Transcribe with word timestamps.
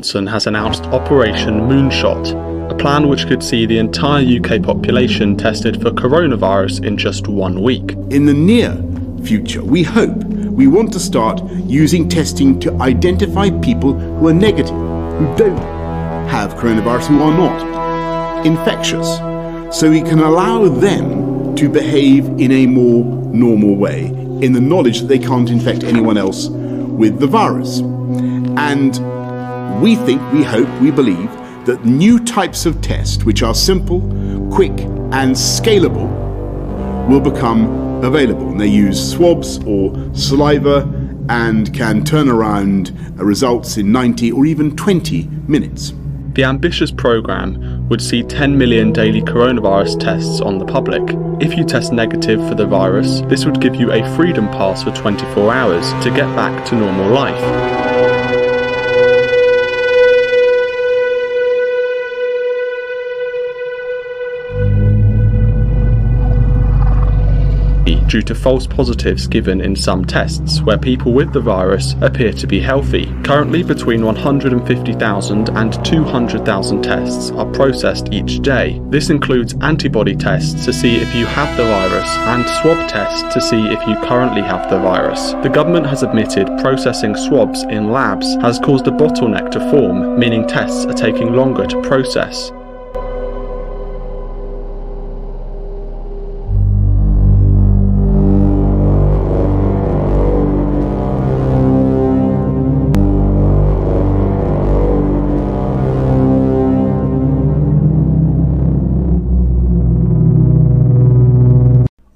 Johnson 0.00 0.26
has 0.28 0.46
announced 0.46 0.84
Operation 0.84 1.68
Moonshot, 1.68 2.70
a 2.70 2.74
plan 2.74 3.06
which 3.06 3.26
could 3.26 3.42
see 3.42 3.66
the 3.66 3.76
entire 3.76 4.24
UK 4.24 4.62
population 4.62 5.36
tested 5.36 5.78
for 5.82 5.90
coronavirus 5.90 6.82
in 6.86 6.96
just 6.96 7.28
one 7.28 7.62
week. 7.62 7.92
In 8.08 8.24
the 8.24 8.32
near 8.32 8.82
future, 9.22 9.62
we 9.62 9.82
hope 9.82 10.16
we 10.24 10.66
want 10.66 10.90
to 10.94 10.98
start 10.98 11.42
using 11.66 12.08
testing 12.08 12.58
to 12.60 12.72
identify 12.80 13.50
people 13.60 13.92
who 13.92 14.28
are 14.28 14.32
negative, 14.32 14.74
who 14.74 15.34
don't 15.36 15.58
have 16.30 16.54
coronavirus, 16.54 17.08
who 17.08 17.22
are 17.22 17.36
not 17.36 18.46
infectious, 18.46 19.18
so 19.78 19.90
we 19.90 20.00
can 20.00 20.20
allow 20.20 20.66
them 20.66 21.54
to 21.56 21.68
behave 21.68 22.26
in 22.40 22.50
a 22.52 22.64
more 22.64 23.04
normal 23.34 23.76
way, 23.76 24.06
in 24.06 24.54
the 24.54 24.62
knowledge 24.62 25.00
that 25.00 25.08
they 25.08 25.18
can't 25.18 25.50
infect 25.50 25.84
anyone 25.84 26.16
else 26.16 26.48
with 26.48 27.20
the 27.20 27.26
virus. 27.26 27.80
And 28.56 29.09
we 29.80 29.96
think, 29.96 30.20
we 30.32 30.42
hope, 30.42 30.68
we 30.80 30.90
believe 30.90 31.30
that 31.66 31.84
new 31.84 32.18
types 32.24 32.66
of 32.66 32.80
test, 32.80 33.24
which 33.24 33.42
are 33.42 33.54
simple, 33.54 34.00
quick, 34.50 34.72
and 35.12 35.34
scalable, 35.34 36.08
will 37.08 37.20
become 37.20 38.02
available. 38.04 38.48
And 38.50 38.60
they 38.60 38.68
use 38.68 39.12
swabs 39.12 39.58
or 39.64 39.94
saliva 40.14 40.80
and 41.28 41.72
can 41.74 42.04
turn 42.04 42.28
around 42.28 42.90
results 43.16 43.76
in 43.76 43.92
90 43.92 44.32
or 44.32 44.46
even 44.46 44.74
20 44.76 45.26
minutes. 45.46 45.92
The 46.34 46.44
ambitious 46.44 46.90
programme 46.90 47.88
would 47.88 48.00
see 48.00 48.22
10 48.22 48.56
million 48.56 48.92
daily 48.92 49.20
coronavirus 49.20 50.00
tests 50.00 50.40
on 50.40 50.58
the 50.58 50.64
public. 50.64 51.02
If 51.40 51.56
you 51.56 51.64
test 51.64 51.92
negative 51.92 52.46
for 52.48 52.54
the 52.54 52.66
virus, 52.66 53.20
this 53.22 53.44
would 53.44 53.60
give 53.60 53.74
you 53.74 53.90
a 53.90 54.16
freedom 54.16 54.46
pass 54.48 54.84
for 54.84 54.92
24 54.92 55.52
hours 55.52 55.92
to 56.04 56.10
get 56.10 56.34
back 56.36 56.64
to 56.66 56.76
normal 56.76 57.10
life. 57.10 57.99
Due 68.10 68.20
to 68.22 68.34
false 68.34 68.66
positives 68.66 69.28
given 69.28 69.60
in 69.60 69.76
some 69.76 70.04
tests, 70.04 70.60
where 70.62 70.76
people 70.76 71.12
with 71.12 71.32
the 71.32 71.40
virus 71.40 71.94
appear 72.00 72.32
to 72.32 72.46
be 72.46 72.60
healthy. 72.60 73.06
Currently, 73.22 73.62
between 73.62 74.04
150,000 74.04 75.48
and 75.50 75.84
200,000 75.84 76.82
tests 76.82 77.30
are 77.30 77.46
processed 77.52 78.12
each 78.12 78.40
day. 78.40 78.80
This 78.86 79.10
includes 79.10 79.54
antibody 79.60 80.16
tests 80.16 80.64
to 80.64 80.72
see 80.72 80.96
if 80.96 81.14
you 81.14 81.24
have 81.24 81.56
the 81.56 81.64
virus 81.64 82.08
and 82.26 82.44
swab 82.60 82.88
tests 82.88 83.32
to 83.32 83.40
see 83.40 83.68
if 83.68 83.86
you 83.86 83.94
currently 84.08 84.42
have 84.42 84.68
the 84.68 84.80
virus. 84.80 85.32
The 85.44 85.48
government 85.48 85.86
has 85.86 86.02
admitted 86.02 86.48
processing 86.58 87.14
swabs 87.14 87.62
in 87.64 87.92
labs 87.92 88.34
has 88.36 88.58
caused 88.58 88.88
a 88.88 88.90
bottleneck 88.90 89.52
to 89.52 89.70
form, 89.70 90.18
meaning 90.18 90.48
tests 90.48 90.84
are 90.86 90.94
taking 90.94 91.32
longer 91.32 91.66
to 91.66 91.80
process. 91.82 92.50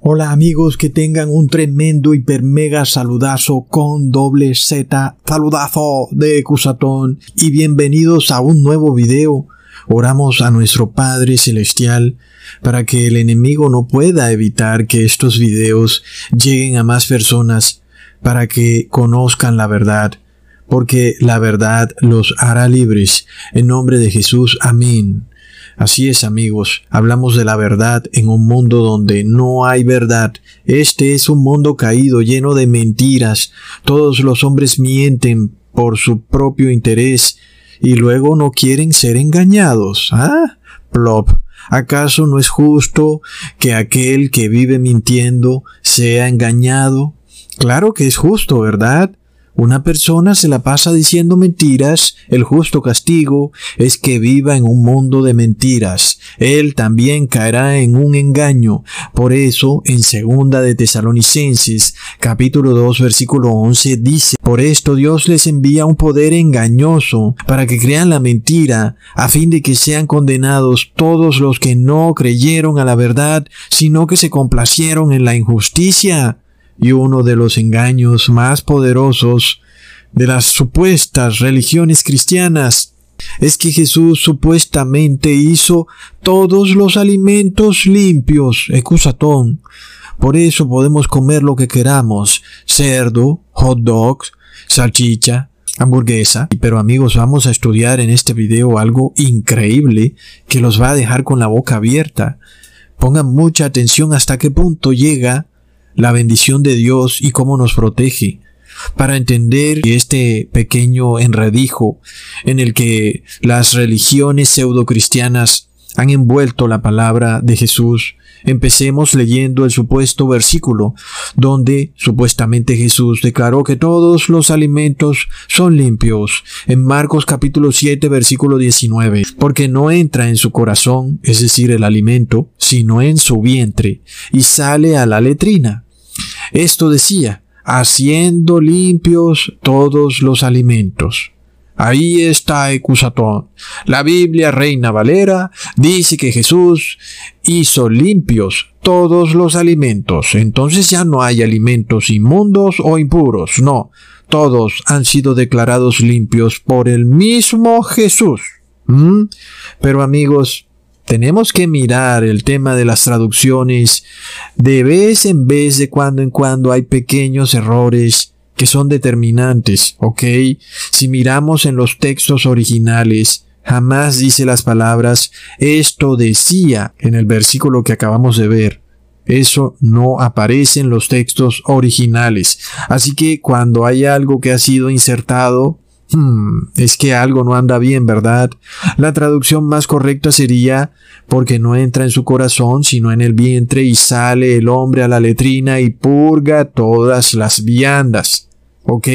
Hola 0.07 0.29
amigos, 0.29 0.77
que 0.77 0.91
tengan 0.91 1.29
un 1.31 1.47
tremendo 1.47 2.13
hiper 2.13 2.43
mega 2.43 2.85
saludazo 2.85 3.65
con 3.67 4.11
doble 4.11 4.53
Z, 4.53 5.17
saludazo 5.25 6.09
de 6.11 6.43
Cusatón 6.43 7.17
y 7.35 7.49
bienvenidos 7.49 8.29
a 8.29 8.39
un 8.39 8.61
nuevo 8.61 8.93
video. 8.93 9.47
Oramos 9.87 10.41
a 10.41 10.51
nuestro 10.51 10.91
Padre 10.91 11.37
Celestial 11.37 12.17
para 12.61 12.85
que 12.85 13.07
el 13.07 13.17
enemigo 13.17 13.67
no 13.69 13.87
pueda 13.87 14.31
evitar 14.31 14.85
que 14.85 15.05
estos 15.05 15.39
videos 15.39 16.03
lleguen 16.31 16.77
a 16.77 16.83
más 16.83 17.07
personas 17.07 17.81
para 18.21 18.45
que 18.45 18.87
conozcan 18.91 19.57
la 19.57 19.65
verdad, 19.65 20.11
porque 20.69 21.15
la 21.19 21.39
verdad 21.39 21.89
los 22.01 22.35
hará 22.37 22.67
libres. 22.67 23.25
En 23.53 23.65
nombre 23.65 23.97
de 23.97 24.11
Jesús, 24.11 24.55
amén. 24.61 25.23
Así 25.77 26.07
es 26.09 26.23
amigos, 26.23 26.83
hablamos 26.89 27.35
de 27.35 27.43
la 27.43 27.57
verdad 27.57 28.03
en 28.13 28.29
un 28.29 28.45
mundo 28.47 28.77
donde 28.81 29.23
no 29.23 29.65
hay 29.65 29.83
verdad. 29.83 30.33
Este 30.65 31.13
es 31.13 31.27
un 31.27 31.43
mundo 31.43 31.75
caído, 31.75 32.21
lleno 32.21 32.53
de 32.53 32.65
mentiras. 32.65 33.51
Todos 33.83 34.19
los 34.19 34.43
hombres 34.43 34.79
mienten 34.79 35.55
por 35.73 35.97
su 35.97 36.21
propio 36.21 36.71
interés 36.71 37.37
y 37.81 37.95
luego 37.95 38.35
no 38.35 38.51
quieren 38.51 38.93
ser 38.93 39.17
engañados. 39.17 40.09
¿Ah? 40.13 40.57
Plop. 40.91 41.29
¿Acaso 41.69 42.27
no 42.27 42.39
es 42.39 42.47
justo 42.47 43.21
que 43.59 43.73
aquel 43.73 44.31
que 44.31 44.49
vive 44.49 44.79
mintiendo 44.79 45.63
sea 45.81 46.29
engañado? 46.29 47.15
Claro 47.57 47.93
que 47.93 48.07
es 48.07 48.17
justo, 48.17 48.59
¿verdad? 48.59 49.11
Una 49.57 49.83
persona 49.83 50.35
se 50.35 50.49
la 50.49 50.63
pasa 50.63 50.91
diciendo 50.91 51.37
mentiras, 51.37 52.17
el 52.27 52.43
justo 52.43 52.81
castigo 52.81 53.53
es 53.77 53.97
que 53.97 54.19
viva 54.19 54.57
en 54.57 54.63
un 54.63 54.83
mundo 54.83 55.21
de 55.21 55.33
mentiras. 55.33 56.19
Él 56.39 56.75
también 56.75 57.27
caerá 57.27 57.77
en 57.77 57.95
un 57.95 58.15
engaño. 58.15 58.83
Por 59.13 59.31
eso, 59.31 59.81
en 59.85 60.03
segunda 60.03 60.61
de 60.61 60.75
Tesalonicenses, 60.75 61.95
capítulo 62.19 62.71
2, 62.71 62.99
versículo 62.99 63.51
11 63.51 63.97
dice, 63.97 64.35
por 64.41 64.59
esto 64.59 64.95
Dios 64.95 65.29
les 65.29 65.47
envía 65.47 65.85
un 65.85 65.95
poder 65.95 66.33
engañoso 66.33 67.35
para 67.47 67.65
que 67.65 67.79
crean 67.79 68.09
la 68.09 68.19
mentira, 68.19 68.97
a 69.15 69.29
fin 69.29 69.49
de 69.49 69.61
que 69.61 69.75
sean 69.75 70.05
condenados 70.05 70.91
todos 70.97 71.39
los 71.39 71.59
que 71.59 71.77
no 71.77 72.13
creyeron 72.13 72.77
a 72.77 72.83
la 72.83 72.95
verdad, 72.95 73.47
sino 73.69 74.05
que 74.05 74.17
se 74.17 74.29
complacieron 74.29 75.13
en 75.13 75.23
la 75.23 75.35
injusticia 75.35 76.39
y 76.79 76.91
uno 76.91 77.23
de 77.23 77.35
los 77.35 77.57
engaños 77.57 78.29
más 78.29 78.61
poderosos 78.61 79.61
de 80.11 80.27
las 80.27 80.45
supuestas 80.45 81.39
religiones 81.39 82.03
cristianas 82.03 82.93
es 83.39 83.57
que 83.57 83.71
Jesús 83.71 84.21
supuestamente 84.23 85.33
hizo 85.33 85.87
todos 86.21 86.71
los 86.71 86.97
alimentos 86.97 87.85
limpios, 87.85 88.67
excusatón. 88.69 89.61
Por 90.19 90.37
eso 90.37 90.67
podemos 90.67 91.07
comer 91.07 91.43
lo 91.43 91.55
que 91.55 91.67
queramos, 91.67 92.43
cerdo, 92.65 93.41
hot 93.51 93.79
dogs, 93.79 94.31
salchicha, 94.67 95.49
hamburguesa. 95.77 96.47
Pero 96.59 96.79
amigos, 96.79 97.15
vamos 97.15 97.45
a 97.45 97.51
estudiar 97.51 97.99
en 97.99 98.09
este 98.09 98.33
video 98.33 98.77
algo 98.77 99.13
increíble 99.17 100.15
que 100.47 100.61
los 100.61 100.81
va 100.81 100.91
a 100.91 100.95
dejar 100.95 101.23
con 101.23 101.39
la 101.39 101.47
boca 101.47 101.75
abierta. 101.75 102.39
Pongan 102.97 103.25
mucha 103.25 103.65
atención 103.65 104.13
hasta 104.13 104.37
qué 104.37 104.51
punto 104.51 104.93
llega 104.93 105.47
la 105.95 106.11
bendición 106.11 106.63
de 106.63 106.75
Dios 106.75 107.21
y 107.21 107.31
cómo 107.31 107.57
nos 107.57 107.73
protege, 107.73 108.39
para 108.95 109.15
entender 109.15 109.81
este 109.85 110.49
pequeño 110.51 111.17
enredijo 111.19 111.99
en 112.43 112.59
el 112.59 112.73
que 112.73 113.23
las 113.41 113.73
religiones 113.73 114.49
pseudocristianas 114.49 115.69
han 115.95 116.09
envuelto 116.09 116.67
la 116.67 116.81
palabra 116.81 117.39
de 117.41 117.55
Jesús 117.55 118.15
Empecemos 118.45 119.15
leyendo 119.15 119.65
el 119.65 119.71
supuesto 119.71 120.27
versículo, 120.27 120.93
donde 121.35 121.93
supuestamente 121.95 122.77
Jesús 122.77 123.21
declaró 123.23 123.63
que 123.63 123.75
todos 123.75 124.29
los 124.29 124.51
alimentos 124.51 125.27
son 125.47 125.77
limpios, 125.77 126.43
en 126.67 126.83
Marcos 126.83 127.25
capítulo 127.25 127.71
7 127.71 128.07
versículo 128.07 128.59
19, 128.59 129.23
porque 129.39 129.67
no 129.67 129.89
entra 129.89 130.29
en 130.29 130.37
su 130.37 130.51
corazón, 130.51 131.19
es 131.23 131.41
decir, 131.41 131.71
el 131.71 131.83
alimento, 131.83 132.51
sino 132.57 133.01
en 133.01 133.17
su 133.17 133.41
vientre, 133.41 134.01
y 134.31 134.43
sale 134.43 134.95
a 134.95 135.07
la 135.07 135.21
letrina. 135.21 135.84
Esto 136.51 136.89
decía, 136.89 137.43
haciendo 137.63 138.61
limpios 138.61 139.57
todos 139.61 140.21
los 140.21 140.43
alimentos. 140.43 141.31
Ahí 141.77 142.21
está 142.21 142.71
Ecusatón. 142.71 143.49
La 143.85 144.01
Biblia 144.01 144.51
Reina 144.51 144.91
Valera 144.91 145.51
dice 145.75 146.15
que 146.15 146.31
Jesús 146.31 146.97
hizo 147.43 147.89
limpios 147.89 148.73
todos 148.81 149.33
los 149.33 149.55
alimentos. 149.55 150.35
Entonces 150.35 150.89
ya 150.89 151.03
no 151.03 151.21
hay 151.21 151.41
alimentos 151.41 152.09
inmundos 152.09 152.77
o 152.81 152.97
impuros. 152.97 153.59
No, 153.59 153.91
todos 154.29 154.81
han 154.85 155.03
sido 155.03 155.35
declarados 155.35 155.99
limpios 155.99 156.61
por 156.61 156.87
el 156.87 157.03
mismo 157.03 157.83
Jesús. 157.83 158.41
¿Mm? 158.87 159.23
Pero 159.81 160.01
amigos, 160.01 160.64
tenemos 161.05 161.53
que 161.53 161.67
mirar 161.67 162.23
el 162.23 162.43
tema 162.43 162.75
de 162.75 162.85
las 162.85 163.03
traducciones. 163.03 164.03
De 164.55 164.83
vez 164.83 165.25
en 165.25 165.47
vez, 165.47 165.77
de 165.77 165.89
cuando 165.89 166.21
en 166.21 166.31
cuando 166.31 166.71
hay 166.71 166.81
pequeños 166.81 167.53
errores 167.53 168.33
que 168.55 168.65
son 168.65 168.89
determinantes, 168.89 169.95
¿ok? 169.99 170.23
Si 170.91 171.07
miramos 171.07 171.65
en 171.65 171.75
los 171.75 171.99
textos 171.99 172.45
originales, 172.45 173.45
jamás 173.63 174.17
dice 174.17 174.45
las 174.45 174.61
palabras 174.61 175.31
esto 175.59 176.15
decía 176.15 176.93
en 176.99 177.15
el 177.15 177.25
versículo 177.25 177.83
que 177.83 177.93
acabamos 177.93 178.37
de 178.37 178.47
ver. 178.47 178.81
Eso 179.25 179.75
no 179.79 180.21
aparece 180.21 180.81
en 180.81 180.89
los 180.89 181.07
textos 181.07 181.63
originales. 181.65 182.59
Así 182.89 183.15
que 183.15 183.41
cuando 183.41 183.85
hay 183.85 184.05
algo 184.05 184.39
que 184.39 184.51
ha 184.51 184.59
sido 184.59 184.91
insertado 184.91 185.79
Hmm, 186.11 186.67
es 186.75 186.97
que 186.97 187.15
algo 187.15 187.43
no 187.43 187.55
anda 187.55 187.79
bien, 187.79 188.05
¿verdad? 188.05 188.51
La 188.97 189.13
traducción 189.13 189.65
más 189.65 189.87
correcta 189.87 190.31
sería 190.31 190.91
porque 191.27 191.57
no 191.57 191.75
entra 191.75 192.03
en 192.03 192.11
su 192.11 192.23
corazón, 192.23 192.83
sino 192.83 193.11
en 193.11 193.21
el 193.21 193.33
vientre 193.33 193.83
y 193.83 193.95
sale 193.95 194.57
el 194.57 194.69
hombre 194.69 195.03
a 195.03 195.07
la 195.07 195.19
letrina 195.19 195.79
y 195.79 195.89
purga 195.89 196.65
todas 196.65 197.33
las 197.33 197.63
viandas. 197.63 198.49
¿Ok? 198.83 199.07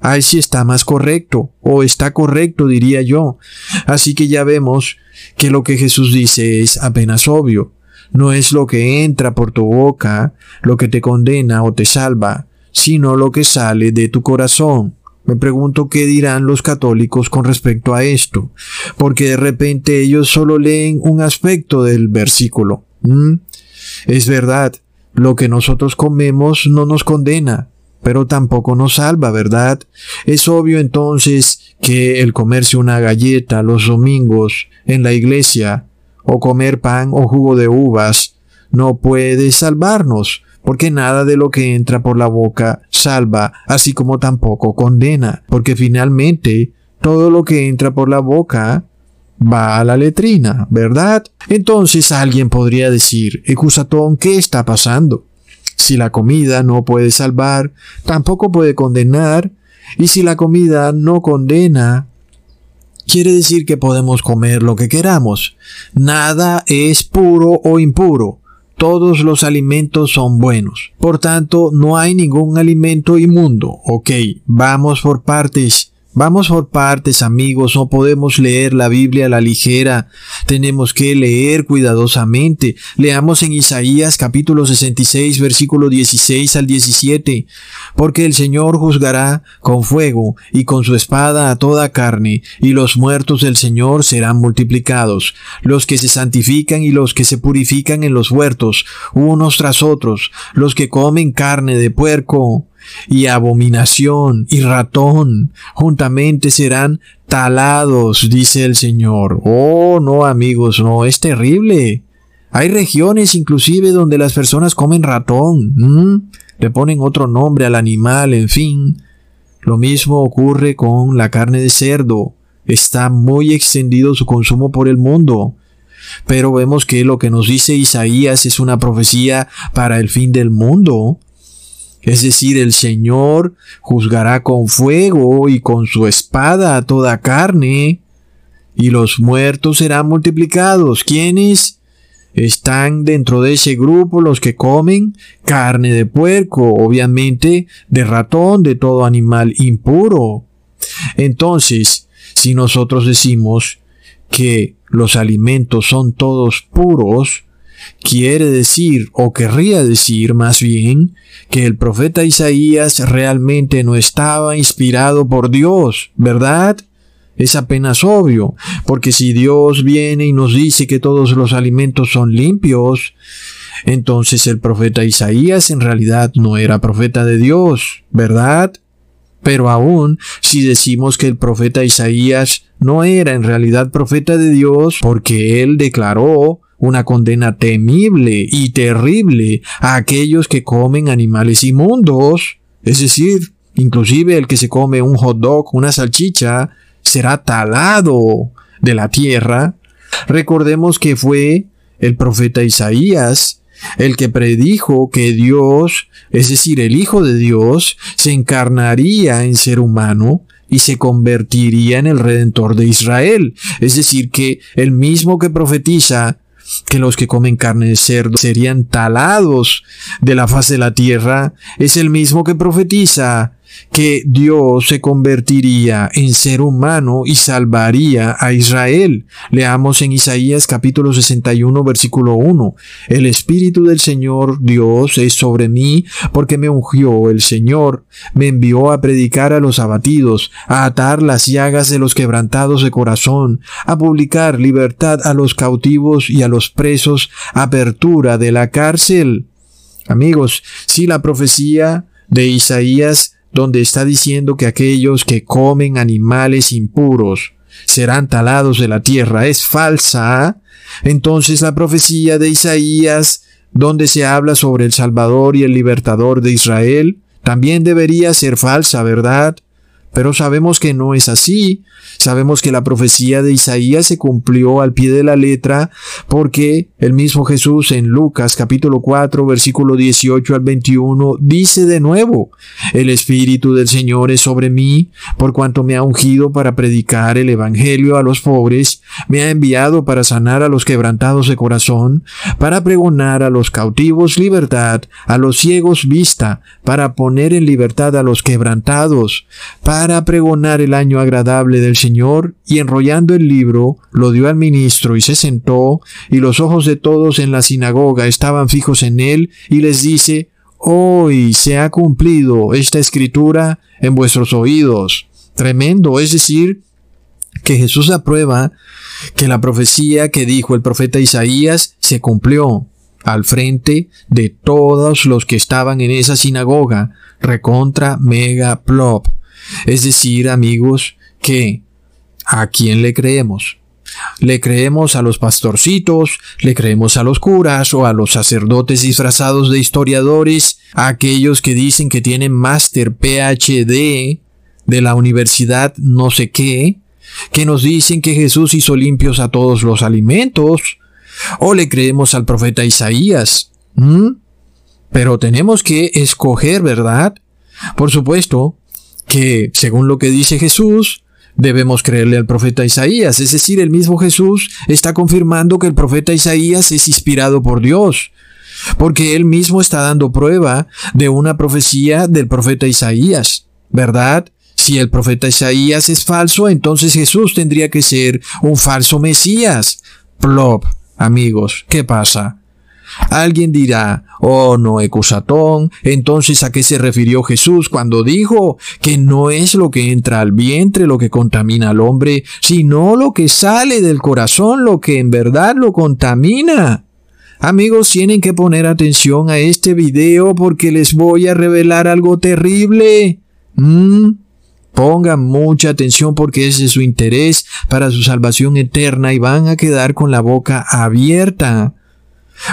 Ahí 0.00 0.22
sí 0.22 0.38
está 0.38 0.64
más 0.64 0.84
correcto, 0.84 1.50
o 1.60 1.82
está 1.82 2.12
correcto, 2.12 2.66
diría 2.66 3.02
yo. 3.02 3.38
Así 3.86 4.14
que 4.14 4.28
ya 4.28 4.44
vemos 4.44 4.96
que 5.36 5.50
lo 5.50 5.62
que 5.62 5.76
Jesús 5.76 6.12
dice 6.12 6.60
es 6.60 6.76
apenas 6.82 7.26
obvio. 7.26 7.72
No 8.12 8.32
es 8.32 8.52
lo 8.52 8.66
que 8.66 9.04
entra 9.04 9.34
por 9.34 9.52
tu 9.52 9.64
boca 9.64 10.34
lo 10.62 10.76
que 10.76 10.88
te 10.88 11.00
condena 11.00 11.62
o 11.62 11.74
te 11.74 11.84
salva, 11.84 12.46
sino 12.72 13.16
lo 13.16 13.30
que 13.32 13.44
sale 13.44 13.92
de 13.92 14.08
tu 14.08 14.22
corazón. 14.22 14.94
Me 15.28 15.36
pregunto 15.36 15.90
qué 15.90 16.06
dirán 16.06 16.46
los 16.46 16.62
católicos 16.62 17.28
con 17.28 17.44
respecto 17.44 17.94
a 17.94 18.02
esto, 18.02 18.50
porque 18.96 19.28
de 19.28 19.36
repente 19.36 20.00
ellos 20.00 20.30
solo 20.30 20.58
leen 20.58 21.00
un 21.02 21.20
aspecto 21.20 21.82
del 21.82 22.08
versículo. 22.08 22.86
Es 24.06 24.26
verdad, 24.26 24.74
lo 25.12 25.36
que 25.36 25.50
nosotros 25.50 25.96
comemos 25.96 26.66
no 26.66 26.86
nos 26.86 27.04
condena, 27.04 27.68
pero 28.02 28.26
tampoco 28.26 28.74
nos 28.74 28.94
salva, 28.94 29.30
¿verdad? 29.30 29.80
Es 30.24 30.48
obvio 30.48 30.78
entonces 30.78 31.74
que 31.82 32.22
el 32.22 32.32
comerse 32.32 32.78
una 32.78 32.98
galleta 32.98 33.62
los 33.62 33.86
domingos 33.86 34.68
en 34.86 35.02
la 35.02 35.12
iglesia, 35.12 35.84
o 36.24 36.40
comer 36.40 36.80
pan 36.80 37.10
o 37.12 37.28
jugo 37.28 37.54
de 37.54 37.68
uvas, 37.68 38.36
no 38.70 38.96
puede 38.96 39.52
salvarnos, 39.52 40.42
porque 40.62 40.90
nada 40.90 41.24
de 41.24 41.36
lo 41.36 41.50
que 41.50 41.74
entra 41.74 42.02
por 42.02 42.18
la 42.18 42.26
boca 42.26 42.82
salva, 42.90 43.52
así 43.66 43.92
como 43.92 44.18
tampoco 44.18 44.74
condena, 44.74 45.44
porque 45.48 45.76
finalmente 45.76 46.72
todo 47.00 47.30
lo 47.30 47.44
que 47.44 47.68
entra 47.68 47.92
por 47.92 48.08
la 48.08 48.18
boca 48.18 48.84
va 49.40 49.78
a 49.78 49.84
la 49.84 49.96
letrina, 49.96 50.66
¿verdad? 50.70 51.24
Entonces 51.48 52.12
alguien 52.12 52.50
podría 52.50 52.90
decir, 52.90 53.42
Ecusatón, 53.46 54.16
¿qué 54.16 54.36
está 54.36 54.64
pasando? 54.64 55.26
Si 55.76 55.96
la 55.96 56.10
comida 56.10 56.62
no 56.62 56.84
puede 56.84 57.10
salvar, 57.12 57.72
tampoco 58.04 58.50
puede 58.50 58.74
condenar, 58.74 59.52
y 59.96 60.08
si 60.08 60.22
la 60.22 60.36
comida 60.36 60.92
no 60.92 61.22
condena, 61.22 62.08
quiere 63.06 63.32
decir 63.32 63.64
que 63.64 63.76
podemos 63.76 64.22
comer 64.22 64.62
lo 64.62 64.76
que 64.76 64.88
queramos. 64.88 65.56
Nada 65.94 66.64
es 66.66 67.04
puro 67.04 67.60
o 67.64 67.78
impuro 67.78 68.40
todos 68.78 69.20
los 69.20 69.42
alimentos 69.42 70.12
son 70.12 70.38
buenos. 70.38 70.92
Por 70.98 71.18
tanto, 71.18 71.70
no 71.74 71.98
hay 71.98 72.14
ningún 72.14 72.56
alimento 72.56 73.18
inmundo. 73.18 73.68
Ok, 73.84 74.10
vamos 74.46 75.02
por 75.02 75.22
partes. 75.22 75.92
Vamos 76.18 76.48
por 76.48 76.70
partes, 76.70 77.22
amigos, 77.22 77.76
no 77.76 77.88
podemos 77.88 78.40
leer 78.40 78.74
la 78.74 78.88
Biblia 78.88 79.26
a 79.26 79.28
la 79.28 79.40
ligera, 79.40 80.08
tenemos 80.46 80.92
que 80.92 81.14
leer 81.14 81.64
cuidadosamente. 81.64 82.74
Leamos 82.96 83.44
en 83.44 83.52
Isaías 83.52 84.16
capítulo 84.16 84.66
66, 84.66 85.38
versículo 85.38 85.88
16 85.88 86.56
al 86.56 86.66
17, 86.66 87.46
porque 87.94 88.24
el 88.24 88.34
Señor 88.34 88.78
juzgará 88.78 89.44
con 89.60 89.84
fuego 89.84 90.34
y 90.52 90.64
con 90.64 90.82
su 90.82 90.96
espada 90.96 91.52
a 91.52 91.56
toda 91.56 91.90
carne, 91.90 92.42
y 92.58 92.70
los 92.70 92.96
muertos 92.96 93.42
del 93.42 93.54
Señor 93.54 94.02
serán 94.02 94.38
multiplicados, 94.38 95.36
los 95.62 95.86
que 95.86 95.98
se 95.98 96.08
santifican 96.08 96.82
y 96.82 96.90
los 96.90 97.14
que 97.14 97.22
se 97.22 97.38
purifican 97.38 98.02
en 98.02 98.12
los 98.12 98.32
huertos, 98.32 98.86
unos 99.14 99.56
tras 99.56 99.84
otros, 99.84 100.32
los 100.52 100.74
que 100.74 100.88
comen 100.88 101.30
carne 101.30 101.76
de 101.76 101.92
puerco, 101.92 102.66
y 103.08 103.26
abominación 103.26 104.46
y 104.48 104.60
ratón 104.60 105.52
juntamente 105.74 106.50
serán 106.50 107.00
talados, 107.26 108.28
dice 108.30 108.64
el 108.64 108.74
Señor. 108.74 109.40
Oh, 109.44 110.00
no, 110.00 110.24
amigos, 110.24 110.80
no, 110.80 111.04
es 111.04 111.20
terrible. 111.20 112.02
Hay 112.50 112.68
regiones 112.68 113.34
inclusive 113.34 113.90
donde 113.90 114.18
las 114.18 114.32
personas 114.32 114.74
comen 114.74 115.02
ratón, 115.02 116.30
le 116.58 116.70
ponen 116.70 116.98
otro 117.00 117.26
nombre 117.26 117.66
al 117.66 117.74
animal, 117.74 118.34
en 118.34 118.48
fin. 118.48 119.02
Lo 119.60 119.76
mismo 119.76 120.22
ocurre 120.22 120.76
con 120.76 121.16
la 121.16 121.30
carne 121.30 121.60
de 121.60 121.68
cerdo. 121.68 122.34
Está 122.64 123.10
muy 123.10 123.52
extendido 123.52 124.14
su 124.14 124.24
consumo 124.24 124.72
por 124.72 124.88
el 124.88 124.96
mundo. 124.96 125.54
Pero 126.26 126.52
vemos 126.52 126.86
que 126.86 127.04
lo 127.04 127.18
que 127.18 127.30
nos 127.30 127.48
dice 127.48 127.74
Isaías 127.74 128.46
es 128.46 128.60
una 128.60 128.78
profecía 128.78 129.48
para 129.74 129.98
el 129.98 130.08
fin 130.08 130.32
del 130.32 130.50
mundo. 130.50 131.18
Es 132.02 132.22
decir, 132.22 132.58
el 132.58 132.72
Señor 132.72 133.54
juzgará 133.80 134.42
con 134.42 134.68
fuego 134.68 135.48
y 135.48 135.60
con 135.60 135.86
su 135.86 136.06
espada 136.06 136.80
toda 136.82 137.20
carne, 137.20 138.00
y 138.74 138.90
los 138.90 139.18
muertos 139.18 139.78
serán 139.78 140.08
multiplicados. 140.08 141.02
¿Quiénes? 141.02 141.80
Están 142.34 143.02
dentro 143.02 143.42
de 143.42 143.54
ese 143.54 143.74
grupo 143.74 144.20
los 144.20 144.40
que 144.40 144.54
comen 144.54 145.16
carne 145.44 145.92
de 145.92 146.06
puerco, 146.06 146.74
obviamente 146.74 147.66
de 147.88 148.04
ratón, 148.04 148.62
de 148.62 148.76
todo 148.76 149.04
animal 149.04 149.54
impuro. 149.56 150.44
Entonces, 151.16 152.08
si 152.34 152.54
nosotros 152.54 153.06
decimos 153.06 153.80
que 154.30 154.76
los 154.86 155.16
alimentos 155.16 155.88
son 155.88 156.12
todos 156.12 156.68
puros, 156.72 157.44
quiere 158.02 158.46
decir, 158.46 159.08
o 159.12 159.32
querría 159.32 159.84
decir 159.84 160.34
más 160.34 160.60
bien, 160.60 161.14
que 161.50 161.66
el 161.66 161.76
profeta 161.76 162.24
Isaías 162.24 162.98
realmente 163.08 163.82
no 163.84 163.94
estaba 163.94 164.56
inspirado 164.56 165.28
por 165.28 165.50
Dios, 165.50 166.10
¿verdad? 166.16 166.76
Es 167.36 167.54
apenas 167.54 168.02
obvio, 168.02 168.54
porque 168.84 169.12
si 169.12 169.32
Dios 169.32 169.84
viene 169.84 170.26
y 170.26 170.32
nos 170.32 170.54
dice 170.54 170.86
que 170.86 170.98
todos 170.98 171.32
los 171.32 171.52
alimentos 171.52 172.10
son 172.12 172.32
limpios, 172.32 173.14
entonces 173.84 174.46
el 174.46 174.58
profeta 174.58 175.04
Isaías 175.04 175.70
en 175.70 175.80
realidad 175.80 176.32
no 176.34 176.56
era 176.56 176.80
profeta 176.80 177.24
de 177.24 177.38
Dios, 177.38 178.02
¿verdad? 178.10 178.72
Pero 179.42 179.70
aún 179.70 180.18
si 180.40 180.62
decimos 180.62 181.16
que 181.16 181.28
el 181.28 181.36
profeta 181.36 181.84
Isaías 181.84 182.64
no 182.80 183.04
era 183.04 183.34
en 183.34 183.44
realidad 183.44 183.92
profeta 183.92 184.36
de 184.36 184.50
Dios 184.50 184.98
porque 185.00 185.62
él 185.62 185.78
declaró 185.78 186.60
una 186.78 187.04
condena 187.04 187.56
temible 187.56 188.46
y 188.48 188.70
terrible 188.70 189.62
a 189.80 189.96
aquellos 189.96 190.48
que 190.48 190.62
comen 190.62 191.08
animales 191.08 191.64
inmundos, 191.64 192.58
es 192.82 193.00
decir, 193.00 193.52
inclusive 193.74 194.36
el 194.36 194.46
que 194.46 194.56
se 194.56 194.68
come 194.68 195.02
un 195.02 195.16
hot 195.16 195.38
dog, 195.38 195.74
una 195.74 195.92
salchicha, 195.92 196.70
será 197.02 197.42
talado 197.42 198.50
de 198.80 198.94
la 198.94 199.08
tierra. 199.08 199.74
Recordemos 200.26 200.98
que 200.98 201.16
fue 201.16 201.66
el 201.98 202.16
profeta 202.16 202.62
Isaías 202.62 203.58
el 203.96 204.16
que 204.16 204.28
predijo 204.28 205.10
que 205.10 205.32
Dios, 205.32 206.08
es 206.30 206.48
decir, 206.48 206.80
el 206.80 206.96
Hijo 206.96 207.22
de 207.22 207.36
Dios, 207.36 207.96
se 208.16 208.32
encarnaría 208.32 209.44
en 209.44 209.54
ser 209.54 209.80
humano 209.80 210.42
y 210.68 210.80
se 210.80 210.98
convertiría 210.98 211.98
en 211.98 212.06
el 212.06 212.18
Redentor 212.18 212.74
de 212.74 212.86
Israel. 212.86 213.54
Es 213.80 213.96
decir, 213.96 214.30
que 214.30 214.60
el 214.74 214.92
mismo 214.92 215.38
que 215.38 215.50
profetiza 215.50 216.38
que 216.86 216.98
los 216.98 217.16
que 217.16 217.26
comen 217.26 217.56
carne 217.56 217.86
de 217.86 217.96
cerdo 217.96 218.36
serían 218.36 218.84
talados 218.84 219.84
de 220.20 220.34
la 220.34 220.48
faz 220.48 220.68
de 220.68 220.78
la 220.78 220.92
tierra, 220.92 221.54
es 221.78 221.96
el 221.96 222.10
mismo 222.10 222.44
que 222.44 222.54
profetiza 222.54 223.57
que 223.92 224.22
Dios 224.26 224.88
se 224.88 225.00
convertiría 225.00 226.10
en 226.12 226.34
ser 226.34 226.60
humano 226.60 227.22
y 227.24 227.34
salvaría 227.34 228.36
a 228.38 228.52
Israel. 228.52 229.26
Leamos 229.50 230.02
en 230.02 230.12
Isaías 230.12 230.66
capítulo 230.66 231.12
61 231.12 231.84
versículo 231.84 232.34
1. 232.34 232.74
El 233.08 233.26
Espíritu 233.26 233.84
del 233.84 234.00
Señor 234.00 234.58
Dios 234.60 235.18
es 235.18 235.34
sobre 235.34 235.68
mí 235.68 236.04
porque 236.32 236.58
me 236.58 236.68
ungió 236.68 237.30
el 237.30 237.40
Señor, 237.40 238.04
me 238.34 238.48
envió 238.48 238.92
a 238.92 239.00
predicar 239.00 239.52
a 239.52 239.60
los 239.60 239.78
abatidos, 239.78 240.50
a 240.66 240.84
atar 240.84 241.22
las 241.22 241.46
llagas 241.46 241.90
de 241.90 241.98
los 241.98 242.14
quebrantados 242.14 242.82
de 242.82 242.90
corazón, 242.90 243.60
a 243.86 243.96
publicar 243.96 244.60
libertad 244.60 245.20
a 245.24 245.34
los 245.34 245.54
cautivos 245.54 246.30
y 246.30 246.42
a 246.42 246.48
los 246.48 246.70
presos, 246.70 247.30
apertura 247.54 248.38
de 248.38 248.52
la 248.52 248.70
cárcel. 248.70 249.46
Amigos, 250.06 250.62
si 250.86 251.06
la 251.06 251.20
profecía 251.20 252.06
de 252.28 252.46
Isaías 252.46 253.37
donde 253.52 253.80
está 253.80 254.04
diciendo 254.04 254.56
que 254.56 254.66
aquellos 254.66 255.24
que 255.24 255.44
comen 255.44 255.98
animales 255.98 256.72
impuros 256.72 257.54
serán 257.86 258.28
talados 258.28 258.78
de 258.78 258.88
la 258.88 259.02
tierra 259.02 259.46
es 259.46 259.64
falsa, 259.66 260.60
entonces 261.02 261.62
la 261.62 261.74
profecía 261.74 262.38
de 262.38 262.48
Isaías, 262.48 263.44
donde 263.72 264.06
se 264.06 264.24
habla 264.24 264.54
sobre 264.54 264.84
el 264.84 264.92
Salvador 264.92 265.56
y 265.56 265.62
el 265.62 265.72
Libertador 265.72 266.40
de 266.40 266.52
Israel, 266.52 267.18
también 267.42 267.84
debería 267.84 268.34
ser 268.34 268.56
falsa, 268.56 269.02
¿verdad? 269.02 269.56
Pero 270.18 270.34
sabemos 270.34 270.80
que 270.80 270.94
no 270.94 271.14
es 271.14 271.28
así. 271.28 271.84
Sabemos 272.18 272.60
que 272.60 272.72
la 272.72 272.82
profecía 272.82 273.40
de 273.40 273.52
Isaías 273.52 274.06
se 274.06 274.18
cumplió 274.18 274.80
al 274.80 274.92
pie 274.92 275.12
de 275.12 275.22
la 275.22 275.36
letra 275.36 275.90
porque 276.26 276.88
el 276.98 277.12
mismo 277.12 277.44
Jesús 277.44 277.92
en 277.92 278.08
Lucas 278.08 278.56
capítulo 278.56 279.00
4 279.00 279.46
versículo 279.46 279.94
18 279.94 280.56
al 280.56 280.60
21 280.62 281.36
dice 281.40 281.86
de 281.86 282.00
nuevo, 282.00 282.50
el 282.92 283.10
Espíritu 283.10 283.74
del 283.74 283.86
Señor 283.86 284.32
es 284.32 284.40
sobre 284.40 284.70
mí 284.70 285.10
por 285.36 285.52
cuanto 285.52 285.84
me 285.84 285.94
ha 285.94 286.02
ungido 286.02 286.50
para 286.50 286.74
predicar 286.74 287.38
el 287.38 287.50
Evangelio 287.50 288.16
a 288.16 288.24
los 288.24 288.40
pobres, 288.40 289.02
me 289.28 289.42
ha 289.42 289.50
enviado 289.50 290.04
para 290.04 290.24
sanar 290.24 290.62
a 290.62 290.68
los 290.68 290.84
quebrantados 290.84 291.48
de 291.48 291.56
corazón, 291.56 292.24
para 292.58 292.82
pregonar 292.82 293.42
a 293.42 293.50
los 293.50 293.70
cautivos 293.70 294.38
libertad, 294.38 295.02
a 295.26 295.38
los 295.38 295.58
ciegos 295.58 296.08
vista, 296.08 296.60
para 296.84 297.14
poner 297.14 297.52
en 297.52 297.66
libertad 297.66 298.16
a 298.16 298.22
los 298.22 298.42
quebrantados, 298.42 299.46
para 299.82 300.24
pregonar 300.24 300.80
el 300.80 300.94
año 300.94 301.20
agradable 301.20 301.80
del 301.80 301.96
Señor, 301.96 302.54
y 302.66 302.78
enrollando 302.78 303.34
el 303.34 303.48
libro, 303.48 303.98
lo 304.12 304.30
dio 304.30 304.48
al 304.48 304.56
ministro 304.56 305.16
y 305.16 305.20
se 305.20 305.34
sentó, 305.34 306.00
y 306.30 306.38
los 306.38 306.60
ojos 306.60 306.84
de 306.84 306.96
todos 306.96 307.38
en 307.38 307.52
la 307.52 307.62
sinagoga 307.62 308.26
estaban 308.26 308.68
fijos 308.68 309.02
en 309.02 309.20
él, 309.20 309.50
y 309.68 309.80
les 309.80 310.02
dice, 310.02 310.50
Hoy 310.80 311.54
se 311.54 311.76
ha 311.76 311.90
cumplido 311.90 312.72
esta 312.72 313.00
escritura 313.00 313.80
en 314.00 314.14
vuestros 314.14 314.52
oídos. 314.52 315.26
Tremendo, 315.56 316.20
es 316.20 316.30
decir, 316.32 316.82
que 317.62 317.76
Jesús 317.76 318.10
aprueba 318.10 318.72
que 319.34 319.48
la 319.48 319.60
profecía 319.60 320.30
que 320.30 320.46
dijo 320.46 320.74
el 320.74 320.82
profeta 320.82 321.18
Isaías 321.18 321.96
se 321.98 322.20
cumplió 322.20 322.86
al 323.24 323.44
frente 323.44 324.08
de 324.28 324.48
todos 324.48 325.26
los 325.26 325.44
que 325.44 325.56
estaban 325.56 326.00
en 326.00 326.10
esa 326.10 326.36
sinagoga, 326.36 327.10
recontra 327.40 328.16
mega 328.18 328.82
plop. 328.82 329.26
Es 329.86 330.04
decir, 330.04 330.48
amigos, 330.48 331.16
que 331.40 331.82
¿a 332.46 332.68
quién 332.68 333.02
le 333.02 333.12
creemos? 333.12 333.78
¿Le 334.40 334.60
creemos 334.60 335.16
a 335.16 335.22
los 335.22 335.38
pastorcitos? 335.38 336.38
¿Le 336.60 336.74
creemos 336.74 337.16
a 337.16 337.22
los 337.22 337.38
curas 337.40 337.92
o 337.92 338.06
a 338.06 338.12
los 338.12 338.32
sacerdotes 338.32 339.02
disfrazados 339.02 339.70
de 339.70 339.78
historiadores? 339.78 340.78
¿A 340.94 341.08
aquellos 341.08 341.60
que 341.60 341.74
dicen 341.74 342.08
que 342.08 342.20
tienen 342.20 342.52
máster 342.52 343.12
PhD 343.12 344.40
de 344.86 345.00
la 345.02 345.14
universidad 345.14 345.94
no 345.98 346.30
sé 346.30 346.50
qué? 346.50 347.00
¿Que 347.52 347.64
nos 347.64 347.82
dicen 347.82 348.22
que 348.22 348.34
Jesús 348.34 348.74
hizo 348.74 348.96
limpios 348.96 349.38
a 349.40 349.48
todos 349.48 349.82
los 349.82 350.02
alimentos? 350.02 350.98
¿O 351.60 351.74
le 351.74 351.88
creemos 351.88 352.34
al 352.34 352.44
profeta 352.44 352.84
Isaías? 352.84 353.72
Pero 355.10 355.38
tenemos 355.38 355.82
que 355.82 356.10
escoger, 356.14 356.82
¿verdad? 356.82 357.34
Por 357.96 358.10
supuesto 358.10 358.76
que, 359.26 359.70
según 359.74 360.08
lo 360.08 360.18
que 360.18 360.30
dice 360.30 360.58
Jesús, 360.58 361.22
debemos 361.56 362.02
creerle 362.02 362.36
al 362.36 362.46
profeta 362.46 362.84
Isaías. 362.84 363.40
Es 363.40 363.52
decir, 363.52 363.80
el 363.80 363.90
mismo 363.90 364.16
Jesús 364.16 364.70
está 364.86 365.12
confirmando 365.12 365.78
que 365.78 365.88
el 365.88 365.94
profeta 365.94 366.32
Isaías 366.32 366.92
es 366.92 367.08
inspirado 367.08 367.62
por 367.62 367.80
Dios, 367.80 368.30
porque 368.96 369.34
él 369.34 369.44
mismo 369.44 369.80
está 369.80 370.00
dando 370.00 370.32
prueba 370.32 370.86
de 371.14 371.28
una 371.28 371.56
profecía 371.56 372.28
del 372.28 372.48
profeta 372.48 372.86
Isaías, 372.86 373.66
¿verdad? 373.90 374.48
Si 374.88 374.96
el 374.96 375.10
profeta 375.10 375.46
Isaías 375.46 376.08
es 376.08 376.24
falso, 376.24 376.66
entonces 376.66 377.12
Jesús 377.12 377.52
tendría 377.52 377.90
que 377.90 378.00
ser 378.00 378.40
un 378.62 378.74
falso 378.74 379.18
Mesías. 379.18 380.02
Plop, 380.40 380.86
amigos, 381.18 381.84
¿qué 381.90 382.04
pasa? 382.04 382.62
Alguien 383.28 383.70
dirá, 383.70 384.24
oh 384.40 384.78
no, 384.78 385.02
Ecusatón, 385.02 385.90
entonces 386.04 386.62
a 386.62 386.72
qué 386.72 386.82
se 386.82 386.96
refirió 386.96 387.42
Jesús 387.42 387.90
cuando 387.90 388.22
dijo 388.22 388.78
que 389.02 389.18
no 389.18 389.50
es 389.50 389.74
lo 389.74 389.90
que 389.90 390.10
entra 390.10 390.40
al 390.40 390.52
vientre 390.52 391.06
lo 391.06 391.18
que 391.18 391.28
contamina 391.28 391.90
al 391.90 392.00
hombre, 392.00 392.44
sino 392.62 393.14
lo 393.14 393.34
que 393.34 393.48
sale 393.48 394.00
del 394.00 394.20
corazón 394.20 394.86
lo 394.86 395.00
que 395.00 395.18
en 395.18 395.30
verdad 395.30 395.76
lo 395.76 395.92
contamina. 395.92 397.04
Amigos, 397.60 398.08
tienen 398.08 398.40
que 398.40 398.54
poner 398.54 398.86
atención 398.86 399.50
a 399.50 399.58
este 399.58 399.92
video 399.92 400.54
porque 400.54 400.90
les 400.90 401.12
voy 401.12 401.46
a 401.46 401.52
revelar 401.52 402.08
algo 402.08 402.38
terrible. 402.38 403.40
¿Mm? 403.74 404.47
Pongan 404.92 405.40
mucha 405.40 405.90
atención 405.90 406.34
porque 406.34 406.66
es 406.66 406.76
su 406.90 407.02
interés 407.02 407.66
para 407.88 408.10
su 408.10 408.22
salvación 408.22 408.76
eterna 408.76 409.32
y 409.32 409.38
van 409.38 409.68
a 409.68 409.76
quedar 409.76 410.14
con 410.14 410.30
la 410.30 410.40
boca 410.40 410.84
abierta. 410.88 411.94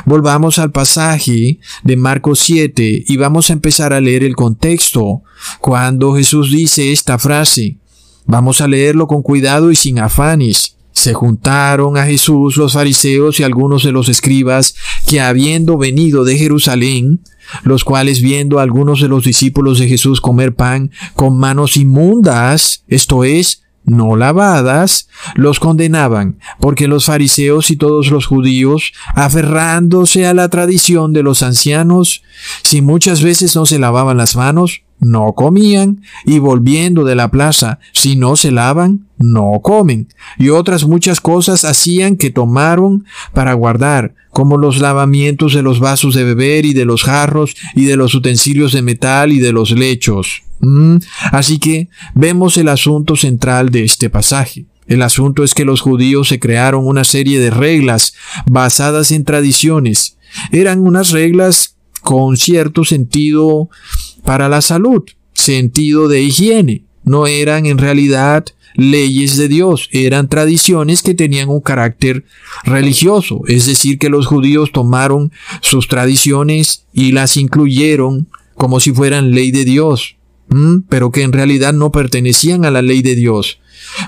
Volvamos 0.06 0.58
al 0.58 0.72
pasaje 0.72 1.60
de 1.84 1.96
Marcos 1.96 2.40
7 2.40 3.04
y 3.08 3.18
vamos 3.18 3.50
a 3.50 3.54
empezar 3.54 3.94
a 3.94 4.02
leer 4.02 4.24
el 4.24 4.36
contexto 4.36 5.22
cuando 5.60 6.16
Jesús 6.16 6.52
dice 6.52 6.92
esta 6.92 7.20
frase. 7.20 7.78
Vamos 8.26 8.62
a 8.62 8.68
leerlo 8.68 9.08
con 9.08 9.22
cuidado 9.22 9.72
y 9.72 9.76
sin 9.76 10.00
afanes. 10.00 10.75
Se 10.96 11.14
juntaron 11.14 11.98
a 11.98 12.06
Jesús 12.06 12.58
los 12.58 12.74
fariseos 12.74 13.40
y 13.40 13.44
algunos 13.44 13.84
de 13.84 13.92
los 13.92 14.10
escribas 14.10 14.76
que 15.06 15.22
habiendo 15.22 15.78
venido 15.78 16.24
de 16.24 16.38
Jerusalén, 16.38 17.22
los 17.64 17.84
cuales 17.84 18.22
viendo 18.22 18.58
a 18.58 18.64
algunos 18.64 19.02
de 19.02 19.10
los 19.10 19.26
discípulos 19.26 19.78
de 19.78 19.88
Jesús 19.88 20.22
comer 20.22 20.56
pan 20.56 20.92
con 21.14 21.38
manos 21.38 21.78
inmundas, 21.78 22.84
esto 22.88 23.24
es, 23.26 23.64
no 23.84 24.16
lavadas, 24.16 25.10
los 25.36 25.60
condenaban, 25.60 26.40
porque 26.60 26.88
los 26.88 27.06
fariseos 27.06 27.70
y 27.70 27.76
todos 27.76 28.10
los 28.10 28.26
judíos, 28.26 28.94
aferrándose 29.14 30.26
a 30.26 30.34
la 30.34 30.50
tradición 30.50 31.14
de 31.14 31.24
los 31.24 31.44
ancianos, 31.44 32.24
si 32.64 32.82
muchas 32.82 33.22
veces 33.22 33.56
no 33.56 33.66
se 33.66 33.80
lavaban 33.80 34.18
las 34.18 34.36
manos, 34.36 34.85
no 35.06 35.34
comían, 35.34 36.02
y 36.26 36.40
volviendo 36.40 37.04
de 37.04 37.16
la 37.16 37.30
plaza, 37.30 37.80
si 37.94 38.16
no 38.16 38.36
se 38.36 38.52
lavan, 38.52 39.08
no 39.20 39.60
comen, 39.62 40.08
y 40.40 40.50
otras 40.50 40.86
muchas 40.86 41.22
cosas 41.22 41.64
hacían 41.64 42.16
que 42.16 42.32
tomaron 42.32 43.06
para 43.32 43.54
guardar, 43.54 44.16
como 44.32 44.58
los 44.58 44.80
lavamientos 44.80 45.54
de 45.54 45.62
los 45.62 45.80
vasos 45.80 46.16
de 46.16 46.24
beber 46.24 46.66
y 46.66 46.74
de 46.74 46.86
los 46.86 47.04
jarros 47.04 47.56
y 47.76 47.86
de 47.86 47.96
los 47.96 48.16
utensilios 48.16 48.74
de 48.74 48.82
metal 48.82 49.32
y 49.32 49.40
de 49.40 49.54
los 49.54 49.72
lechos. 49.72 50.42
Mm, 50.60 50.98
así 51.32 51.60
que 51.60 51.90
vemos 52.16 52.58
el 52.58 52.68
asunto 52.68 53.16
central 53.16 53.70
de 53.70 53.84
este 53.84 54.10
pasaje. 54.10 54.66
El 54.88 55.04
asunto 55.04 55.44
es 55.44 55.54
que 55.54 55.66
los 55.66 55.82
judíos 55.82 56.28
se 56.30 56.40
crearon 56.40 56.86
una 56.86 57.04
serie 57.04 57.40
de 57.40 57.52
reglas 57.52 58.14
basadas 58.46 59.12
en 59.12 59.24
tradiciones. 59.24 60.18
Eran 60.52 60.80
unas 60.80 61.12
reglas 61.12 61.76
con 62.02 62.38
cierto 62.38 62.84
sentido 62.84 63.70
para 64.26 64.50
la 64.50 64.62
salud, 64.62 65.04
sentido 65.34 66.08
de 66.10 66.24
higiene. 66.24 66.84
No 67.04 67.28
eran 67.28 67.66
en 67.68 67.78
realidad 67.78 68.46
leyes 68.76 69.38
de 69.38 69.48
Dios, 69.48 69.88
eran 69.92 70.28
tradiciones 70.28 71.02
que 71.02 71.14
tenían 71.14 71.48
un 71.48 71.62
carácter 71.62 72.26
religioso, 72.64 73.42
es 73.48 73.68
decir, 73.68 73.98
que 73.98 74.10
los 74.10 74.28
judíos 74.28 74.72
tomaron 74.74 75.32
sus 75.62 75.88
tradiciones 75.88 76.86
y 76.92 77.14
las 77.14 77.38
incluyeron 77.38 78.28
como 78.56 78.80
si 78.80 78.92
fueran 78.92 79.32
ley 79.32 79.52
de 79.52 79.64
Dios, 79.64 80.18
pero 80.90 81.12
que 81.12 81.22
en 81.22 81.32
realidad 81.32 81.74
no 81.74 81.92
pertenecían 81.92 82.66
a 82.66 82.72
la 82.72 82.82
ley 82.82 83.02
de 83.02 83.16
Dios, 83.16 83.60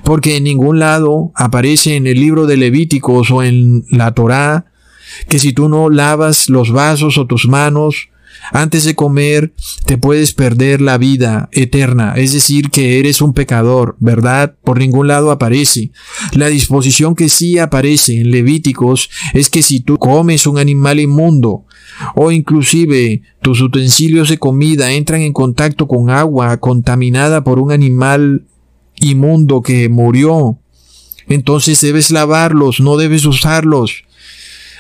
porque 0.04 0.36
en 0.36 0.44
ningún 0.44 0.80
lado 0.80 1.32
aparece 1.36 1.96
en 1.96 2.08
el 2.08 2.20
libro 2.20 2.46
de 2.46 2.58
Levíticos 2.58 3.32
o 3.32 3.44
en 3.44 3.86
la 3.90 4.14
Torá 4.14 4.66
que 5.30 5.40
si 5.40 5.54
tú 5.54 5.70
no 5.70 5.90
lavas 5.90 6.50
los 6.50 6.72
vasos 6.72 7.18
o 7.18 7.26
tus 7.26 7.48
manos 7.48 8.10
antes 8.52 8.84
de 8.84 8.96
comer 8.96 9.54
te 9.86 9.98
puedes 9.98 10.34
perder 10.34 10.82
la 10.82 10.98
vida 10.98 11.50
eterna, 11.52 12.14
es 12.16 12.34
decir, 12.34 12.70
que 12.70 13.00
eres 13.00 13.22
un 13.22 13.34
pecador, 13.34 13.96
¿verdad? 14.00 14.56
Por 14.64 14.80
ningún 14.80 15.08
lado 15.08 15.32
aparece. 15.32 15.92
La 16.34 16.48
disposición 16.48 17.16
que 17.16 17.30
sí 17.30 17.60
aparece 17.60 18.20
en 18.20 18.32
Levíticos 18.32 19.10
es 19.34 19.50
que 19.50 19.62
si 19.62 19.80
tú 19.80 19.98
comes 19.98 20.48
un 20.48 20.58
animal 20.58 21.00
inmundo, 21.00 21.66
o 22.16 22.32
inclusive 22.32 23.22
tus 23.42 23.62
utensilios 23.62 24.30
de 24.30 24.38
comida 24.38 24.92
entran 24.92 25.22
en 25.22 25.34
contacto 25.34 25.88
con 25.88 26.10
agua 26.10 26.58
contaminada 26.58 27.44
por 27.44 27.60
un 27.60 27.72
animal 27.72 28.46
inmundo 29.00 29.62
que 29.62 29.90
murió, 29.90 30.60
entonces 31.28 31.82
debes 31.82 32.12
lavarlos, 32.12 32.80
no 32.80 32.98
debes 32.98 33.26
usarlos. 33.26 34.04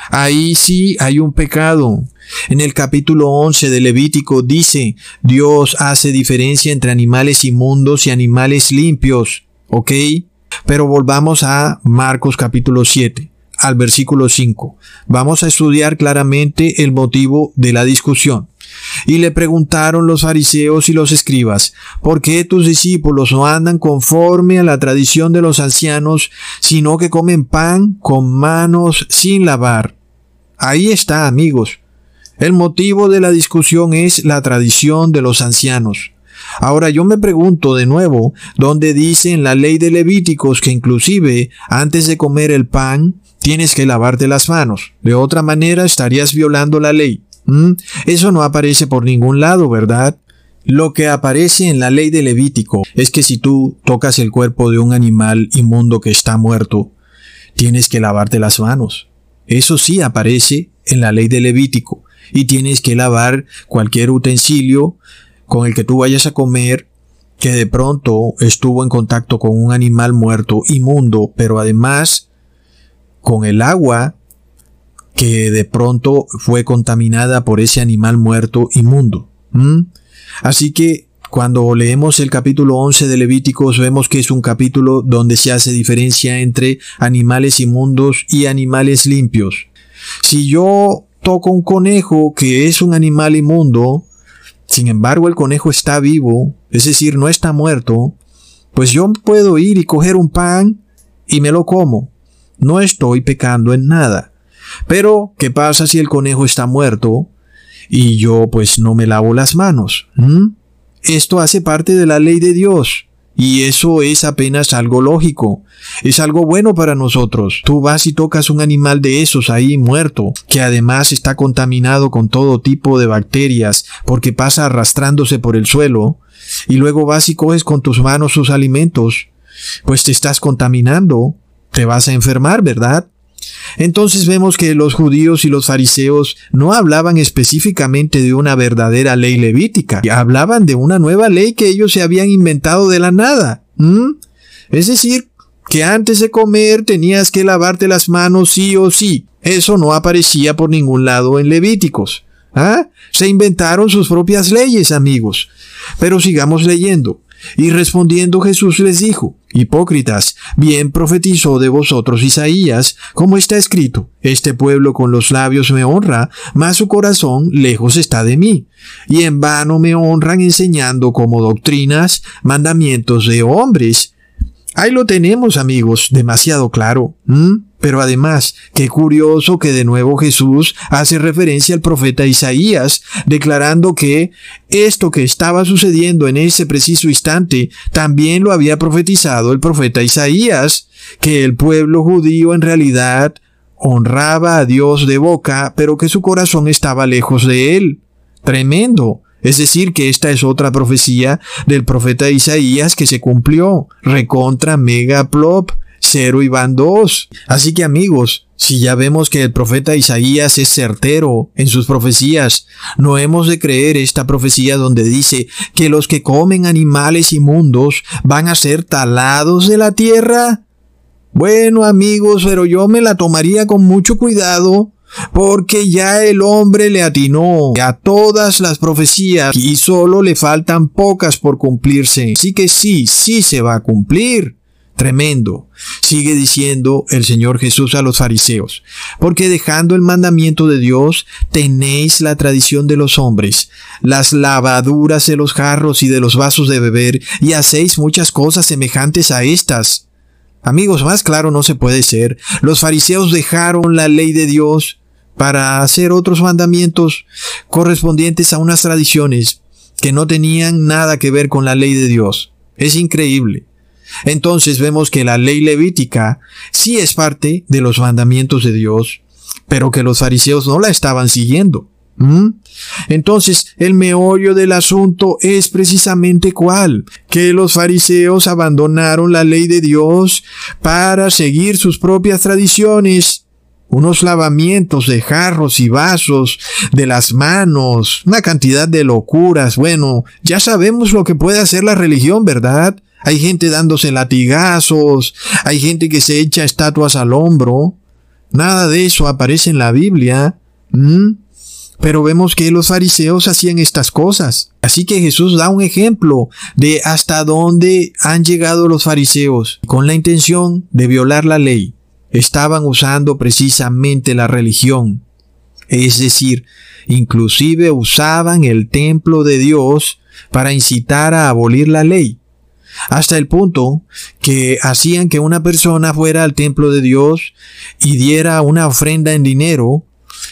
Ahí 0.09 0.55
sí 0.55 0.95
hay 0.99 1.19
un 1.19 1.33
pecado. 1.33 2.03
En 2.49 2.61
el 2.61 2.73
capítulo 2.73 3.29
11 3.29 3.69
de 3.69 3.81
Levítico 3.81 4.41
dice, 4.41 4.95
Dios 5.21 5.75
hace 5.79 6.11
diferencia 6.11 6.71
entre 6.71 6.91
animales 6.91 7.45
inmundos 7.45 8.07
y 8.07 8.11
animales 8.11 8.71
limpios. 8.71 9.45
¿Ok? 9.69 9.91
Pero 10.65 10.87
volvamos 10.87 11.43
a 11.43 11.79
Marcos 11.83 12.37
capítulo 12.37 12.85
7 12.85 13.31
al 13.57 13.75
versículo 13.75 14.29
5. 14.29 14.77
Vamos 15.07 15.43
a 15.43 15.47
estudiar 15.47 15.97
claramente 15.97 16.83
el 16.83 16.91
motivo 16.91 17.53
de 17.55 17.73
la 17.73 17.83
discusión. 17.83 18.47
Y 19.05 19.17
le 19.17 19.31
preguntaron 19.31 20.07
los 20.07 20.21
fariseos 20.21 20.89
y 20.89 20.93
los 20.93 21.11
escribas, 21.11 21.73
¿por 22.01 22.21
qué 22.21 22.43
tus 22.43 22.65
discípulos 22.65 23.31
no 23.31 23.47
andan 23.47 23.79
conforme 23.79 24.59
a 24.59 24.63
la 24.63 24.77
tradición 24.77 25.33
de 25.33 25.41
los 25.41 25.59
ancianos, 25.59 26.31
sino 26.59 26.97
que 26.97 27.09
comen 27.09 27.45
pan 27.45 27.93
con 27.93 28.31
manos 28.31 29.07
sin 29.09 29.45
lavar? 29.45 29.95
Ahí 30.57 30.91
está, 30.91 31.27
amigos. 31.27 31.79
El 32.39 32.53
motivo 32.53 33.09
de 33.09 33.19
la 33.19 33.31
discusión 33.31 33.93
es 33.93 34.23
la 34.23 34.41
tradición 34.41 35.11
de 35.11 35.21
los 35.21 35.41
ancianos. 35.41 36.11
Ahora 36.59 36.89
yo 36.91 37.03
me 37.03 37.17
pregunto 37.17 37.75
de 37.75 37.87
nuevo, 37.87 38.33
¿dónde 38.57 38.93
dice 38.93 39.31
en 39.31 39.43
la 39.43 39.55
ley 39.55 39.79
de 39.79 39.89
Levíticos 39.89 40.61
que 40.61 40.71
inclusive 40.71 41.49
antes 41.67 42.05
de 42.05 42.17
comer 42.17 42.51
el 42.51 42.67
pan 42.67 43.15
tienes 43.39 43.73
que 43.73 43.87
lavarte 43.87 44.27
las 44.27 44.49
manos? 44.49 44.93
De 45.01 45.15
otra 45.15 45.41
manera 45.41 45.83
estarías 45.83 46.33
violando 46.33 46.79
la 46.79 46.93
ley. 46.93 47.23
¿Mm? 47.45 47.71
Eso 48.05 48.31
no 48.31 48.43
aparece 48.43 48.85
por 48.85 49.03
ningún 49.03 49.39
lado, 49.39 49.67
¿verdad? 49.69 50.19
Lo 50.63 50.93
que 50.93 51.07
aparece 51.07 51.69
en 51.69 51.79
la 51.79 51.89
ley 51.89 52.09
de 52.09 52.21
Levítico 52.21 52.83
es 52.93 53.09
que 53.09 53.23
si 53.23 53.37
tú 53.37 53.77
tocas 53.83 54.19
el 54.19 54.31
cuerpo 54.31 54.69
de 54.69 54.77
un 54.77 54.93
animal 54.93 55.49
inmundo 55.53 56.01
que 56.01 56.11
está 56.11 56.37
muerto, 56.37 56.91
tienes 57.55 57.89
que 57.89 57.99
lavarte 57.99 58.37
las 58.37 58.59
manos. 58.59 59.07
Eso 59.47 59.77
sí 59.77 60.01
aparece 60.01 60.69
en 60.85 60.99
la 60.99 61.11
ley 61.11 61.29
de 61.29 61.39
Levítico. 61.39 62.03
Y 62.31 62.45
tienes 62.45 62.81
que 62.81 62.95
lavar 62.95 63.45
cualquier 63.67 64.11
utensilio 64.11 64.97
con 65.45 65.65
el 65.65 65.73
que 65.73 65.83
tú 65.83 65.99
vayas 65.99 66.25
a 66.25 66.31
comer 66.31 66.87
que 67.39 67.51
de 67.51 67.67
pronto 67.67 68.33
estuvo 68.39 68.83
en 68.83 68.89
contacto 68.89 69.39
con 69.39 69.51
un 69.53 69.71
animal 69.71 70.13
muerto 70.13 70.63
inmundo, 70.67 71.33
pero 71.35 71.59
además 71.59 72.29
con 73.21 73.45
el 73.45 73.61
agua 73.61 74.15
que 75.13 75.51
de 75.51 75.65
pronto 75.65 76.25
fue 76.39 76.63
contaminada 76.63 77.43
por 77.43 77.59
ese 77.59 77.81
animal 77.81 78.17
muerto 78.17 78.69
inmundo. 78.73 79.29
Así 80.41 80.71
que 80.71 81.07
cuando 81.29 81.75
leemos 81.75 82.19
el 82.19 82.29
capítulo 82.29 82.77
11 82.77 83.07
de 83.07 83.17
Levíticos 83.17 83.79
vemos 83.79 84.07
que 84.07 84.19
es 84.19 84.31
un 84.31 84.41
capítulo 84.41 85.01
donde 85.01 85.35
se 85.35 85.51
hace 85.51 85.71
diferencia 85.71 86.39
entre 86.39 86.79
animales 86.99 87.59
inmundos 87.59 88.25
y 88.29 88.45
animales 88.45 89.05
limpios. 89.05 89.67
Si 90.23 90.47
yo 90.47 91.06
toco 91.27 91.51
un 91.51 91.61
conejo 91.61 92.33
que 92.33 92.67
es 92.67 92.81
un 92.81 92.93
animal 92.93 93.35
inmundo, 93.35 94.05
sin 94.65 94.87
embargo 94.87 95.27
el 95.27 95.35
conejo 95.35 95.69
está 95.69 95.99
vivo, 95.99 96.55
es 96.69 96.85
decir, 96.85 97.17
no 97.17 97.27
está 97.27 97.51
muerto, 97.51 98.13
pues 98.73 98.93
yo 98.93 99.11
puedo 99.25 99.57
ir 99.57 99.77
y 99.77 99.83
coger 99.83 100.15
un 100.15 100.29
pan 100.29 100.85
y 101.27 101.41
me 101.41 101.51
lo 101.51 101.65
como. 101.65 102.13
No 102.57 102.79
estoy 102.79 103.19
pecando 103.19 103.73
en 103.73 103.87
nada. 103.87 104.31
Pero, 104.87 105.33
¿qué 105.37 105.51
pasa 105.51 105.85
si 105.85 105.99
el 105.99 106.07
conejo 106.07 106.45
está 106.45 106.65
muerto 106.65 107.27
y 107.89 108.17
yo 108.17 108.47
pues 108.49 108.79
no 108.79 108.95
me 108.95 109.05
lavo 109.05 109.33
las 109.33 109.53
manos? 109.53 110.07
¿Mm? 110.15 110.51
Esto 111.03 111.41
hace 111.41 111.59
parte 111.59 111.93
de 111.93 112.05
la 112.05 112.19
ley 112.19 112.39
de 112.39 112.53
Dios. 112.53 113.06
Y 113.37 113.63
eso 113.63 114.01
es 114.01 114.23
apenas 114.23 114.73
algo 114.73 115.01
lógico. 115.01 115.63
Es 116.03 116.19
algo 116.19 116.43
bueno 116.43 116.73
para 116.73 116.95
nosotros. 116.95 117.61
Tú 117.63 117.81
vas 117.81 118.07
y 118.07 118.13
tocas 118.13 118.49
un 118.49 118.61
animal 118.61 118.99
de 118.99 119.21
esos 119.21 119.51
ahí 119.51 119.77
muerto, 119.77 120.33
que 120.49 120.61
además 120.61 121.11
está 121.11 121.35
contaminado 121.35 122.09
con 122.09 122.29
todo 122.29 122.59
tipo 122.59 122.99
de 122.99 123.05
bacterias 123.05 123.85
porque 124.05 124.33
pasa 124.33 124.65
arrastrándose 124.65 125.37
por 125.37 125.55
el 125.55 125.67
suelo, 125.67 126.17
y 126.67 126.77
luego 126.77 127.05
vas 127.05 127.29
y 127.29 127.35
coges 127.35 127.63
con 127.63 127.81
tus 127.81 128.01
manos 128.01 128.33
sus 128.33 128.49
alimentos, 128.49 129.27
pues 129.85 130.03
te 130.03 130.11
estás 130.11 130.39
contaminando, 130.39 131.35
te 131.71 131.85
vas 131.85 132.07
a 132.07 132.13
enfermar, 132.13 132.61
¿verdad? 132.63 133.07
Entonces 133.77 134.25
vemos 134.25 134.57
que 134.57 134.75
los 134.75 134.93
judíos 134.93 135.45
y 135.45 135.49
los 135.49 135.65
fariseos 135.65 136.37
no 136.51 136.73
hablaban 136.73 137.17
específicamente 137.17 138.21
de 138.21 138.33
una 138.33 138.55
verdadera 138.55 139.15
ley 139.15 139.37
levítica, 139.37 140.01
hablaban 140.11 140.65
de 140.65 140.75
una 140.75 140.99
nueva 140.99 141.29
ley 141.29 141.53
que 141.53 141.67
ellos 141.67 141.91
se 141.91 142.01
habían 142.01 142.29
inventado 142.29 142.89
de 142.89 142.99
la 142.99 143.11
nada. 143.11 143.63
Es 144.69 144.87
decir, 144.87 145.29
que 145.69 145.83
antes 145.83 146.19
de 146.19 146.31
comer 146.31 146.83
tenías 146.83 147.31
que 147.31 147.43
lavarte 147.43 147.87
las 147.87 148.09
manos 148.09 148.51
sí 148.51 148.75
o 148.75 148.91
sí. 148.91 149.25
Eso 149.41 149.77
no 149.77 149.93
aparecía 149.93 150.55
por 150.55 150.69
ningún 150.69 151.05
lado 151.05 151.39
en 151.39 151.49
Levíticos. 151.49 152.25
¿Ah? 152.53 152.89
Se 153.11 153.27
inventaron 153.27 153.89
sus 153.89 154.07
propias 154.07 154.51
leyes, 154.51 154.91
amigos. 154.91 155.49
Pero 155.99 156.19
sigamos 156.19 156.63
leyendo. 156.63 157.21
Y 157.55 157.69
respondiendo 157.69 158.41
Jesús 158.41 158.79
les 158.79 158.99
dijo, 158.99 159.37
Hipócritas, 159.53 160.35
bien 160.55 160.91
profetizó 160.91 161.59
de 161.59 161.69
vosotros 161.69 162.21
Isaías, 162.23 162.97
como 163.13 163.37
está 163.37 163.57
escrito, 163.57 164.09
Este 164.21 164.53
pueblo 164.53 164.93
con 164.93 165.11
los 165.11 165.31
labios 165.31 165.71
me 165.71 165.83
honra, 165.83 166.29
mas 166.53 166.77
su 166.77 166.87
corazón 166.87 167.49
lejos 167.51 167.97
está 167.97 168.23
de 168.23 168.37
mí, 168.37 168.67
y 169.07 169.23
en 169.23 169.39
vano 169.39 169.79
me 169.79 169.95
honran 169.95 170.41
enseñando 170.41 171.13
como 171.13 171.41
doctrinas 171.41 172.23
mandamientos 172.43 173.27
de 173.27 173.43
hombres. 173.43 174.13
Ahí 174.75 174.91
lo 174.91 175.05
tenemos, 175.05 175.57
amigos, 175.57 176.09
demasiado 176.11 176.69
claro. 176.69 177.15
Pero 177.87 178.01
además, 178.01 178.53
qué 178.73 178.89
curioso 178.89 179.59
que 179.59 179.71
de 179.71 179.85
nuevo 179.85 180.17
Jesús 180.17 180.75
hace 180.89 181.19
referencia 181.19 181.73
al 181.73 181.79
profeta 181.79 182.25
Isaías, 182.25 183.01
declarando 183.25 183.95
que 183.95 184.31
esto 184.67 185.09
que 185.09 185.23
estaba 185.23 185.63
sucediendo 185.63 186.27
en 186.27 186.35
ese 186.35 186.65
preciso 186.65 187.07
instante 187.07 187.69
también 187.93 188.43
lo 188.43 188.51
había 188.51 188.77
profetizado 188.77 189.53
el 189.53 189.61
profeta 189.61 190.03
Isaías, 190.03 190.89
que 191.21 191.45
el 191.45 191.55
pueblo 191.55 192.03
judío 192.03 192.53
en 192.53 192.59
realidad 192.59 193.35
honraba 193.77 194.57
a 194.57 194.65
Dios 194.65 195.07
de 195.07 195.17
boca, 195.17 195.73
pero 195.77 195.95
que 195.95 196.09
su 196.09 196.21
corazón 196.21 196.67
estaba 196.67 197.07
lejos 197.07 197.47
de 197.47 197.77
él. 197.77 198.01
Tremendo. 198.43 199.21
Es 199.41 199.59
decir, 199.59 199.93
que 199.93 200.09
esta 200.09 200.29
es 200.29 200.43
otra 200.43 200.73
profecía 200.73 201.39
del 201.67 201.85
profeta 201.85 202.29
Isaías 202.29 202.97
que 202.97 203.07
se 203.07 203.21
cumplió. 203.21 203.87
Recontra 204.01 204.75
mega 204.75 205.29
plop. 205.29 205.71
Cero 206.09 206.41
y 206.41 206.47
van 206.47 206.75
dos. 206.75 207.29
Así 207.47 207.73
que 207.73 207.83
amigos, 207.83 208.47
si 208.55 208.79
ya 208.79 208.95
vemos 208.95 209.29
que 209.29 209.43
el 209.43 209.53
profeta 209.53 209.95
Isaías 209.95 210.57
es 210.57 210.69
certero 210.69 211.51
en 211.55 211.67
sus 211.67 211.85
profecías, 211.85 212.65
no 212.97 213.17
hemos 213.17 213.47
de 213.47 213.59
creer 213.59 213.97
esta 213.97 214.25
profecía 214.25 214.77
donde 214.77 215.03
dice 215.03 215.47
que 215.75 215.89
los 215.89 216.07
que 216.07 216.23
comen 216.23 216.65
animales 216.65 217.33
inmundos 217.33 218.03
van 218.23 218.47
a 218.47 218.55
ser 218.55 218.83
talados 218.83 219.67
de 219.67 219.77
la 219.77 219.91
tierra. 219.91 220.65
Bueno 221.33 221.83
amigos, 221.83 222.43
pero 222.45 222.65
yo 222.65 222.87
me 222.87 223.01
la 223.01 223.15
tomaría 223.15 223.67
con 223.67 223.83
mucho 223.83 224.17
cuidado 224.17 224.93
porque 225.33 225.89
ya 225.89 226.25
el 226.25 226.41
hombre 226.41 226.89
le 226.89 227.03
atinó 227.03 227.73
a 227.81 227.93
todas 227.93 228.59
las 228.59 228.77
profecías 228.77 229.55
y 229.55 229.75
solo 229.75 230.21
le 230.21 230.35
faltan 230.35 230.89
pocas 230.89 231.37
por 231.37 231.57
cumplirse. 231.57 232.33
Así 232.35 232.53
que 232.53 232.67
sí, 232.67 233.07
sí 233.07 233.41
se 233.41 233.61
va 233.61 233.75
a 233.75 233.79
cumplir. 233.81 234.56
Tremendo. 234.97 235.69
Sigue 236.01 236.33
diciendo 236.33 237.05
el 237.09 237.23
Señor 237.23 237.59
Jesús 237.59 237.93
a 237.93 238.01
los 238.01 238.17
fariseos, 238.17 238.81
porque 239.19 239.47
dejando 239.47 239.93
el 239.93 240.01
mandamiento 240.01 240.67
de 240.67 240.79
Dios, 240.79 241.27
tenéis 241.51 242.19
la 242.19 242.35
tradición 242.35 242.87
de 242.87 242.97
los 242.97 243.19
hombres, 243.19 243.69
las 244.01 244.33
lavaduras 244.33 245.27
de 245.27 245.35
los 245.35 245.53
jarros 245.53 246.01
y 246.01 246.07
de 246.07 246.19
los 246.19 246.35
vasos 246.35 246.67
de 246.67 246.79
beber, 246.79 247.21
y 247.41 247.53
hacéis 247.53 247.99
muchas 247.99 248.31
cosas 248.31 248.65
semejantes 248.65 249.29
a 249.29 249.43
estas. 249.43 250.07
Amigos, 250.63 251.03
más 251.03 251.21
claro 251.21 251.51
no 251.51 251.61
se 251.61 251.75
puede 251.75 252.01
ser. 252.01 252.39
Los 252.61 252.79
fariseos 252.79 253.31
dejaron 253.31 253.95
la 253.95 254.07
ley 254.07 254.33
de 254.33 254.47
Dios 254.47 254.99
para 255.37 255.83
hacer 255.83 256.11
otros 256.11 256.41
mandamientos 256.41 257.27
correspondientes 257.69 258.51
a 258.51 258.57
unas 258.57 258.81
tradiciones 258.81 259.61
que 260.01 260.11
no 260.11 260.25
tenían 260.25 260.85
nada 260.85 261.17
que 261.17 261.29
ver 261.29 261.49
con 261.49 261.65
la 261.65 261.75
ley 261.75 261.93
de 261.93 262.07
Dios. 262.07 262.51
Es 262.77 262.95
increíble. 262.95 263.67
Entonces 264.25 264.79
vemos 264.79 265.11
que 265.11 265.23
la 265.23 265.37
ley 265.37 265.61
levítica 265.61 266.39
sí 266.71 266.97
es 266.97 267.13
parte 267.13 267.65
de 267.67 267.81
los 267.81 267.99
mandamientos 267.99 268.63
de 268.63 268.73
Dios, 268.73 269.21
pero 269.67 269.91
que 269.91 270.03
los 270.03 270.19
fariseos 270.19 270.67
no 270.67 270.79
la 270.79 270.89
estaban 270.89 271.29
siguiendo. 271.29 271.89
Entonces, 273.09 273.75
el 273.77 273.93
meollo 273.93 274.55
del 274.55 274.71
asunto 274.71 275.37
es 275.41 275.69
precisamente 275.69 276.51
cuál, 276.51 277.05
que 277.29 277.53
los 277.53 277.73
fariseos 277.73 278.47
abandonaron 278.47 279.31
la 279.31 279.43
ley 279.43 279.67
de 279.67 279.81
Dios 279.81 280.43
para 280.81 281.29
seguir 281.29 281.77
sus 281.77 281.99
propias 281.99 282.41
tradiciones, 282.41 283.45
unos 283.89 284.23
lavamientos 284.23 285.07
de 285.07 285.21
jarros 285.21 285.79
y 285.79 285.89
vasos, 285.89 286.59
de 286.91 287.05
las 287.05 287.33
manos, 287.33 288.23
una 288.25 288.41
cantidad 288.41 288.87
de 288.87 289.03
locuras. 289.03 289.75
Bueno, 289.75 290.23
ya 290.43 290.59
sabemos 290.59 291.13
lo 291.13 291.23
que 291.23 291.35
puede 291.35 291.59
hacer 291.59 291.83
la 291.83 291.95
religión, 291.95 292.45
¿verdad? 292.45 292.97
Hay 293.21 293.39
gente 293.39 293.69
dándose 293.69 294.11
latigazos, 294.11 295.33
hay 295.63 295.79
gente 295.79 296.09
que 296.09 296.21
se 296.21 296.39
echa 296.39 296.63
estatuas 296.63 297.15
al 297.15 297.33
hombro. 297.33 297.95
Nada 298.51 298.87
de 298.87 299.05
eso 299.05 299.27
aparece 299.27 299.69
en 299.69 299.77
la 299.77 299.91
Biblia. 299.91 300.57
Pero 301.99 302.23
vemos 302.23 302.55
que 302.55 302.69
los 302.71 302.87
fariseos 302.87 303.47
hacían 303.47 303.79
estas 303.79 304.11
cosas. 304.11 304.71
Así 304.81 305.05
que 305.05 305.19
Jesús 305.19 305.57
da 305.57 305.69
un 305.69 305.81
ejemplo 305.81 306.49
de 306.75 307.01
hasta 307.03 307.43
dónde 307.43 308.13
han 308.21 308.43
llegado 308.43 308.87
los 308.87 309.03
fariseos 309.03 309.79
con 309.87 310.05
la 310.05 310.13
intención 310.13 310.87
de 310.91 311.07
violar 311.07 311.43
la 311.43 311.57
ley. 311.57 311.95
Estaban 312.29 312.85
usando 312.85 313.37
precisamente 313.37 314.35
la 314.35 314.47
religión. 314.47 315.23
Es 315.87 316.19
decir, 316.19 316.65
inclusive 317.07 317.89
usaban 317.89 318.63
el 318.63 318.89
templo 318.89 319.43
de 319.43 319.57
Dios 319.57 320.19
para 320.51 320.73
incitar 320.73 321.33
a 321.33 321.49
abolir 321.49 321.87
la 321.87 322.03
ley 322.03 322.39
hasta 323.09 323.37
el 323.37 323.47
punto 323.47 324.01
que 324.39 324.77
hacían 324.81 325.29
que 325.29 325.39
una 325.39 325.63
persona 325.63 326.13
fuera 326.13 326.43
al 326.43 326.53
templo 326.53 326.91
de 326.91 327.01
Dios 327.01 327.53
y 327.99 328.17
diera 328.17 328.61
una 328.61 328.87
ofrenda 328.87 329.33
en 329.33 329.43
dinero, 329.43 330.03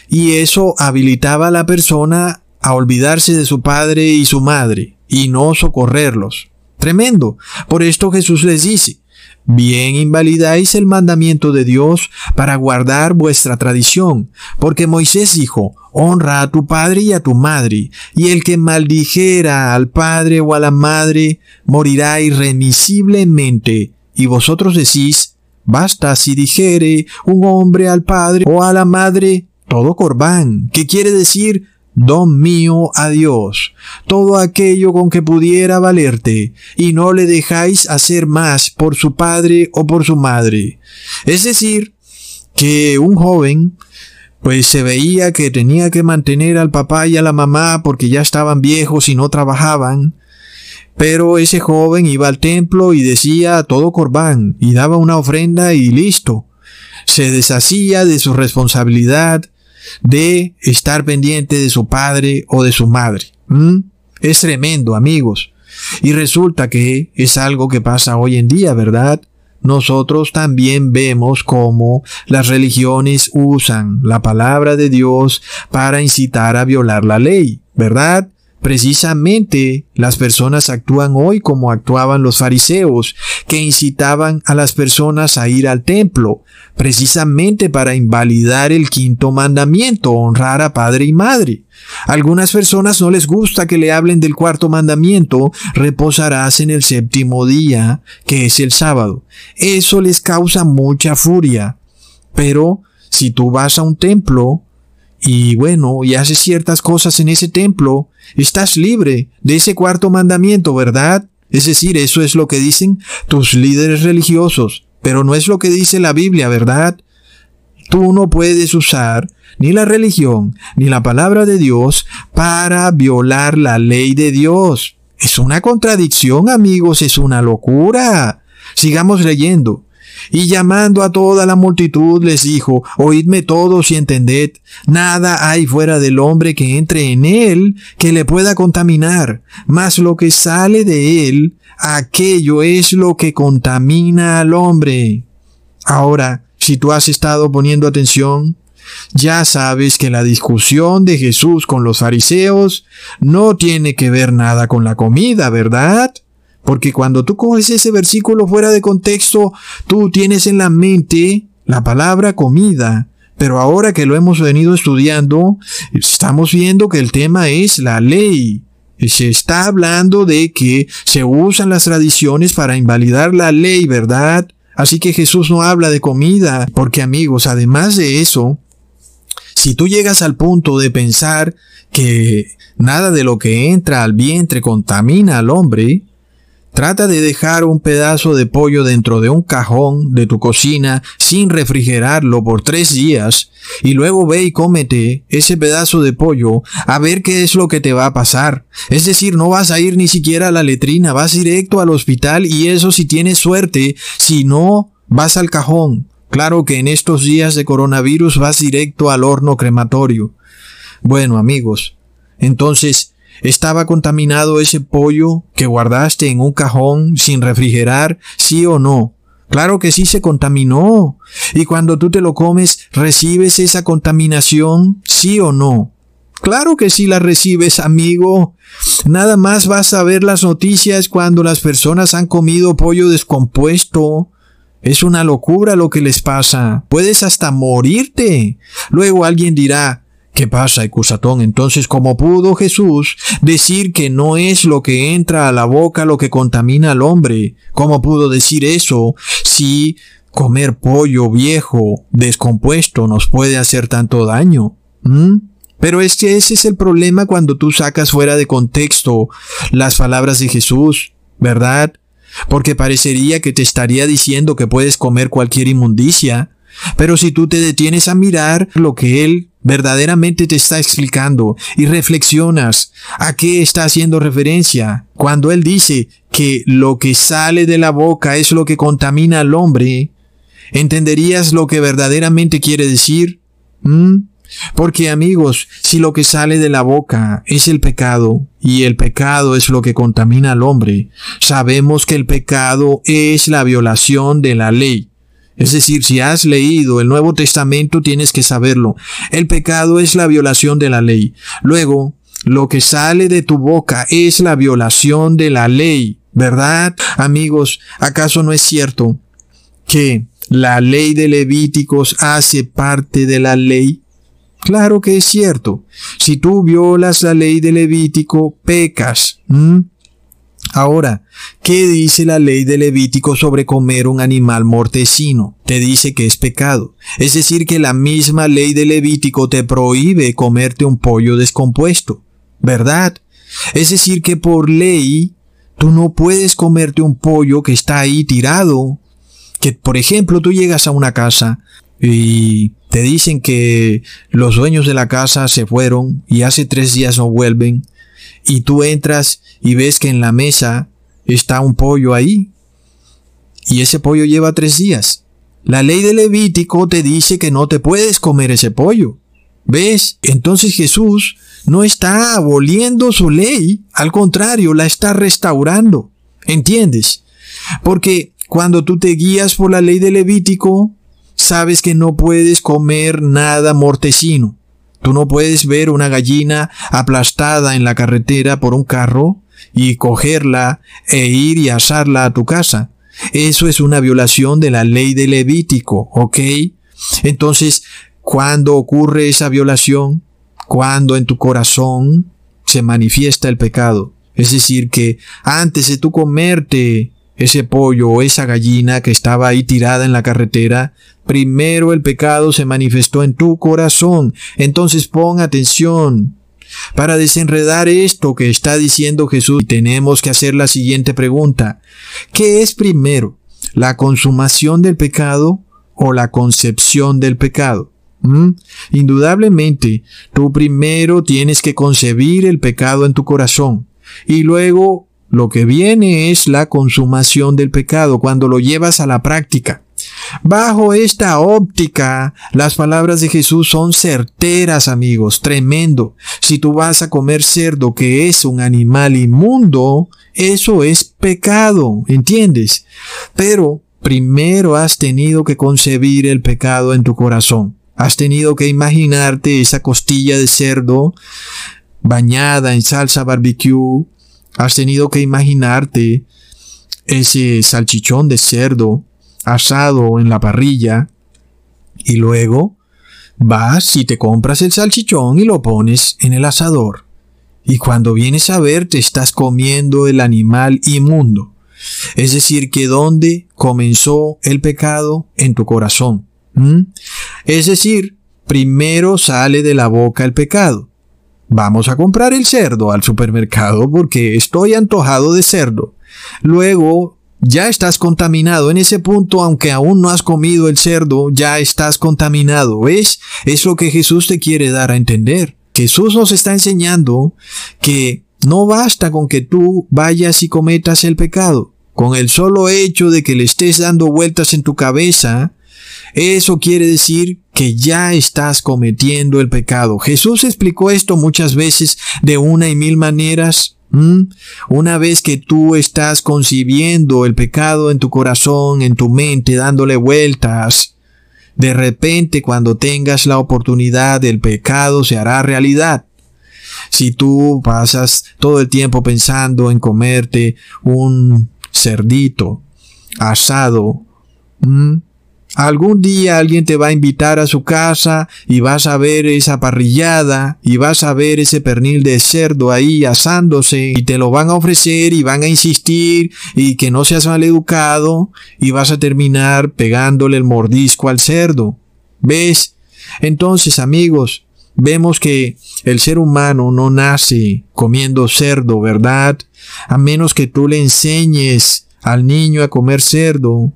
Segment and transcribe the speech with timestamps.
[0.08, 4.94] y eso habilitaba a la persona a olvidarse de su padre y su madre.
[5.08, 6.50] y no socorrerlos.
[6.80, 7.38] Tremendo.
[7.70, 8.98] Por esto Jesús les dice,
[9.48, 16.50] Bien invalidáis el mandamiento de Dios para guardar vuestra tradición, porque Moisés dijo, honra a
[16.50, 20.72] tu padre y a tu madre, y el que maldijera al padre o a la
[20.72, 23.92] madre morirá irremisiblemente.
[24.16, 29.96] Y vosotros decís, basta si dijere un hombre al padre o a la madre, todo
[29.96, 33.74] corbán, ¿Qué quiere decir don mío a Dios,
[34.06, 39.70] todo aquello con que pudiera valerte, y no le dejáis hacer más por su padre
[39.74, 40.80] o por su madre.
[41.26, 41.96] Es decir,
[42.56, 43.78] que un joven
[44.42, 48.22] pues se veía que tenía que mantener al papá y a la mamá porque ya
[48.22, 50.14] estaban viejos y no trabajaban.
[50.96, 55.90] Pero ese joven iba al templo y decía todo corbán y daba una ofrenda y
[55.90, 56.46] listo.
[57.06, 59.46] Se deshacía de su responsabilidad
[60.02, 63.26] de estar pendiente de su padre o de su madre.
[64.22, 65.52] Es tremendo, amigos.
[66.02, 69.22] Y resulta que es algo que pasa hoy en día, ¿verdad?
[69.62, 77.04] Nosotros también vemos cómo las religiones usan la palabra de Dios para incitar a violar
[77.04, 78.30] la ley, ¿verdad?
[78.62, 83.16] Precisamente las personas actúan hoy como actuaban los fariseos,
[83.48, 86.44] que incitaban a las personas a ir al templo,
[86.76, 91.64] precisamente para invalidar el quinto mandamiento, honrar a padre y madre.
[92.08, 97.46] algunas personas no les gusta que le hablen del cuarto mandamiento, reposarás en el séptimo
[97.46, 99.26] día, que es el sábado.
[99.56, 101.78] Eso les causa mucha furia.
[102.34, 104.64] Pero si tú vas a un templo,
[105.26, 110.76] y bueno, y haces ciertas cosas en ese templo, estás libre de ese cuarto mandamiento,
[110.76, 111.28] ¿verdad?
[111.50, 115.70] Es decir, eso es lo que dicen tus líderes religiosos, pero no es lo que
[115.70, 117.00] dice la Biblia, ¿verdad?
[117.90, 123.80] Tú no puedes usar ni la religión ni la palabra de Dios para violar la
[123.80, 124.98] ley de Dios.
[125.18, 128.44] Es una contradicción, amigos, es una locura.
[128.76, 129.85] Sigamos leyendo.
[130.32, 134.52] Y llamando a toda la multitud les dijo, Oídme todos y entended,
[134.88, 140.16] nada hay fuera del hombre que entre en él que le pueda contaminar, mas lo
[140.16, 145.24] que sale de él, aquello es lo que contamina al hombre.
[145.86, 148.56] Ahora, si tú has estado poniendo atención,
[149.14, 152.86] ya sabes que la discusión de Jesús con los fariseos
[153.20, 156.14] no tiene que ver nada con la comida, ¿verdad?
[156.66, 159.54] Porque cuando tú coges ese versículo fuera de contexto,
[159.88, 163.08] tú tienes en la mente la palabra comida.
[163.38, 165.58] Pero ahora que lo hemos venido estudiando,
[165.94, 168.64] estamos viendo que el tema es la ley.
[168.98, 174.48] Se está hablando de que se usan las tradiciones para invalidar la ley, ¿verdad?
[174.76, 178.58] Así que Jesús no habla de comida, porque amigos, además de eso,
[179.56, 181.56] si tú llegas al punto de pensar
[181.92, 186.04] que nada de lo que entra al vientre contamina al hombre,
[186.76, 191.50] Trata de dejar un pedazo de pollo dentro de un cajón de tu cocina sin
[191.50, 193.50] refrigerarlo por tres días
[193.82, 197.80] y luego ve y cómete ese pedazo de pollo a ver qué es lo que
[197.80, 198.66] te va a pasar.
[198.90, 202.46] Es decir, no vas a ir ni siquiera a la letrina, vas directo al hospital
[202.46, 206.10] y eso si tienes suerte, si no, vas al cajón.
[206.30, 210.34] Claro que en estos días de coronavirus vas directo al horno crematorio.
[211.02, 211.96] Bueno amigos,
[212.38, 219.14] entonces ¿Estaba contaminado ese pollo que guardaste en un cajón sin refrigerar, sí o no?
[219.50, 221.18] Claro que sí se contaminó.
[221.54, 225.92] Y cuando tú te lo comes, ¿recibes esa contaminación, sí o no?
[226.42, 228.56] Claro que sí la recibes, amigo.
[229.06, 234.30] Nada más vas a ver las noticias cuando las personas han comido pollo descompuesto.
[234.82, 236.86] Es una locura lo que les pasa.
[236.90, 238.60] Puedes hasta morirte.
[238.92, 240.05] Luego alguien dirá,
[240.36, 241.40] ¿Qué pasa, Ecusatón?
[241.40, 246.18] Entonces, ¿cómo pudo Jesús decir que no es lo que entra a la boca lo
[246.18, 247.56] que contamina al hombre?
[247.72, 249.96] ¿Cómo pudo decir eso si
[250.32, 254.76] comer pollo viejo, descompuesto, nos puede hacer tanto daño?
[255.04, 255.38] ¿Mm?
[255.80, 259.30] Pero es que ese es el problema cuando tú sacas fuera de contexto
[259.72, 261.94] las palabras de Jesús, ¿verdad?
[262.50, 266.58] Porque parecería que te estaría diciendo que puedes comer cualquier inmundicia,
[266.98, 271.88] pero si tú te detienes a mirar lo que Él verdaderamente te está explicando y
[271.88, 277.90] reflexionas a qué está haciendo referencia cuando Él dice que lo que sale de la
[277.90, 280.12] boca es lo que contamina al hombre,
[280.72, 283.40] ¿entenderías lo que verdaderamente quiere decir?
[283.82, 284.28] ¿Mm?
[284.76, 289.56] Porque amigos, si lo que sale de la boca es el pecado, y el pecado
[289.56, 294.72] es lo que contamina al hombre, sabemos que el pecado es la violación de la
[294.72, 295.10] ley.
[295.58, 298.96] Es decir, si has leído el Nuevo Testamento tienes que saberlo.
[299.32, 301.34] El pecado es la violación de la ley.
[301.64, 302.14] Luego,
[302.44, 306.96] lo que sale de tu boca es la violación de la ley, ¿verdad?
[307.18, 309.20] Amigos, ¿acaso no es cierto
[309.88, 314.02] que la ley de Levíticos hace parte de la ley?
[314.60, 315.86] Claro que es cierto.
[316.20, 319.40] Si tú violas la ley de Levítico, pecas.
[320.74, 321.24] Ahora,
[321.64, 325.58] ¿qué dice la ley de Levítico sobre comer un animal mortecino?
[325.66, 326.96] Te dice que es pecado.
[327.18, 332.24] Es decir, que la misma ley de Levítico te prohíbe comerte un pollo descompuesto.
[332.60, 333.18] ¿Verdad?
[333.74, 335.34] Es decir, que por ley
[335.78, 339.00] tú no puedes comerte un pollo que está ahí tirado.
[339.60, 341.60] Que, por ejemplo, tú llegas a una casa
[342.00, 347.18] y te dicen que los dueños de la casa se fueron y hace tres días
[347.18, 347.84] no vuelven
[348.46, 350.90] y tú entras y ves que en la mesa
[351.26, 352.52] está un pollo ahí
[353.68, 355.24] y ese pollo lleva tres días.
[355.64, 359.18] La ley de Levítico te dice que no te puedes comer ese pollo.
[359.66, 360.20] ¿Ves?
[360.22, 366.12] Entonces Jesús no está aboliendo su ley, al contrario, la está restaurando.
[366.46, 367.24] ¿Entiendes?
[367.84, 370.92] Porque cuando tú te guías por la ley de Levítico,
[371.34, 374.56] sabes que no puedes comer nada mortecino.
[375.06, 380.82] Tú no puedes ver una gallina aplastada en la carretera por un carro y cogerla
[381.08, 382.90] e ir y asarla a tu casa.
[383.32, 386.40] Eso es una violación de la ley de Levítico, ¿ok?
[387.22, 387.84] Entonces,
[388.22, 390.24] ¿cuándo ocurre esa violación?
[390.68, 392.32] Cuando en tu corazón
[392.66, 394.16] se manifiesta el pecado.
[394.34, 399.64] Es decir, que antes de tú comerte ese pollo o esa gallina que estaba ahí
[399.64, 400.94] tirada en la carretera,
[401.26, 404.34] primero el pecado se manifestó en tu corazón.
[404.58, 406.36] Entonces pon atención.
[406.96, 411.82] Para desenredar esto que está diciendo Jesús, tenemos que hacer la siguiente pregunta.
[412.32, 413.38] ¿Qué es primero?
[413.74, 415.62] ¿La consumación del pecado
[415.94, 417.92] o la concepción del pecado?
[418.22, 418.52] ¿Mm?
[418.92, 423.88] Indudablemente, tú primero tienes que concebir el pecado en tu corazón
[424.26, 429.22] y luego lo que viene es la consumación del pecado cuando lo llevas a la
[429.22, 429.82] práctica.
[430.44, 436.16] Bajo esta óptica, las palabras de Jesús son certeras, amigos, tremendo.
[436.40, 442.86] Si tú vas a comer cerdo que es un animal inmundo, eso es pecado, ¿entiendes?
[443.36, 447.76] Pero primero has tenido que concebir el pecado en tu corazón.
[447.98, 451.14] Has tenido que imaginarte esa costilla de cerdo
[452.02, 454.06] bañada en salsa barbecue.
[454.58, 456.26] Has tenido que imaginarte
[457.06, 459.04] ese salchichón de cerdo
[459.44, 461.10] asado en la parrilla
[461.98, 462.78] y luego
[463.38, 467.06] vas y te compras el salchichón y lo pones en el asador.
[467.64, 471.54] Y cuando vienes a ver te estás comiendo el animal inmundo.
[472.16, 476.28] Es decir, que donde comenzó el pecado en tu corazón.
[477.44, 480.90] Es decir, primero sale de la boca el pecado.
[481.48, 485.94] Vamos a comprar el cerdo al supermercado porque estoy antojado de cerdo.
[486.42, 488.72] Luego ya estás contaminado.
[488.72, 492.80] En ese punto, aunque aún no has comido el cerdo, ya estás contaminado.
[492.82, 493.20] ¿Ves?
[493.46, 495.56] Es lo que Jesús te quiere dar a entender.
[495.76, 497.34] Jesús nos está enseñando
[497.82, 501.74] que no basta con que tú vayas y cometas el pecado.
[501.94, 505.54] Con el solo hecho de que le estés dando vueltas en tu cabeza,
[506.16, 510.00] eso quiere decir que ya estás cometiendo el pecado.
[510.00, 513.74] Jesús explicó esto muchas veces de una y mil maneras.
[514.70, 519.96] Una vez que tú estás concibiendo el pecado en tu corazón, en tu mente, dándole
[519.96, 520.96] vueltas,
[521.56, 526.06] de repente cuando tengas la oportunidad el pecado se hará realidad.
[526.90, 532.62] Si tú pasas todo el tiempo pensando en comerte un cerdito
[533.20, 534.02] asado,
[535.56, 539.62] Algún día alguien te va a invitar a su casa y vas a ver esa
[539.62, 544.50] parrillada y vas a ver ese pernil de cerdo ahí asándose y te lo van
[544.50, 549.00] a ofrecer y van a insistir y que no seas mal educado y vas a
[549.00, 551.78] terminar pegándole el mordisco al cerdo.
[552.20, 552.76] ¿Ves?
[553.22, 559.38] Entonces, amigos, vemos que el ser humano no nace comiendo cerdo, ¿verdad?
[559.88, 563.72] A menos que tú le enseñes al niño a comer cerdo.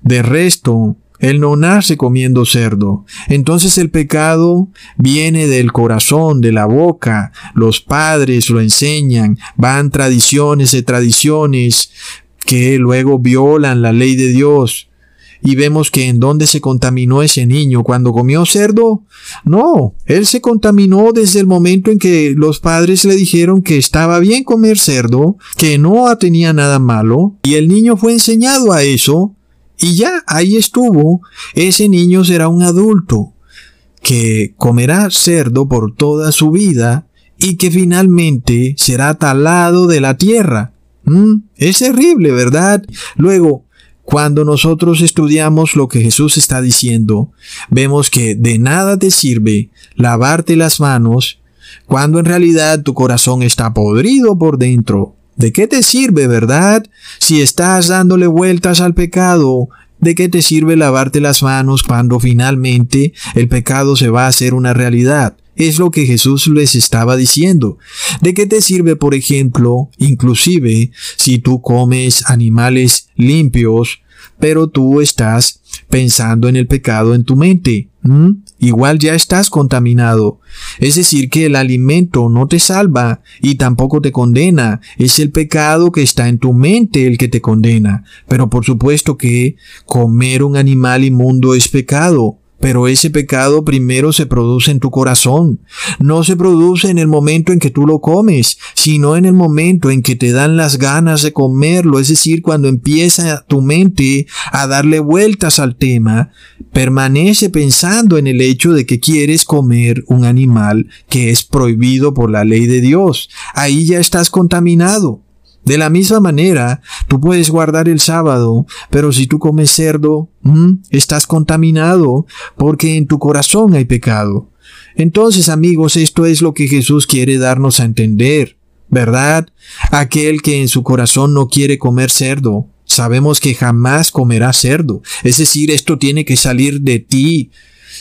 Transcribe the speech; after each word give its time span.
De 0.00 0.22
resto, 0.22 0.96
él 1.22 1.38
no 1.38 1.54
nace 1.54 1.96
comiendo 1.96 2.44
cerdo. 2.44 3.06
Entonces 3.28 3.78
el 3.78 3.90
pecado 3.90 4.68
viene 4.98 5.46
del 5.46 5.70
corazón, 5.70 6.40
de 6.40 6.50
la 6.50 6.66
boca. 6.66 7.32
Los 7.54 7.80
padres 7.80 8.50
lo 8.50 8.60
enseñan. 8.60 9.38
Van 9.56 9.90
tradiciones 9.90 10.72
de 10.72 10.82
tradiciones 10.82 11.92
que 12.44 12.76
luego 12.78 13.20
violan 13.20 13.82
la 13.82 13.92
ley 13.92 14.16
de 14.16 14.28
Dios. 14.28 14.88
Y 15.44 15.54
vemos 15.54 15.92
que 15.92 16.08
en 16.08 16.18
dónde 16.18 16.48
se 16.48 16.60
contaminó 16.60 17.22
ese 17.22 17.46
niño 17.46 17.84
cuando 17.84 18.12
comió 18.12 18.44
cerdo. 18.44 19.04
No, 19.44 19.94
él 20.06 20.26
se 20.26 20.40
contaminó 20.40 21.12
desde 21.12 21.38
el 21.38 21.46
momento 21.46 21.92
en 21.92 22.00
que 22.00 22.34
los 22.36 22.58
padres 22.58 23.04
le 23.04 23.14
dijeron 23.14 23.62
que 23.62 23.78
estaba 23.78 24.18
bien 24.18 24.42
comer 24.42 24.76
cerdo, 24.76 25.36
que 25.56 25.78
no 25.78 26.16
tenía 26.18 26.52
nada 26.52 26.80
malo, 26.80 27.36
y 27.44 27.54
el 27.54 27.68
niño 27.68 27.96
fue 27.96 28.12
enseñado 28.12 28.72
a 28.72 28.82
eso, 28.84 29.34
y 29.82 29.94
ya 29.96 30.22
ahí 30.26 30.56
estuvo, 30.56 31.22
ese 31.54 31.88
niño 31.88 32.24
será 32.24 32.48
un 32.48 32.62
adulto 32.62 33.32
que 34.00 34.54
comerá 34.56 35.10
cerdo 35.10 35.68
por 35.68 35.94
toda 35.94 36.32
su 36.32 36.50
vida 36.50 37.06
y 37.38 37.56
que 37.56 37.70
finalmente 37.70 38.74
será 38.78 39.14
talado 39.14 39.86
de 39.86 40.00
la 40.00 40.16
tierra. 40.16 40.72
¿Mm? 41.04 41.42
Es 41.56 41.78
terrible, 41.78 42.30
¿verdad? 42.30 42.84
Luego, 43.16 43.64
cuando 44.02 44.44
nosotros 44.44 45.00
estudiamos 45.00 45.74
lo 45.74 45.88
que 45.88 46.00
Jesús 46.00 46.36
está 46.36 46.60
diciendo, 46.60 47.32
vemos 47.70 48.10
que 48.10 48.34
de 48.34 48.58
nada 48.58 48.96
te 48.96 49.10
sirve 49.10 49.70
lavarte 49.94 50.56
las 50.56 50.80
manos 50.80 51.40
cuando 51.86 52.18
en 52.18 52.24
realidad 52.24 52.82
tu 52.82 52.94
corazón 52.94 53.42
está 53.42 53.74
podrido 53.74 54.38
por 54.38 54.58
dentro. 54.58 55.16
¿De 55.36 55.52
qué 55.52 55.66
te 55.66 55.82
sirve, 55.82 56.26
verdad? 56.26 56.84
Si 57.18 57.40
estás 57.40 57.88
dándole 57.88 58.26
vueltas 58.26 58.80
al 58.80 58.94
pecado, 58.94 59.68
¿de 59.98 60.14
qué 60.14 60.28
te 60.28 60.42
sirve 60.42 60.76
lavarte 60.76 61.20
las 61.20 61.42
manos 61.42 61.82
cuando 61.82 62.20
finalmente 62.20 63.12
el 63.34 63.48
pecado 63.48 63.96
se 63.96 64.08
va 64.08 64.24
a 64.24 64.28
hacer 64.28 64.54
una 64.54 64.74
realidad? 64.74 65.36
Es 65.56 65.78
lo 65.78 65.90
que 65.90 66.06
Jesús 66.06 66.46
les 66.48 66.74
estaba 66.74 67.16
diciendo. 67.16 67.78
¿De 68.20 68.34
qué 68.34 68.46
te 68.46 68.60
sirve, 68.60 68.96
por 68.96 69.14
ejemplo, 69.14 69.90
inclusive 69.98 70.90
si 71.16 71.38
tú 71.38 71.60
comes 71.60 72.28
animales 72.30 73.08
limpios, 73.16 74.01
pero 74.42 74.66
tú 74.66 75.00
estás 75.00 75.60
pensando 75.88 76.48
en 76.48 76.56
el 76.56 76.66
pecado 76.66 77.14
en 77.14 77.22
tu 77.22 77.36
mente? 77.36 77.90
Igual 78.58 78.98
ya 78.98 79.14
estás 79.14 79.50
contaminado. 79.50 80.40
Es 80.80 80.96
decir, 80.96 81.30
que 81.30 81.46
el 81.46 81.54
alimento 81.54 82.28
no 82.28 82.48
te 82.48 82.58
salva 82.58 83.20
y 83.40 83.54
tampoco 83.54 84.00
te 84.00 84.10
condena. 84.10 84.80
Es 84.98 85.20
el 85.20 85.30
pecado 85.30 85.92
que 85.92 86.02
está 86.02 86.28
en 86.28 86.38
tu 86.38 86.54
mente 86.54 87.06
el 87.06 87.18
que 87.18 87.28
te 87.28 87.40
condena. 87.40 88.02
Pero 88.26 88.50
por 88.50 88.64
supuesto 88.64 89.16
que 89.16 89.54
comer 89.86 90.42
un 90.42 90.56
animal 90.56 91.04
inmundo 91.04 91.54
es 91.54 91.68
pecado. 91.68 92.40
Pero 92.62 92.86
ese 92.86 93.10
pecado 93.10 93.64
primero 93.64 94.12
se 94.12 94.24
produce 94.24 94.70
en 94.70 94.78
tu 94.78 94.92
corazón. 94.92 95.58
No 95.98 96.22
se 96.22 96.36
produce 96.36 96.90
en 96.90 96.98
el 96.98 97.08
momento 97.08 97.52
en 97.52 97.58
que 97.58 97.70
tú 97.70 97.88
lo 97.88 98.00
comes, 98.00 98.56
sino 98.74 99.16
en 99.16 99.24
el 99.24 99.32
momento 99.32 99.90
en 99.90 100.00
que 100.00 100.14
te 100.14 100.30
dan 100.30 100.56
las 100.56 100.78
ganas 100.78 101.22
de 101.22 101.32
comerlo. 101.32 101.98
Es 101.98 102.06
decir, 102.06 102.40
cuando 102.40 102.68
empieza 102.68 103.44
tu 103.48 103.62
mente 103.62 104.28
a 104.52 104.68
darle 104.68 105.00
vueltas 105.00 105.58
al 105.58 105.74
tema, 105.74 106.30
permanece 106.72 107.50
pensando 107.50 108.16
en 108.16 108.28
el 108.28 108.40
hecho 108.40 108.72
de 108.72 108.86
que 108.86 109.00
quieres 109.00 109.44
comer 109.44 110.04
un 110.06 110.24
animal 110.24 110.86
que 111.08 111.30
es 111.30 111.42
prohibido 111.42 112.14
por 112.14 112.30
la 112.30 112.44
ley 112.44 112.66
de 112.66 112.80
Dios. 112.80 113.28
Ahí 113.54 113.86
ya 113.86 113.98
estás 113.98 114.30
contaminado. 114.30 115.20
De 115.64 115.78
la 115.78 115.90
misma 115.90 116.20
manera, 116.20 116.80
tú 117.08 117.20
puedes 117.20 117.50
guardar 117.50 117.88
el 117.88 118.00
sábado, 118.00 118.66
pero 118.90 119.12
si 119.12 119.26
tú 119.26 119.38
comes 119.38 119.70
cerdo, 119.70 120.28
estás 120.90 121.26
contaminado 121.26 122.26
porque 122.56 122.96
en 122.96 123.06
tu 123.06 123.18
corazón 123.18 123.74
hay 123.74 123.84
pecado. 123.84 124.48
Entonces, 124.96 125.48
amigos, 125.48 125.96
esto 125.96 126.26
es 126.26 126.42
lo 126.42 126.52
que 126.52 126.68
Jesús 126.68 127.06
quiere 127.06 127.38
darnos 127.38 127.80
a 127.80 127.84
entender, 127.84 128.56
¿verdad? 128.88 129.48
Aquel 129.90 130.42
que 130.42 130.60
en 130.60 130.68
su 130.68 130.82
corazón 130.82 131.32
no 131.32 131.48
quiere 131.48 131.78
comer 131.78 132.10
cerdo, 132.10 132.66
sabemos 132.84 133.40
que 133.40 133.54
jamás 133.54 134.10
comerá 134.10 134.52
cerdo. 134.52 135.02
Es 135.22 135.38
decir, 135.38 135.70
esto 135.70 135.98
tiene 135.98 136.24
que 136.24 136.36
salir 136.36 136.80
de 136.80 136.98
ti. 136.98 137.50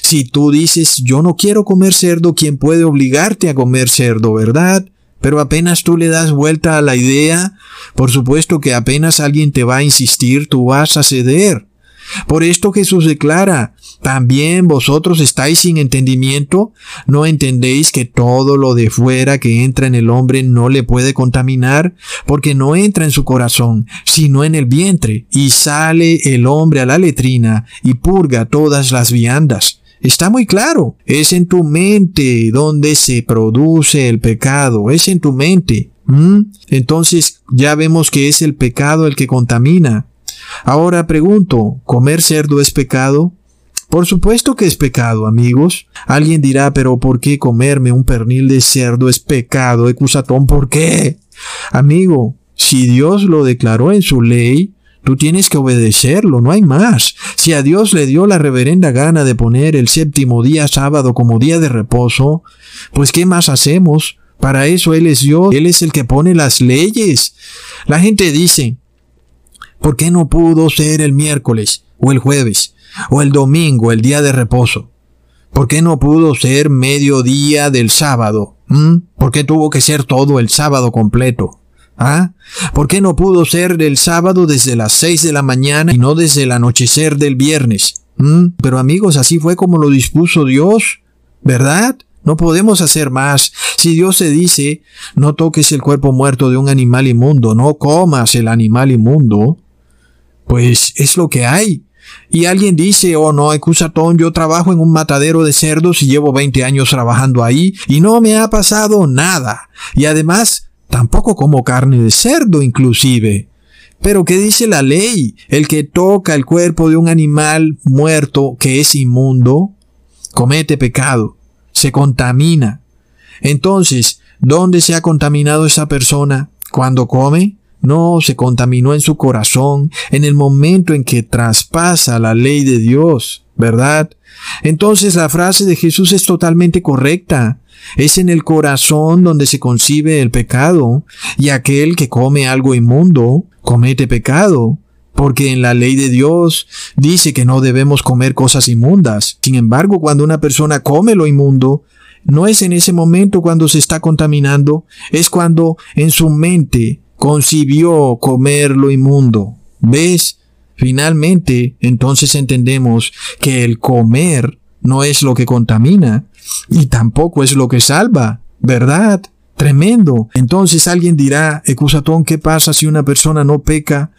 Si 0.01 0.25
tú 0.25 0.51
dices, 0.51 0.97
yo 1.03 1.21
no 1.21 1.35
quiero 1.35 1.63
comer 1.63 1.93
cerdo, 1.93 2.33
¿quién 2.33 2.57
puede 2.57 2.83
obligarte 2.83 3.49
a 3.49 3.55
comer 3.55 3.87
cerdo, 3.87 4.33
verdad? 4.33 4.85
Pero 5.21 5.39
apenas 5.39 5.83
tú 5.83 5.97
le 5.97 6.07
das 6.07 6.31
vuelta 6.31 6.77
a 6.77 6.81
la 6.81 6.95
idea, 6.95 7.53
por 7.95 8.11
supuesto 8.11 8.59
que 8.59 8.73
apenas 8.73 9.19
alguien 9.19 9.51
te 9.51 9.63
va 9.63 9.77
a 9.77 9.83
insistir, 9.83 10.47
tú 10.47 10.65
vas 10.65 10.97
a 10.97 11.03
ceder. 11.03 11.67
Por 12.27 12.43
esto 12.43 12.71
Jesús 12.71 13.05
declara, 13.05 13.73
también 14.01 14.67
vosotros 14.67 15.19
estáis 15.19 15.59
sin 15.59 15.77
entendimiento, 15.77 16.73
no 17.05 17.25
entendéis 17.25 17.91
que 17.91 18.05
todo 18.05 18.57
lo 18.57 18.73
de 18.73 18.89
fuera 18.89 19.37
que 19.37 19.63
entra 19.63 19.87
en 19.87 19.95
el 19.95 20.09
hombre 20.09 20.43
no 20.43 20.69
le 20.69 20.83
puede 20.83 21.13
contaminar, 21.13 21.93
porque 22.25 22.55
no 22.55 22.75
entra 22.75 23.05
en 23.05 23.11
su 23.11 23.23
corazón, 23.23 23.87
sino 24.05 24.43
en 24.43 24.55
el 24.55 24.65
vientre, 24.65 25.27
y 25.31 25.51
sale 25.51 26.33
el 26.33 26.47
hombre 26.47 26.81
a 26.81 26.85
la 26.85 26.97
letrina 26.97 27.65
y 27.83 27.93
purga 27.95 28.45
todas 28.45 28.91
las 28.91 29.11
viandas. 29.11 29.80
Está 30.01 30.29
muy 30.29 30.45
claro. 30.45 30.97
Es 31.05 31.31
en 31.31 31.47
tu 31.47 31.63
mente 31.63 32.49
donde 32.51 32.95
se 32.95 33.23
produce 33.23 34.09
el 34.09 34.19
pecado. 34.19 34.89
Es 34.89 35.07
en 35.07 35.19
tu 35.19 35.31
mente. 35.31 35.91
Entonces 36.67 37.41
ya 37.51 37.75
vemos 37.75 38.11
que 38.11 38.27
es 38.27 38.41
el 38.41 38.55
pecado 38.55 39.07
el 39.07 39.15
que 39.15 39.27
contamina. 39.27 40.07
Ahora 40.65 41.07
pregunto, 41.07 41.79
¿comer 41.85 42.21
cerdo 42.21 42.59
es 42.59 42.71
pecado? 42.71 43.33
Por 43.89 44.05
supuesto 44.05 44.55
que 44.55 44.65
es 44.65 44.75
pecado, 44.75 45.27
amigos. 45.27 45.87
Alguien 46.07 46.41
dirá, 46.41 46.73
pero 46.73 46.97
¿por 46.97 47.19
qué 47.19 47.37
comerme 47.37 47.91
un 47.91 48.03
pernil 48.03 48.47
de 48.47 48.61
cerdo 48.61 49.07
es 49.07 49.19
pecado? 49.19 49.87
Ecusatón, 49.87 50.47
¿por 50.47 50.67
qué? 50.69 51.17
Amigo, 51.71 52.35
si 52.55 52.87
Dios 52.87 53.23
lo 53.23 53.43
declaró 53.43 53.91
en 53.91 54.01
su 54.01 54.21
ley, 54.21 54.73
Tú 55.03 55.15
tienes 55.15 55.49
que 55.49 55.57
obedecerlo, 55.57 56.41
no 56.41 56.51
hay 56.51 56.61
más. 56.61 57.15
Si 57.35 57.53
a 57.53 57.63
Dios 57.63 57.93
le 57.93 58.05
dio 58.05 58.27
la 58.27 58.37
reverenda 58.37 58.91
gana 58.91 59.23
de 59.23 59.33
poner 59.35 59.75
el 59.75 59.87
séptimo 59.87 60.43
día 60.43 60.67
sábado 60.67 61.13
como 61.13 61.39
día 61.39 61.59
de 61.59 61.69
reposo, 61.69 62.43
pues 62.93 63.11
¿qué 63.11 63.25
más 63.25 63.49
hacemos? 63.49 64.17
Para 64.39 64.67
eso 64.67 64.93
Él 64.93 65.07
es 65.07 65.21
Dios, 65.21 65.53
Él 65.53 65.65
es 65.65 65.81
el 65.81 65.91
que 65.91 66.03
pone 66.03 66.35
las 66.35 66.61
leyes. 66.61 67.35
La 67.87 67.99
gente 67.99 68.31
dice, 68.31 68.77
¿por 69.79 69.95
qué 69.95 70.11
no 70.11 70.29
pudo 70.29 70.69
ser 70.69 71.01
el 71.01 71.13
miércoles 71.13 71.85
o 71.97 72.11
el 72.11 72.19
jueves 72.19 72.75
o 73.09 73.21
el 73.21 73.31
domingo, 73.31 73.91
el 73.91 74.01
día 74.01 74.21
de 74.21 74.31
reposo? 74.31 74.91
¿Por 75.51 75.67
qué 75.67 75.81
no 75.81 75.99
pudo 75.99 76.33
ser 76.35 76.69
mediodía 76.69 77.69
del 77.69 77.89
sábado? 77.89 78.55
¿Mm? 78.67 78.97
¿Por 79.17 79.31
qué 79.31 79.43
tuvo 79.43 79.69
que 79.69 79.81
ser 79.81 80.03
todo 80.03 80.39
el 80.39 80.49
sábado 80.49 80.91
completo? 80.91 81.60
¿Ah? 82.03 82.31
¿Por 82.73 82.87
qué 82.87 82.99
no 82.99 83.15
pudo 83.15 83.45
ser 83.45 83.79
el 83.81 83.97
sábado 83.97 84.47
desde 84.47 84.75
las 84.75 84.91
seis 84.91 85.21
de 85.21 85.31
la 85.31 85.43
mañana 85.43 85.93
y 85.93 85.97
no 85.97 86.15
desde 86.15 86.43
el 86.43 86.51
anochecer 86.51 87.17
del 87.17 87.35
viernes? 87.35 88.01
¿Mm? 88.17 88.53
Pero 88.61 88.79
amigos, 88.79 89.17
así 89.17 89.37
fue 89.37 89.55
como 89.55 89.77
lo 89.77 89.89
dispuso 89.89 90.45
Dios, 90.45 91.01
¿verdad? 91.43 91.97
No 92.23 92.37
podemos 92.37 92.81
hacer 92.81 93.11
más. 93.11 93.53
Si 93.77 93.93
Dios 93.93 94.17
se 94.17 94.29
dice, 94.29 94.81
no 95.15 95.35
toques 95.35 95.71
el 95.71 95.81
cuerpo 95.81 96.11
muerto 96.11 96.49
de 96.49 96.57
un 96.57 96.69
animal 96.69 97.07
inmundo, 97.07 97.53
no 97.53 97.75
comas 97.75 98.33
el 98.33 98.47
animal 98.47 98.91
inmundo, 98.91 99.57
pues 100.47 100.93
es 100.95 101.17
lo 101.17 101.29
que 101.29 101.45
hay. 101.45 101.83
Y 102.29 102.45
alguien 102.45 102.75
dice, 102.75 103.15
oh 103.15 103.31
no, 103.31 103.53
excusatón, 103.53 104.17
yo 104.17 104.31
trabajo 104.31 104.71
en 104.71 104.79
un 104.79 104.91
matadero 104.91 105.43
de 105.43 105.53
cerdos 105.53 106.01
y 106.01 106.07
llevo 106.07 106.33
20 106.33 106.63
años 106.63 106.89
trabajando 106.89 107.43
ahí 107.43 107.73
y 107.87 108.01
no 108.01 108.21
me 108.21 108.37
ha 108.37 108.49
pasado 108.49 109.05
nada. 109.05 109.69
Y 109.95 110.05
además, 110.05 110.70
tampoco 110.91 111.35
como 111.35 111.63
carne 111.63 111.97
de 111.97 112.11
cerdo 112.11 112.61
inclusive. 112.61 113.47
Pero 114.01 114.25
¿qué 114.25 114.37
dice 114.37 114.67
la 114.67 114.83
ley? 114.83 115.35
El 115.47 115.67
que 115.67 115.83
toca 115.83 116.35
el 116.35 116.45
cuerpo 116.45 116.89
de 116.89 116.97
un 116.97 117.07
animal 117.07 117.77
muerto 117.83 118.57
que 118.59 118.79
es 118.79 118.93
inmundo, 118.93 119.71
comete 120.33 120.77
pecado, 120.77 121.37
se 121.71 121.91
contamina. 121.91 122.81
Entonces, 123.41 124.19
¿dónde 124.39 124.81
se 124.81 124.93
ha 124.93 125.01
contaminado 125.01 125.65
esa 125.65 125.87
persona? 125.87 126.49
¿Cuando 126.71 127.07
come? 127.07 127.57
No, 127.81 128.19
se 128.21 128.35
contaminó 128.35 128.93
en 128.93 129.01
su 129.01 129.17
corazón 129.17 129.91
en 130.11 130.23
el 130.23 130.35
momento 130.35 130.93
en 130.93 131.03
que 131.03 131.23
traspasa 131.23 132.19
la 132.19 132.35
ley 132.35 132.63
de 132.63 132.77
Dios, 132.77 133.45
¿verdad? 133.55 134.11
Entonces 134.61 135.15
la 135.15 135.29
frase 135.29 135.65
de 135.65 135.75
Jesús 135.75 136.11
es 136.11 136.23
totalmente 136.23 136.81
correcta. 136.81 137.60
Es 137.97 138.17
en 138.17 138.29
el 138.29 138.43
corazón 138.43 139.23
donde 139.23 139.45
se 139.45 139.59
concibe 139.59 140.21
el 140.21 140.31
pecado, 140.31 141.05
y 141.37 141.49
aquel 141.49 141.95
que 141.95 142.09
come 142.09 142.47
algo 142.47 142.75
inmundo 142.75 143.45
comete 143.61 144.07
pecado, 144.07 144.77
porque 145.13 145.51
en 145.51 145.61
la 145.61 145.73
ley 145.73 145.95
de 145.95 146.09
Dios 146.09 146.67
dice 146.95 147.33
que 147.33 147.45
no 147.45 147.61
debemos 147.61 148.01
comer 148.01 148.33
cosas 148.33 148.67
inmundas. 148.67 149.37
Sin 149.41 149.55
embargo, 149.55 149.99
cuando 149.99 150.23
una 150.23 150.39
persona 150.39 150.79
come 150.79 151.15
lo 151.15 151.27
inmundo, 151.27 151.83
no 152.23 152.47
es 152.47 152.61
en 152.61 152.73
ese 152.73 152.93
momento 152.93 153.41
cuando 153.41 153.67
se 153.67 153.79
está 153.79 153.99
contaminando, 153.99 154.85
es 155.11 155.29
cuando 155.29 155.77
en 155.95 156.11
su 156.11 156.29
mente 156.29 157.01
concibió 157.15 158.17
comer 158.19 158.71
lo 158.71 158.91
inmundo. 158.91 159.55
¿Ves? 159.79 160.39
Finalmente, 160.75 161.75
entonces 161.79 162.33
entendemos 162.35 163.13
que 163.39 163.63
el 163.63 163.79
comer 163.79 164.59
no 164.81 165.03
es 165.03 165.21
lo 165.21 165.35
que 165.35 165.45
contamina, 165.45 166.25
y 166.69 166.87
tampoco 166.87 167.43
es 167.43 167.53
lo 167.55 167.67
que 167.67 167.79
salva, 167.79 168.41
¿verdad? 168.59 169.21
Tremendo. 169.55 170.29
Entonces 170.33 170.87
alguien 170.87 171.15
dirá, 171.15 171.61
Ecusatón, 171.65 172.23
¿qué 172.23 172.37
pasa 172.37 172.73
si 172.73 172.85
una 172.85 173.03
persona 173.03 173.43
no 173.43 173.59
peca? 173.59 174.11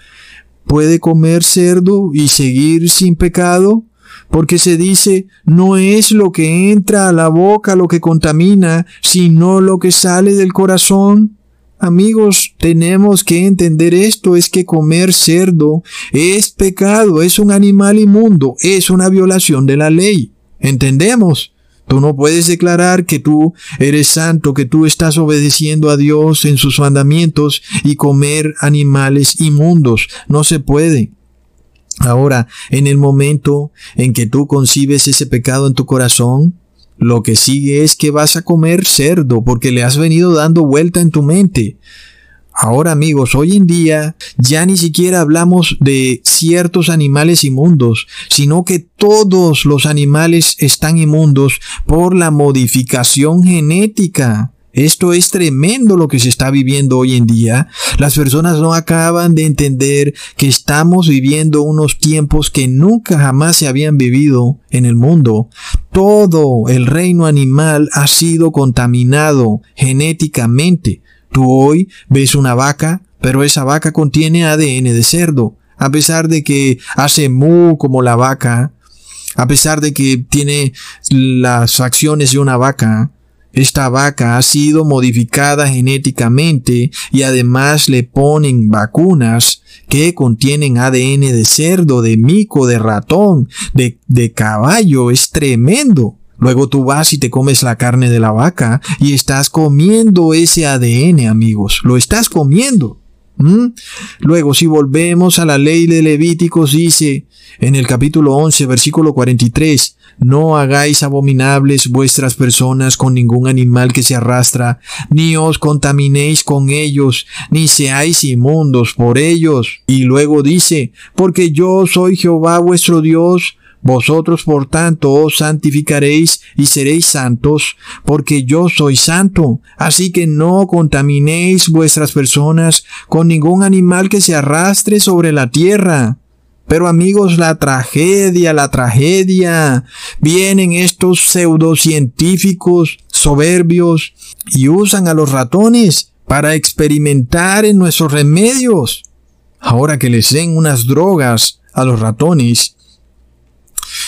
¿Puede 0.67 1.01
comer 1.01 1.43
cerdo 1.43 2.11
y 2.13 2.29
seguir 2.29 2.89
sin 2.91 3.17
pecado? 3.17 3.85
Porque 4.31 4.59
se 4.59 4.77
dice, 4.77 5.27
no 5.45 5.77
es 5.77 6.13
lo 6.13 6.33
que 6.33 6.73
entra 6.73 7.09
a 7.09 7.13
la 7.13 7.29
boca 7.29 7.77
lo 7.77 7.89
que 7.89 8.01
contamina, 8.01 8.87
sino 9.01 9.61
lo 9.61 9.79
que 9.79 9.91
sale 9.91 10.35
del 10.35 10.53
corazón. 10.53 11.37
Amigos, 11.79 12.55
tenemos 12.59 13.25
que 13.25 13.47
entender 13.47 13.93
esto, 13.93 14.37
es 14.37 14.49
que 14.49 14.65
comer 14.65 15.13
cerdo 15.13 15.83
es 16.13 16.51
pecado, 16.51 17.23
es 17.23 17.41
un 17.41 17.51
animal 17.51 17.99
inmundo, 17.99 18.55
es 18.61 18.89
una 18.89 19.09
violación 19.09 19.67
de 19.67 19.77
la 19.77 19.91
ley. 19.91 20.33
¿Entendemos? 20.61 21.52
Tú 21.93 22.01
no 22.01 22.17
puedes 22.17 22.47
declarar 22.47 23.05
que 23.05 23.19
tú 23.19 23.53
eres 23.79 24.09
santo, 24.09 24.55
que 24.55 24.65
tú 24.65 24.87
estás 24.87 25.19
obedeciendo 25.19 25.91
a 25.91 25.99
Dios 25.99 26.47
en 26.47 26.57
sus 26.57 26.81
mandamientos 26.81 27.63
y 27.85 27.97
comer 27.97 28.55
animales 28.61 29.39
inmundos. 29.43 30.09
No 30.27 30.43
se 30.43 30.59
puede. 30.59 31.11
Ahora, 31.99 32.49
en 32.71 32.87
el 32.87 32.97
momento 32.97 33.73
en 33.95 34.15
que 34.15 34.25
tú 34.25 34.47
concibes 34.47 35.07
ese 35.07 35.27
pecado 35.27 35.67
en 35.67 35.75
tu 35.75 35.85
corazón, 35.85 36.55
lo 36.97 37.23
que 37.23 37.37
sigue 37.37 37.85
es 37.85 37.95
que 37.95 38.11
vas 38.11 38.37
a 38.37 38.43
comer 38.43 38.87
cerdo 38.87 39.45
porque 39.45 39.71
le 39.71 39.83
has 39.83 39.99
venido 39.99 40.33
dando 40.33 40.65
vuelta 40.65 41.03
en 41.03 41.11
tu 41.11 41.23
mente. 41.23 41.77
Ahora 42.55 42.93
amigos, 42.93 43.35
hoy 43.35 43.57
en 43.57 43.67
día 43.67 44.15
ya 44.37 44.67
ni 44.67 44.77
siquiera 44.77 45.21
hablamos 45.21 45.77
de 45.81 46.21
ciertos 46.25 46.91
animales 46.91 47.45
inmundos, 47.45 48.07
sino 48.29 48.65
que 48.65 48.79
todos 48.79 49.65
los 49.65 49.87
animales 49.87 50.57
están 50.59 50.99
inmundos 50.99 51.61
por 51.87 52.15
la 52.15 52.31
modificación 52.31 53.43
genética. 53.43 54.53
Esto 54.73 55.13
es 55.13 55.31
tremendo 55.31 55.97
lo 55.97 56.09
que 56.09 56.19
se 56.19 56.31
está 56.31 56.51
viviendo 56.51 56.99
hoy 56.99 57.17
en 57.17 57.27
día. 57.27 57.69
Las 57.99 58.17
personas 58.17 58.59
no 58.59 58.73
acaban 58.73 59.35
de 59.35 59.45
entender 59.45 60.15
que 60.37 60.49
estamos 60.49 61.09
viviendo 61.09 61.63
unos 61.63 61.99
tiempos 61.99 62.51
que 62.51 62.69
nunca 62.69 63.19
jamás 63.19 63.57
se 63.57 63.69
habían 63.69 63.99
vivido 63.99 64.61
en 64.71 64.87
el 64.87 64.97
mundo. 64.97 65.49
Todo 65.91 66.69
el 66.69 66.87
reino 66.87 67.27
animal 67.27 67.91
ha 67.93 68.07
sido 68.07 68.51
contaminado 68.51 69.61
genéticamente. 69.75 71.03
Tú 71.33 71.51
hoy 71.51 71.89
ves 72.09 72.35
una 72.35 72.55
vaca, 72.55 73.03
pero 73.21 73.43
esa 73.43 73.65
vaca 73.65 73.93
contiene 73.93 74.45
ADN 74.45 74.85
de 74.85 75.03
cerdo. 75.03 75.57
A 75.79 75.91
pesar 75.91 76.29
de 76.29 76.45
que 76.45 76.79
hace 76.95 77.29
mu 77.29 77.77
como 77.79 78.03
la 78.03 78.17
vaca, 78.17 78.73
a 79.35 79.47
pesar 79.47 79.81
de 79.81 79.93
que 79.93 80.19
tiene 80.19 80.73
las 81.09 81.81
acciones 81.81 82.33
de 82.33 82.39
una 82.39 82.57
vaca, 82.57 83.11
esta 83.53 83.89
vaca 83.89 84.39
ha 84.39 84.43
sido 84.43 84.85
modificada 84.85 85.69
genéticamente 85.69 86.91
y 87.11 87.23
además 87.23 87.89
le 87.89 88.03
ponen 88.03 88.71
vacunas 88.71 89.63
que 89.89 90.15
contienen 90.15 90.79
ADN 90.79 91.21
de 91.21 91.45
cerdo, 91.45 92.01
de 92.01 92.17
mico, 92.17 92.67
de 92.67 92.79
ratón, 92.79 93.49
de, 93.75 93.99
de 94.07 94.33
caballo. 94.33 95.11
Es 95.11 95.31
tremendo. 95.31 96.19
Luego 96.43 96.69
tú 96.69 96.83
vas 96.83 97.13
y 97.13 97.19
te 97.19 97.31
comes 97.31 97.63
la 97.63 97.77
carne 97.77 98.11
de 98.11 98.19
la 98.19 98.33
vaca 98.33 98.81
y 98.99 99.13
estás 99.13 99.49
comiendo 99.49 100.35
ese 100.35 100.67
ADN, 100.67 101.29
amigos. 101.29 101.83
Lo 101.85 101.97
estás 101.97 102.29
comiendo. 102.29 102.99
Luego, 104.19 104.53
si 104.53 104.67
volvemos 104.67 105.39
a 105.39 105.45
la 105.45 105.57
ley 105.57 105.87
de 105.87 106.03
Levíticos, 106.03 106.73
dice 106.73 107.27
en 107.61 107.77
el 107.77 107.87
capítulo 107.87 108.35
11, 108.35 108.67
versículo 108.67 109.15
43, 109.15 109.97
no 110.19 110.57
hagáis 110.57 111.05
abominables 111.05 111.89
vuestras 111.89 112.35
personas 112.35 112.97
con 112.97 113.15
ningún 113.15 113.47
animal 113.47 113.93
que 113.93 114.03
se 114.03 114.17
arrastra, 114.17 114.81
ni 115.11 115.37
os 115.37 115.61
contaminéis 115.61 116.43
con 116.43 116.71
ellos, 116.71 117.25
ni 117.53 117.69
seáis 117.69 118.25
inmundos 118.25 118.95
por 118.95 119.17
ellos. 119.17 119.83
Y 119.87 120.03
luego 120.03 120.43
dice, 120.43 120.91
porque 121.15 121.53
yo 121.53 121.87
soy 121.87 122.17
Jehová 122.17 122.59
vuestro 122.59 123.01
Dios, 123.01 123.59
vosotros 123.83 124.45
por 124.45 124.67
tanto 124.67 125.13
os 125.13 125.39
santificaréis 125.39 126.41
y 126.57 126.67
seréis 126.67 127.07
santos, 127.07 127.77
porque 128.05 128.45
yo 128.45 128.69
soy 128.69 128.97
santo. 128.97 129.61
Así 129.77 130.13
que 130.13 130.27
no 130.27 130.67
contaminéis 130.67 131.69
vuestras 131.69 132.13
personas 132.13 132.85
con 133.09 133.29
ningún 133.29 133.65
animal 133.65 134.09
que 134.09 134.21
se 134.21 134.35
arrastre 134.35 135.01
sobre 135.01 135.33
la 135.33 135.51
tierra. 135.51 136.19
Pero 136.69 136.87
amigos, 136.87 137.39
la 137.39 137.59
tragedia, 137.59 138.53
la 138.53 138.71
tragedia. 138.71 139.85
Vienen 140.21 140.73
estos 140.73 141.29
pseudocientíficos 141.29 142.99
soberbios 143.09 144.15
y 144.53 144.69
usan 144.69 145.09
a 145.09 145.15
los 145.15 145.33
ratones 145.33 146.13
para 146.27 146.55
experimentar 146.55 147.65
en 147.65 147.79
nuestros 147.79 148.13
remedios. 148.13 149.03
Ahora 149.61 149.99
que 149.99 150.09
les 150.09 150.33
den 150.33 150.57
unas 150.57 150.87
drogas 150.87 151.61
a 151.75 151.85
los 151.85 152.01
ratones, 152.01 152.77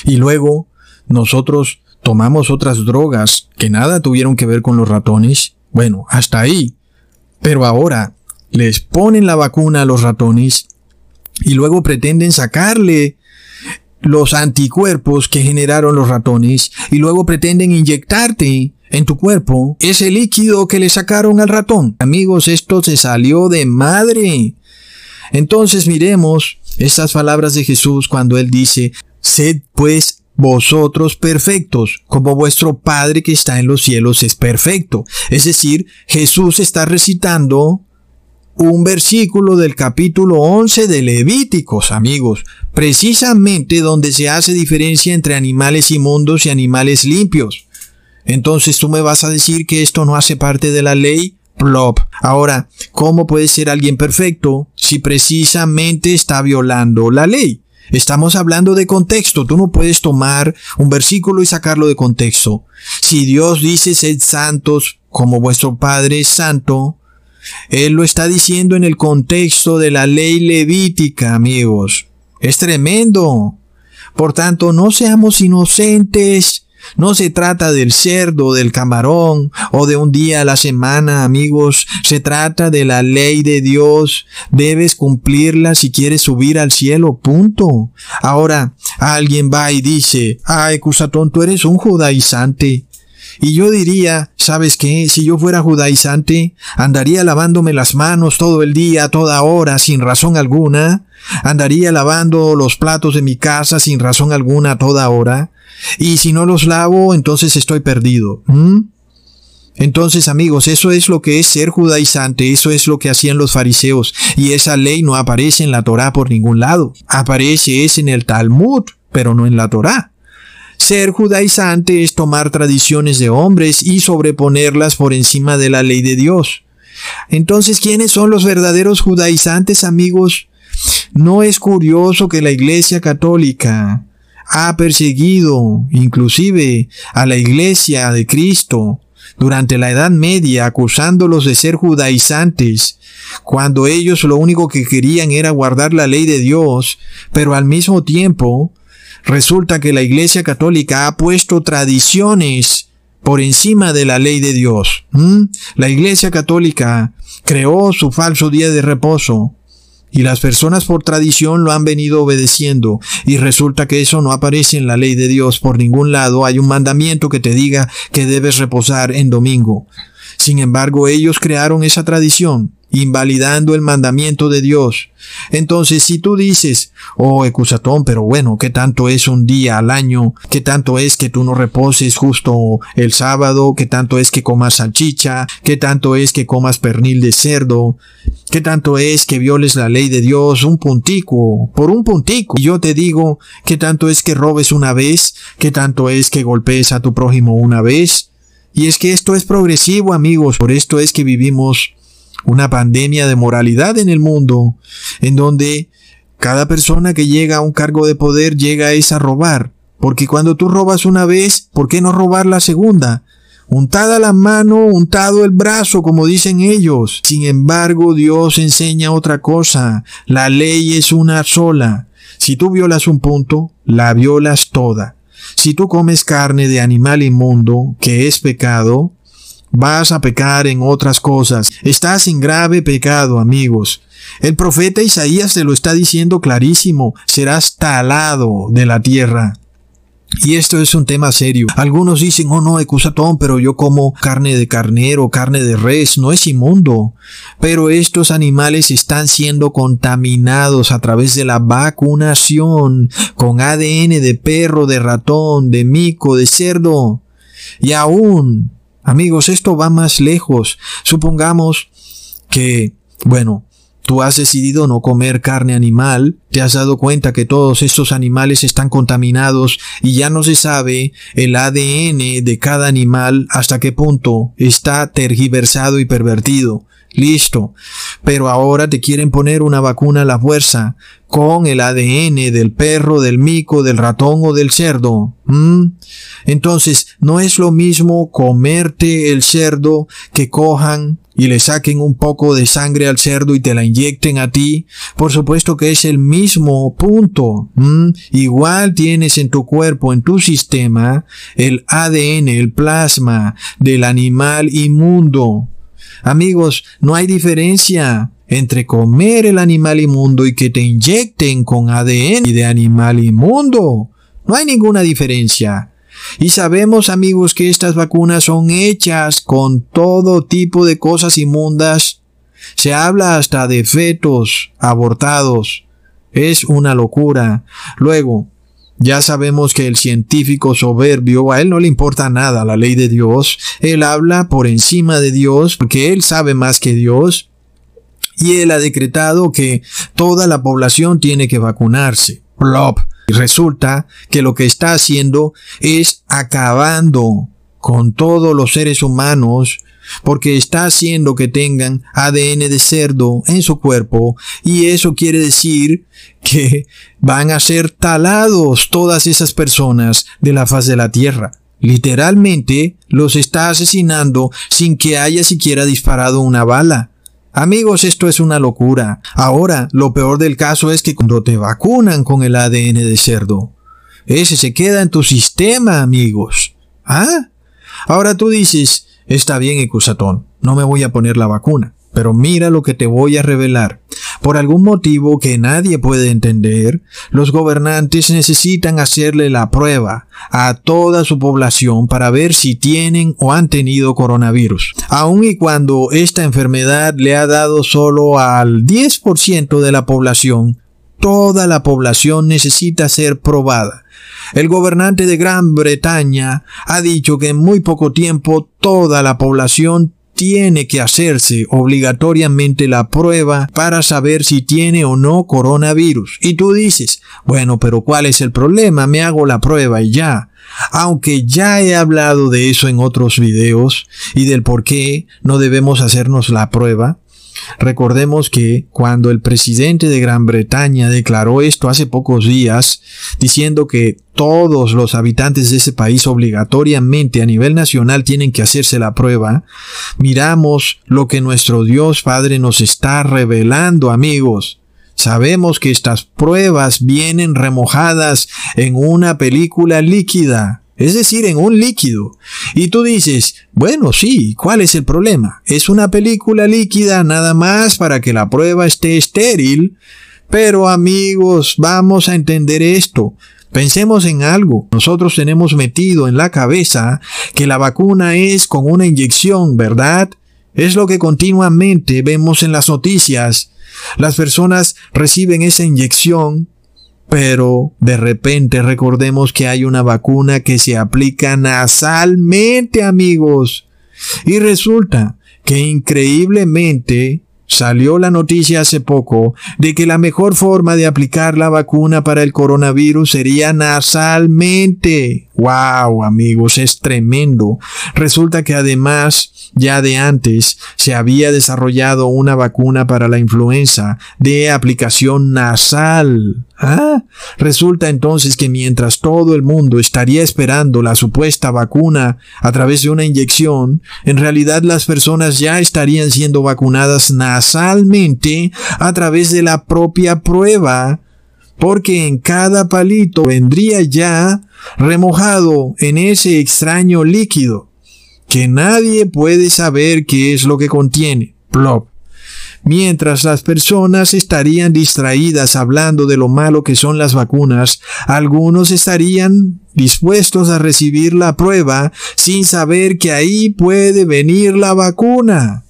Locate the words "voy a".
380.84-381.12, 383.06-383.42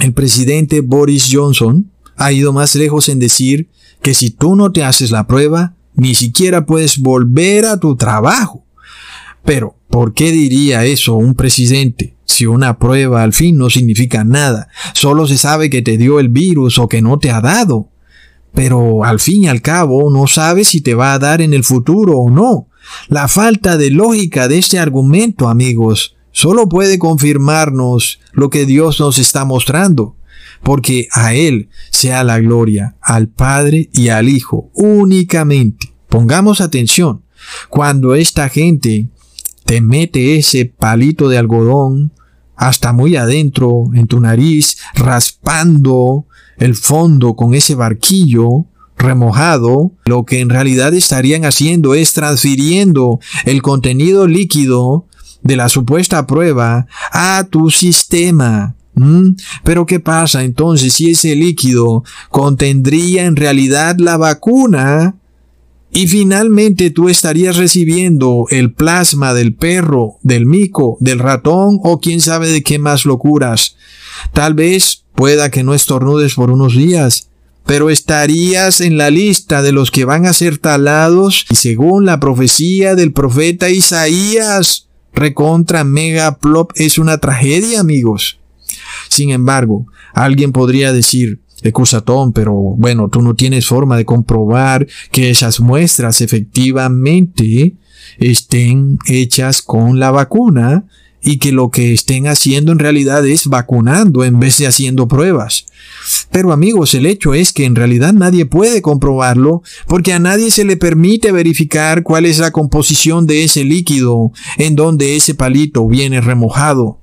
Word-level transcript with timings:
El 0.00 0.12
presidente 0.12 0.80
Boris 0.80 1.28
Johnson 1.30 1.88
ha 2.16 2.32
ido 2.32 2.52
más 2.52 2.74
lejos 2.74 3.08
en 3.08 3.20
decir 3.20 3.69
que 4.02 4.14
si 4.14 4.30
tú 4.30 4.56
no 4.56 4.72
te 4.72 4.84
haces 4.84 5.10
la 5.10 5.26
prueba, 5.26 5.74
ni 5.94 6.14
siquiera 6.14 6.66
puedes 6.66 6.98
volver 6.98 7.66
a 7.66 7.78
tu 7.78 7.96
trabajo. 7.96 8.64
Pero, 9.44 9.76
¿por 9.88 10.14
qué 10.14 10.32
diría 10.32 10.84
eso 10.84 11.16
un 11.16 11.34
presidente? 11.34 12.14
Si 12.24 12.46
una 12.46 12.78
prueba 12.78 13.22
al 13.22 13.32
fin 13.32 13.58
no 13.58 13.70
significa 13.70 14.24
nada, 14.24 14.68
solo 14.94 15.26
se 15.26 15.36
sabe 15.36 15.68
que 15.68 15.82
te 15.82 15.96
dio 15.96 16.20
el 16.20 16.28
virus 16.28 16.78
o 16.78 16.88
que 16.88 17.02
no 17.02 17.18
te 17.18 17.30
ha 17.30 17.40
dado. 17.40 17.88
Pero 18.54 19.04
al 19.04 19.20
fin 19.20 19.44
y 19.44 19.48
al 19.48 19.62
cabo 19.62 20.10
no 20.12 20.26
sabes 20.26 20.68
si 20.68 20.80
te 20.80 20.94
va 20.94 21.12
a 21.12 21.18
dar 21.18 21.40
en 21.40 21.54
el 21.54 21.64
futuro 21.64 22.18
o 22.18 22.30
no. 22.30 22.68
La 23.08 23.28
falta 23.28 23.76
de 23.76 23.90
lógica 23.90 24.48
de 24.48 24.58
este 24.58 24.78
argumento, 24.78 25.48
amigos, 25.48 26.16
solo 26.32 26.68
puede 26.68 26.98
confirmarnos 26.98 28.20
lo 28.32 28.50
que 28.50 28.66
Dios 28.66 29.00
nos 29.00 29.18
está 29.18 29.44
mostrando, 29.44 30.16
porque 30.62 31.08
a 31.12 31.34
Él 31.34 31.68
sea 31.90 32.24
la 32.24 32.38
gloria, 32.40 32.96
al 33.00 33.28
Padre 33.28 33.90
y 33.92 34.08
al 34.08 34.28
Hijo, 34.28 34.70
únicamente. 34.74 35.92
Pongamos 36.08 36.60
atención, 36.60 37.22
cuando 37.68 38.14
esta 38.14 38.48
gente 38.48 39.08
te 39.64 39.80
mete 39.80 40.36
ese 40.36 40.64
palito 40.66 41.28
de 41.28 41.38
algodón 41.38 42.12
hasta 42.56 42.92
muy 42.92 43.16
adentro 43.16 43.84
en 43.94 44.06
tu 44.06 44.20
nariz, 44.20 44.76
raspando 44.94 46.26
el 46.58 46.74
fondo 46.74 47.34
con 47.34 47.54
ese 47.54 47.74
barquillo 47.74 48.66
remojado, 48.98 49.92
lo 50.04 50.24
que 50.24 50.40
en 50.40 50.50
realidad 50.50 50.92
estarían 50.92 51.44
haciendo 51.44 51.94
es 51.94 52.12
transfiriendo 52.12 53.18
el 53.46 53.62
contenido 53.62 54.26
líquido 54.26 55.06
de 55.42 55.56
la 55.56 55.68
supuesta 55.68 56.26
prueba 56.26 56.86
a 57.12 57.46
tu 57.48 57.70
sistema. 57.70 58.76
Pero 59.64 59.86
¿qué 59.86 60.00
pasa 60.00 60.44
entonces 60.44 60.92
si 60.92 61.10
ese 61.10 61.34
líquido 61.36 62.04
contendría 62.30 63.24
en 63.24 63.36
realidad 63.36 63.96
la 63.98 64.16
vacuna? 64.16 65.16
Y 65.92 66.06
finalmente 66.06 66.90
tú 66.90 67.08
estarías 67.08 67.56
recibiendo 67.56 68.46
el 68.50 68.72
plasma 68.72 69.34
del 69.34 69.54
perro, 69.54 70.18
del 70.22 70.46
mico, 70.46 70.96
del 71.00 71.18
ratón 71.18 71.80
o 71.82 72.00
quién 72.00 72.20
sabe 72.20 72.48
de 72.48 72.62
qué 72.62 72.78
más 72.78 73.04
locuras. 73.04 73.76
Tal 74.32 74.54
vez 74.54 75.04
pueda 75.14 75.50
que 75.50 75.64
no 75.64 75.74
estornudes 75.74 76.34
por 76.34 76.50
unos 76.50 76.76
días, 76.76 77.28
pero 77.66 77.90
estarías 77.90 78.80
en 78.80 78.98
la 78.98 79.10
lista 79.10 79.62
de 79.62 79.72
los 79.72 79.90
que 79.90 80.04
van 80.04 80.26
a 80.26 80.32
ser 80.32 80.58
talados 80.58 81.46
y 81.50 81.56
según 81.56 82.04
la 82.04 82.20
profecía 82.20 82.94
del 82.94 83.12
profeta 83.12 83.68
Isaías, 83.68 84.88
recontra 85.12 85.84
mega 85.84 86.38
plop 86.38 86.72
es 86.74 86.98
una 86.98 87.18
tragedia, 87.18 87.80
amigos. 87.80 88.39
Sin 89.08 89.30
embargo, 89.30 89.86
alguien 90.14 90.52
podría 90.52 90.92
decir, 90.92 91.40
Ecusatón, 91.62 92.32
pero 92.32 92.54
bueno, 92.54 93.08
tú 93.08 93.20
no 93.22 93.34
tienes 93.34 93.66
forma 93.66 93.96
de 93.96 94.04
comprobar 94.04 94.86
que 95.12 95.30
esas 95.30 95.60
muestras 95.60 96.20
efectivamente 96.20 97.76
estén 98.18 98.98
hechas 99.06 99.62
con 99.62 99.98
la 99.98 100.10
vacuna 100.10 100.86
y 101.22 101.38
que 101.38 101.52
lo 101.52 101.70
que 101.70 101.92
estén 101.92 102.26
haciendo 102.26 102.72
en 102.72 102.78
realidad 102.78 103.26
es 103.26 103.46
vacunando 103.46 104.24
en 104.24 104.40
vez 104.40 104.56
de 104.58 104.66
haciendo 104.66 105.06
pruebas. 105.06 105.66
Pero 106.30 106.52
amigos, 106.52 106.94
el 106.94 107.06
hecho 107.06 107.34
es 107.34 107.52
que 107.52 107.66
en 107.66 107.74
realidad 107.74 108.14
nadie 108.14 108.46
puede 108.46 108.80
comprobarlo 108.80 109.62
porque 109.86 110.12
a 110.12 110.18
nadie 110.18 110.50
se 110.50 110.64
le 110.64 110.76
permite 110.76 111.30
verificar 111.32 112.02
cuál 112.02 112.24
es 112.24 112.38
la 112.38 112.52
composición 112.52 113.26
de 113.26 113.44
ese 113.44 113.64
líquido 113.64 114.32
en 114.56 114.76
donde 114.76 115.16
ese 115.16 115.34
palito 115.34 115.86
viene 115.86 116.20
remojado. 116.20 117.00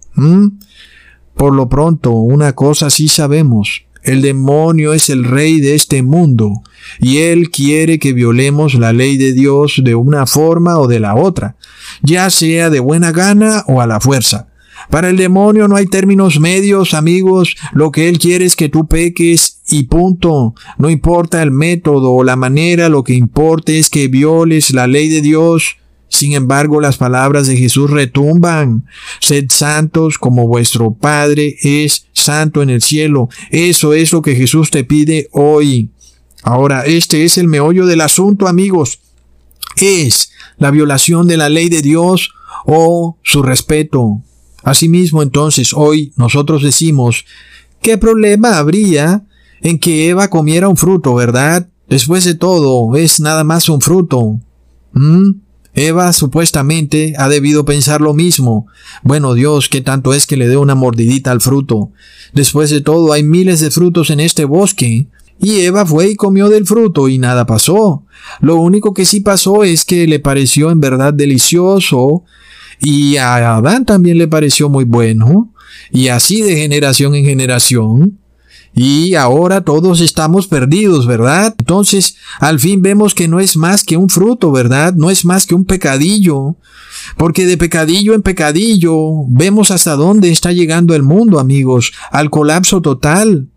Por 1.38 1.53
lo 1.53 1.69
pronto, 1.69 2.11
una 2.11 2.53
cosa 2.53 2.89
sí 2.89 3.07
sabemos. 3.07 3.83
El 4.03 4.21
demonio 4.21 4.93
es 4.93 5.09
el 5.09 5.23
rey 5.23 5.59
de 5.59 5.75
este 5.75 6.01
mundo 6.01 6.63
y 6.99 7.17
él 7.17 7.51
quiere 7.51 7.99
que 7.99 8.13
violemos 8.13 8.73
la 8.73 8.93
ley 8.93 9.17
de 9.17 9.33
Dios 9.33 9.81
de 9.83 9.95
una 9.95 10.25
forma 10.25 10.79
o 10.79 10.88
de 10.88 10.99
la 10.99 11.15
otra, 11.15 11.57
ya 12.01 12.29
sea 12.29 12.69
de 12.69 12.79
buena 12.79 13.11
gana 13.11 13.63
o 13.67 13.81
a 13.81 13.88
la 13.88 13.99
fuerza. 13.99 14.47
Para 14.89 15.09
el 15.09 15.17
demonio 15.17 15.67
no 15.67 15.75
hay 15.75 15.88
términos 15.88 16.39
medios, 16.39 16.93
amigos. 16.93 17.55
Lo 17.73 17.91
que 17.91 18.07
él 18.07 18.17
quiere 18.19 18.45
es 18.45 18.55
que 18.55 18.69
tú 18.69 18.88
peques 18.88 19.61
y 19.67 19.83
punto. 19.83 20.55
No 20.77 20.89
importa 20.89 21.43
el 21.43 21.51
método 21.51 22.13
o 22.13 22.23
la 22.23 22.35
manera, 22.35 22.88
lo 22.88 23.03
que 23.03 23.13
importa 23.13 23.73
es 23.73 23.89
que 23.89 24.07
violes 24.07 24.71
la 24.71 24.88
ley 24.88 25.09
de 25.09 25.21
Dios 25.21 25.77
sin 26.10 26.34
embargo, 26.34 26.80
las 26.80 26.97
palabras 26.97 27.47
de 27.47 27.58
Jesús 27.58 27.89
retumban. 27.89 28.86
Sed 29.20 29.45
santos 29.49 30.18
como 30.18 30.47
vuestro 30.47 30.93
Padre 30.93 31.58
es 31.62 32.08
santo 32.14 32.62
en 32.62 32.70
el 32.70 32.82
cielo. 32.82 33.30
Eso 33.51 33.93
es 33.93 34.14
lo 34.14 34.22
que 34.22 34.36
Jesús 34.36 34.72
te 34.72 34.84
pide 34.84 35.30
hoy. 35.32 35.91
Ahora, 36.43 36.86
este 36.86 37.26
es 37.26 37.38
el 37.38 37.47
meollo 37.47 37.86
del 37.86 38.01
asunto, 38.01 38.47
amigos. 38.47 38.99
Es 39.76 40.32
la 40.58 40.72
violación 40.72 41.28
de 41.28 41.38
la 41.38 41.49
ley 41.49 41.70
de 41.70 41.82
Dios 41.82 42.32
o 42.66 43.18
su 43.24 43.43
respeto. 43.43 44.22
Asimismo, 44.64 45.22
entonces, 45.22 45.74
hoy 45.74 46.14
nosotros 46.16 46.64
decimos, 46.64 47.26
¿qué 47.82 47.97
problema 47.97 48.58
habría 48.58 49.26
en 49.62 49.78
que 49.78 50.10
Eva 50.10 50.30
comiera 50.30 50.70
un 50.70 50.78
fruto, 50.78 51.14
verdad? 51.16 51.70
Después 51.89 52.24
de 52.26 52.36
todo, 52.36 52.95
es 52.95 53.20
nada 53.20 53.43
más 53.43 53.70
un 53.70 53.82
fruto. 53.82 54.39
¿Mm? 54.93 55.46
Eva 55.78 56.11
supuestamente 56.11 57.13
ha 57.19 57.30
debido 57.30 57.63
pensar 57.63 58.01
lo 58.01 58.15
mismo. 58.15 58.65
Bueno, 59.03 59.36
Dios, 59.36 59.69
¿qué 59.69 59.82
tanto 59.82 60.15
es 60.15 60.25
que 60.25 60.36
le 60.36 60.47
dé 60.47 60.57
una 60.57 60.73
mordidita 60.73 61.30
al 61.30 61.39
fruto? 61.39 61.91
Después 62.34 62.71
de 62.71 62.82
todo, 62.82 63.13
hay 63.13 63.21
miles 63.21 63.59
de 63.59 63.69
frutos 63.69 64.09
en 64.09 64.19
este 64.19 64.45
bosque. 64.45 65.07
Y 65.39 65.59
Eva 65.59 65.86
fue 65.86 66.09
y 66.09 66.15
comió 66.15 66.49
del 66.49 66.65
fruto 66.65 67.07
y 67.09 67.19
nada 67.19 67.45
pasó. 67.45 68.03
Lo 68.41 68.55
único 68.55 68.95
que 68.95 69.05
sí 69.05 69.19
pasó 69.19 69.63
es 69.63 69.86
que 69.86 70.07
le 70.07 70.19
pareció 70.19 70.71
en 70.71 70.80
verdad 70.80 71.13
delicioso 71.13 72.23
y 72.82 73.17
a 73.17 73.55
Adán 73.57 73.86
también 73.86 74.17
le 74.17 74.28
pareció 74.28 74.69
muy 74.69 74.84
bueno. 74.84 75.53
Y 75.91 76.07
así 76.07 76.41
de 76.41 76.57
generación 76.57 77.13
en 77.13 77.23
generación. 77.23 78.17
Y 78.80 79.15
ahora 79.15 79.61
todos 79.61 80.01
estamos 80.01 80.45
perdidos, 80.45 81.07
¿verdad? 81.07 81.55
Entonces, 81.57 82.15
al 82.39 82.59
fin 82.59 82.84
vemos 82.84 83.15
que 83.15 83.28
no 83.28 83.39
es 83.39 83.57
más 83.57 83.84
que 83.84 83.97
un 83.97 84.07
fruto, 84.07 84.51
¿verdad? 84.51 84.93
No 84.93 85.09
es 85.09 85.25
más 85.25 85.47
que 85.47 85.55
un 85.55 85.65
pecadillo. 85.65 86.57
Porque 87.17 87.47
de 87.47 87.57
pecadillo 87.57 88.13
en 88.13 88.21
pecadillo 88.21 89.25
vemos 89.30 89.71
hasta 89.71 89.95
dónde 89.95 90.30
está 90.30 90.51
llegando 90.51 90.93
el 90.93 91.01
mundo, 91.01 91.39
amigos, 91.39 91.91
al 92.11 92.30
colapso 92.30 92.80
total. 92.80 93.49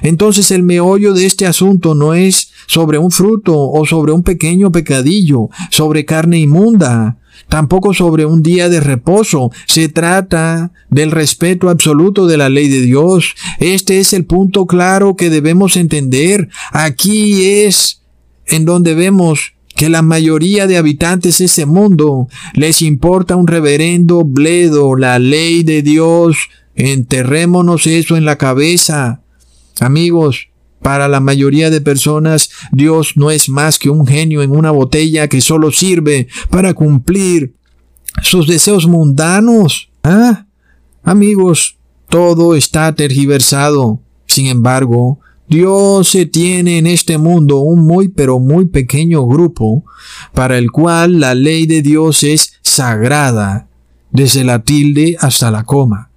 Entonces 0.00 0.52
el 0.52 0.62
meollo 0.62 1.12
de 1.12 1.26
este 1.26 1.46
asunto 1.46 1.96
no 1.96 2.14
es 2.14 2.52
sobre 2.68 2.98
un 2.98 3.10
fruto 3.10 3.58
o 3.58 3.84
sobre 3.84 4.12
un 4.12 4.22
pequeño 4.22 4.70
pecadillo, 4.70 5.48
sobre 5.70 6.04
carne 6.04 6.38
inmunda, 6.38 7.17
tampoco 7.48 7.94
sobre 7.94 8.24
un 8.24 8.42
día 8.42 8.68
de 8.68 8.80
reposo. 8.80 9.50
Se 9.66 9.88
trata 9.88 10.72
del 10.90 11.10
respeto 11.10 11.68
absoluto 11.68 12.26
de 12.26 12.36
la 12.36 12.48
ley 12.48 12.68
de 12.68 12.80
Dios. 12.80 13.34
Este 13.58 14.00
es 14.00 14.12
el 14.12 14.24
punto 14.24 14.66
claro 14.66 15.16
que 15.16 15.30
debemos 15.30 15.76
entender. 15.76 16.48
Aquí 16.72 17.44
es 17.44 18.02
en 18.46 18.64
donde 18.64 18.94
vemos 18.94 19.54
que 19.76 19.88
la 19.88 20.02
mayoría 20.02 20.66
de 20.66 20.76
habitantes 20.76 21.38
de 21.38 21.44
este 21.44 21.64
mundo 21.64 22.28
les 22.54 22.82
importa 22.82 23.36
un 23.36 23.46
reverendo 23.46 24.24
bledo, 24.24 24.96
la 24.96 25.20
ley 25.20 25.62
de 25.62 25.82
Dios. 25.82 26.36
Enterrémonos 26.74 27.86
eso 27.86 28.16
en 28.16 28.24
la 28.24 28.38
cabeza. 28.38 29.22
Amigos, 29.80 30.47
para 30.82 31.08
la 31.08 31.20
mayoría 31.20 31.70
de 31.70 31.80
personas, 31.80 32.50
Dios 32.72 33.12
no 33.16 33.30
es 33.30 33.48
más 33.48 33.78
que 33.78 33.90
un 33.90 34.06
genio 34.06 34.42
en 34.42 34.52
una 34.52 34.70
botella 34.70 35.28
que 35.28 35.40
solo 35.40 35.70
sirve 35.72 36.28
para 36.50 36.74
cumplir 36.74 37.54
sus 38.22 38.46
deseos 38.46 38.86
mundanos. 38.86 39.90
¿Ah? 40.02 40.46
Amigos, 41.02 41.78
todo 42.08 42.54
está 42.54 42.94
tergiversado. 42.94 44.00
Sin 44.26 44.46
embargo, 44.46 45.20
Dios 45.48 46.08
se 46.08 46.26
tiene 46.26 46.78
en 46.78 46.86
este 46.86 47.16
mundo 47.16 47.58
un 47.58 47.86
muy 47.86 48.08
pero 48.08 48.38
muy 48.38 48.66
pequeño 48.66 49.26
grupo 49.26 49.84
para 50.34 50.58
el 50.58 50.70
cual 50.70 51.20
la 51.20 51.34
ley 51.34 51.66
de 51.66 51.80
Dios 51.80 52.22
es 52.22 52.52
sagrada, 52.62 53.68
desde 54.10 54.44
la 54.44 54.62
tilde 54.62 55.16
hasta 55.18 55.50
la 55.50 55.64
coma. 55.64 56.10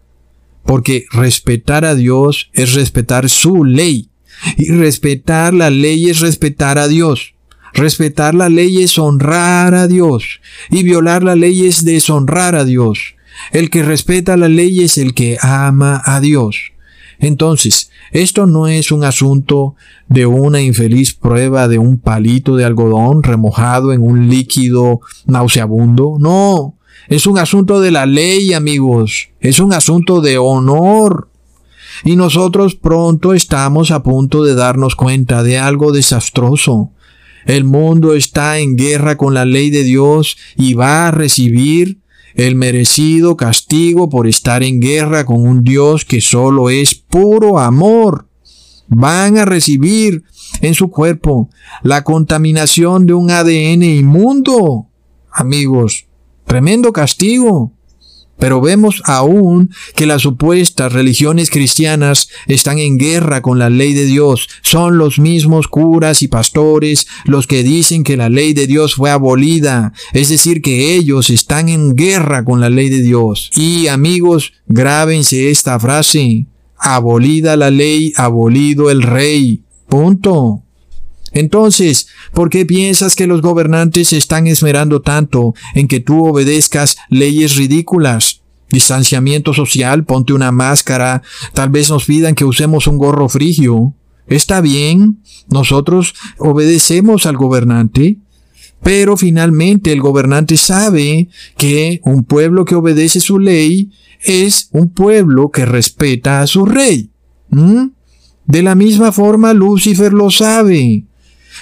Porque 0.64 1.06
respetar 1.12 1.86
a 1.86 1.96
Dios 1.96 2.50
es 2.54 2.74
respetar 2.74 3.30
su 3.30 3.64
ley. 3.64 4.11
Y 4.58 4.72
respetar 4.72 5.54
la 5.54 5.70
ley 5.70 6.10
es 6.10 6.20
respetar 6.20 6.78
a 6.78 6.88
Dios. 6.88 7.34
Respetar 7.74 8.36
la 8.36 8.50
ley 8.50 8.84
es 8.84 8.98
honrar 8.98 9.76
a 9.76 9.88
Dios. 9.88 10.42
Y 10.70 10.84
violar 10.84 11.24
la 11.24 11.36
ley 11.36 11.66
es 11.66 11.86
deshonrar 11.86 12.56
a 12.56 12.66
Dios. 12.66 13.16
El 13.52 13.70
que 13.70 13.84
respeta 13.84 14.38
la 14.38 14.50
ley 14.50 14.82
es 14.82 14.98
el 14.98 15.14
que 15.14 15.38
ama 15.42 16.02
a 16.06 16.20
Dios. 16.20 16.74
Entonces, 17.20 17.92
esto 18.12 18.48
no 18.48 18.68
es 18.68 18.92
un 18.92 19.04
asunto 19.04 19.76
de 20.08 20.26
una 20.26 20.62
infeliz 20.62 21.14
prueba 21.14 21.68
de 21.68 21.78
un 21.78 22.00
palito 22.00 22.56
de 22.56 22.66
algodón 22.66 23.24
remojado 23.24 23.94
en 23.94 24.02
un 24.02 24.28
líquido 24.28 25.02
nauseabundo. 25.28 26.18
No, 26.20 26.76
es 27.08 27.28
un 27.28 27.38
asunto 27.38 27.80
de 27.80 27.92
la 27.92 28.06
ley, 28.06 28.54
amigos. 28.54 29.30
Es 29.40 29.60
un 29.60 29.72
asunto 29.74 30.22
de 30.22 30.38
honor. 30.38 31.30
Y 32.04 32.16
nosotros 32.16 32.76
pronto 32.76 33.34
estamos 33.34 33.92
a 33.92 34.04
punto 34.04 34.44
de 34.44 34.56
darnos 34.56 34.96
cuenta 34.96 35.44
de 35.44 35.58
algo 35.58 35.92
desastroso. 35.92 36.92
El 37.46 37.64
mundo 37.64 38.14
está 38.14 38.60
en 38.60 38.76
guerra 38.76 39.18
con 39.18 39.34
la 39.34 39.46
ley 39.46 39.70
de 39.70 39.84
Dios 39.84 40.38
y 40.56 40.74
va 40.74 41.08
a 41.08 41.12
recibir 41.12 42.00
el 42.36 42.56
merecido 42.56 43.36
castigo 43.36 44.10
por 44.10 44.28
estar 44.28 44.64
en 44.64 44.80
guerra 44.80 45.26
con 45.26 45.46
un 45.46 45.64
Dios 45.64 46.06
que 46.06 46.22
solo 46.22 46.70
es 46.70 46.96
puro 46.96 47.60
amor. 47.60 48.28
Van 48.88 49.38
a 49.38 49.46
recibir 49.46 50.24
en 50.62 50.74
su 50.74 50.90
cuerpo 50.90 51.50
la 51.82 52.04
contaminación 52.04 53.06
de 53.06 53.14
un 53.14 53.32
ADN 53.32 53.84
inmundo. 53.84 54.88
Amigos, 55.32 56.08
tremendo 56.46 56.92
castigo. 56.92 57.74
Pero 58.42 58.60
vemos 58.60 59.04
aún 59.06 59.70
que 59.96 60.08
las 60.08 60.24
supuestas 60.24 60.92
religiones 60.92 61.52
cristianas 61.52 62.28
están 62.48 62.80
en 62.80 62.98
guerra 62.98 63.44
con 63.44 63.60
la 63.60 63.70
ley 63.70 63.94
de 63.94 64.06
Dios. 64.06 64.50
Son 64.64 64.98
los 64.98 65.20
mismos 65.20 65.68
curas 65.68 66.24
y 66.24 66.28
pastores 66.28 67.06
los 67.26 67.46
que 67.46 67.62
dicen 67.62 68.04
que 68.04 68.18
la 68.18 68.30
ley 68.30 68.54
de 68.54 68.66
Dios 68.66 68.96
fue 68.96 69.12
abolida. 69.12 69.94
Es 70.14 70.30
decir, 70.30 70.64
que 70.64 70.96
ellos 70.96 71.30
están 71.30 71.70
en 71.70 71.96
guerra 71.96 72.44
con 72.44 72.60
la 72.60 72.72
ley 72.72 72.90
de 72.90 73.04
Dios. 73.04 73.52
Y 73.56 73.86
amigos, 73.86 74.54
grábense 74.66 75.52
esta 75.52 75.80
frase. 75.80 76.48
Abolida 76.78 77.56
la 77.56 77.70
ley, 77.70 78.12
abolido 78.16 78.90
el 78.90 79.04
rey. 79.04 79.62
Punto. 79.88 80.61
Entonces, 81.34 82.08
¿por 82.34 82.50
qué 82.50 82.66
piensas 82.66 83.16
que 83.16 83.28
los 83.28 83.42
gobernantes 83.42 84.10
se 84.10 84.18
están 84.18 84.48
esmerando 84.48 85.02
tanto 85.02 85.54
en 85.76 85.88
que 85.88 86.00
tú 86.00 86.26
obedezcas 86.26 86.98
leyes 87.10 87.56
ridículas? 87.56 88.42
Distanciamiento 88.70 89.54
social, 89.54 90.06
ponte 90.06 90.34
una 90.34 90.52
máscara, 90.52 91.22
tal 91.54 91.70
vez 91.70 91.90
nos 91.90 92.06
pidan 92.06 92.36
que 92.36 92.46
usemos 92.46 92.88
un 92.88 92.98
gorro 92.98 93.28
frigio. 93.28 93.94
Está 94.28 94.62
bien, 94.62 95.22
nosotros 95.50 96.14
obedecemos 96.38 97.26
al 97.26 97.36
gobernante, 97.36 98.18
pero 98.82 99.18
finalmente 99.18 99.92
el 99.92 100.02
gobernante 100.02 100.58
sabe 100.58 101.28
que 101.58 102.00
un 102.04 102.24
pueblo 102.24 102.66
que 102.66 102.76
obedece 102.76 103.20
su 103.20 103.40
ley 103.40 103.92
es 104.24 104.70
un 104.72 104.90
pueblo 104.90 105.50
que 105.50 105.66
respeta 105.66 106.42
a 106.42 106.48
su 106.48 106.66
rey. 106.66 107.10
¿Mm? 107.50 107.88
De 108.46 108.62
la 108.64 108.76
misma 108.76 109.12
forma, 109.12 109.54
Lucifer 109.54 110.14
lo 110.14 110.32
sabe. 110.32 111.06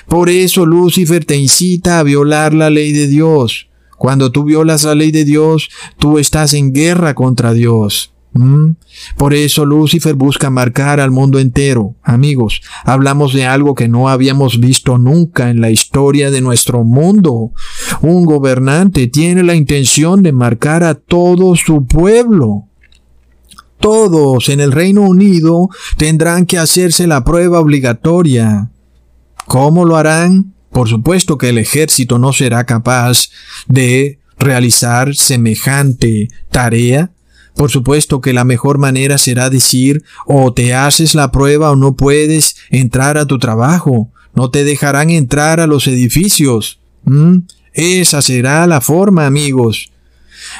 Por 0.09 0.29
eso 0.29 0.65
Lucifer 0.65 1.23
te 1.23 1.37
incita 1.37 1.99
a 1.99 2.03
violar 2.03 2.53
la 2.53 2.69
ley 2.69 2.91
de 2.91 3.07
Dios. 3.07 3.69
Cuando 3.97 4.31
tú 4.31 4.43
violas 4.43 4.83
la 4.83 4.95
ley 4.95 5.11
de 5.11 5.23
Dios, 5.23 5.69
tú 5.97 6.17
estás 6.17 6.53
en 6.53 6.73
guerra 6.73 7.13
contra 7.13 7.53
Dios. 7.53 8.11
¿Mm? 8.33 8.71
Por 9.17 9.33
eso 9.33 9.65
Lucifer 9.65 10.15
busca 10.15 10.49
marcar 10.49 10.99
al 10.99 11.11
mundo 11.11 11.39
entero. 11.39 11.95
Amigos, 12.01 12.61
hablamos 12.83 13.33
de 13.33 13.45
algo 13.45 13.75
que 13.75 13.87
no 13.87 14.09
habíamos 14.09 14.59
visto 14.59 14.97
nunca 14.97 15.49
en 15.49 15.61
la 15.61 15.69
historia 15.69 16.31
de 16.31 16.41
nuestro 16.41 16.83
mundo. 16.83 17.51
Un 18.01 18.25
gobernante 18.25 19.07
tiene 19.07 19.43
la 19.43 19.55
intención 19.55 20.23
de 20.23 20.31
marcar 20.31 20.83
a 20.83 20.95
todo 20.95 21.55
su 21.55 21.85
pueblo. 21.85 22.65
Todos 23.79 24.49
en 24.49 24.59
el 24.59 24.71
Reino 24.71 25.01
Unido 25.01 25.69
tendrán 25.97 26.45
que 26.45 26.57
hacerse 26.57 27.07
la 27.07 27.23
prueba 27.23 27.59
obligatoria. 27.59 28.69
¿Cómo 29.49 29.83
lo 29.83 29.97
harán? 29.97 30.53
Por 30.71 30.87
supuesto 30.87 31.39
que 31.39 31.49
el 31.49 31.57
ejército 31.57 32.19
no 32.19 32.33
será 32.33 32.67
capaz 32.67 33.29
de 33.67 34.19
realizar 34.37 35.15
semejante 35.15 36.27
tarea. 36.51 37.09
Por 37.55 37.71
supuesto 37.71 38.21
que 38.21 38.31
la 38.31 38.43
mejor 38.43 38.77
manera 38.77 39.17
será 39.17 39.49
decir 39.49 40.03
o 40.27 40.53
te 40.53 40.75
haces 40.75 41.15
la 41.15 41.31
prueba 41.31 41.71
o 41.71 41.75
no 41.75 41.95
puedes 41.95 42.57
entrar 42.69 43.17
a 43.17 43.25
tu 43.25 43.39
trabajo. 43.39 44.11
No 44.35 44.51
te 44.51 44.63
dejarán 44.63 45.09
entrar 45.09 45.59
a 45.59 45.65
los 45.65 45.87
edificios. 45.87 46.79
¿Mm? 47.05 47.39
Esa 47.73 48.21
será 48.21 48.67
la 48.67 48.81
forma, 48.81 49.25
amigos. 49.25 49.91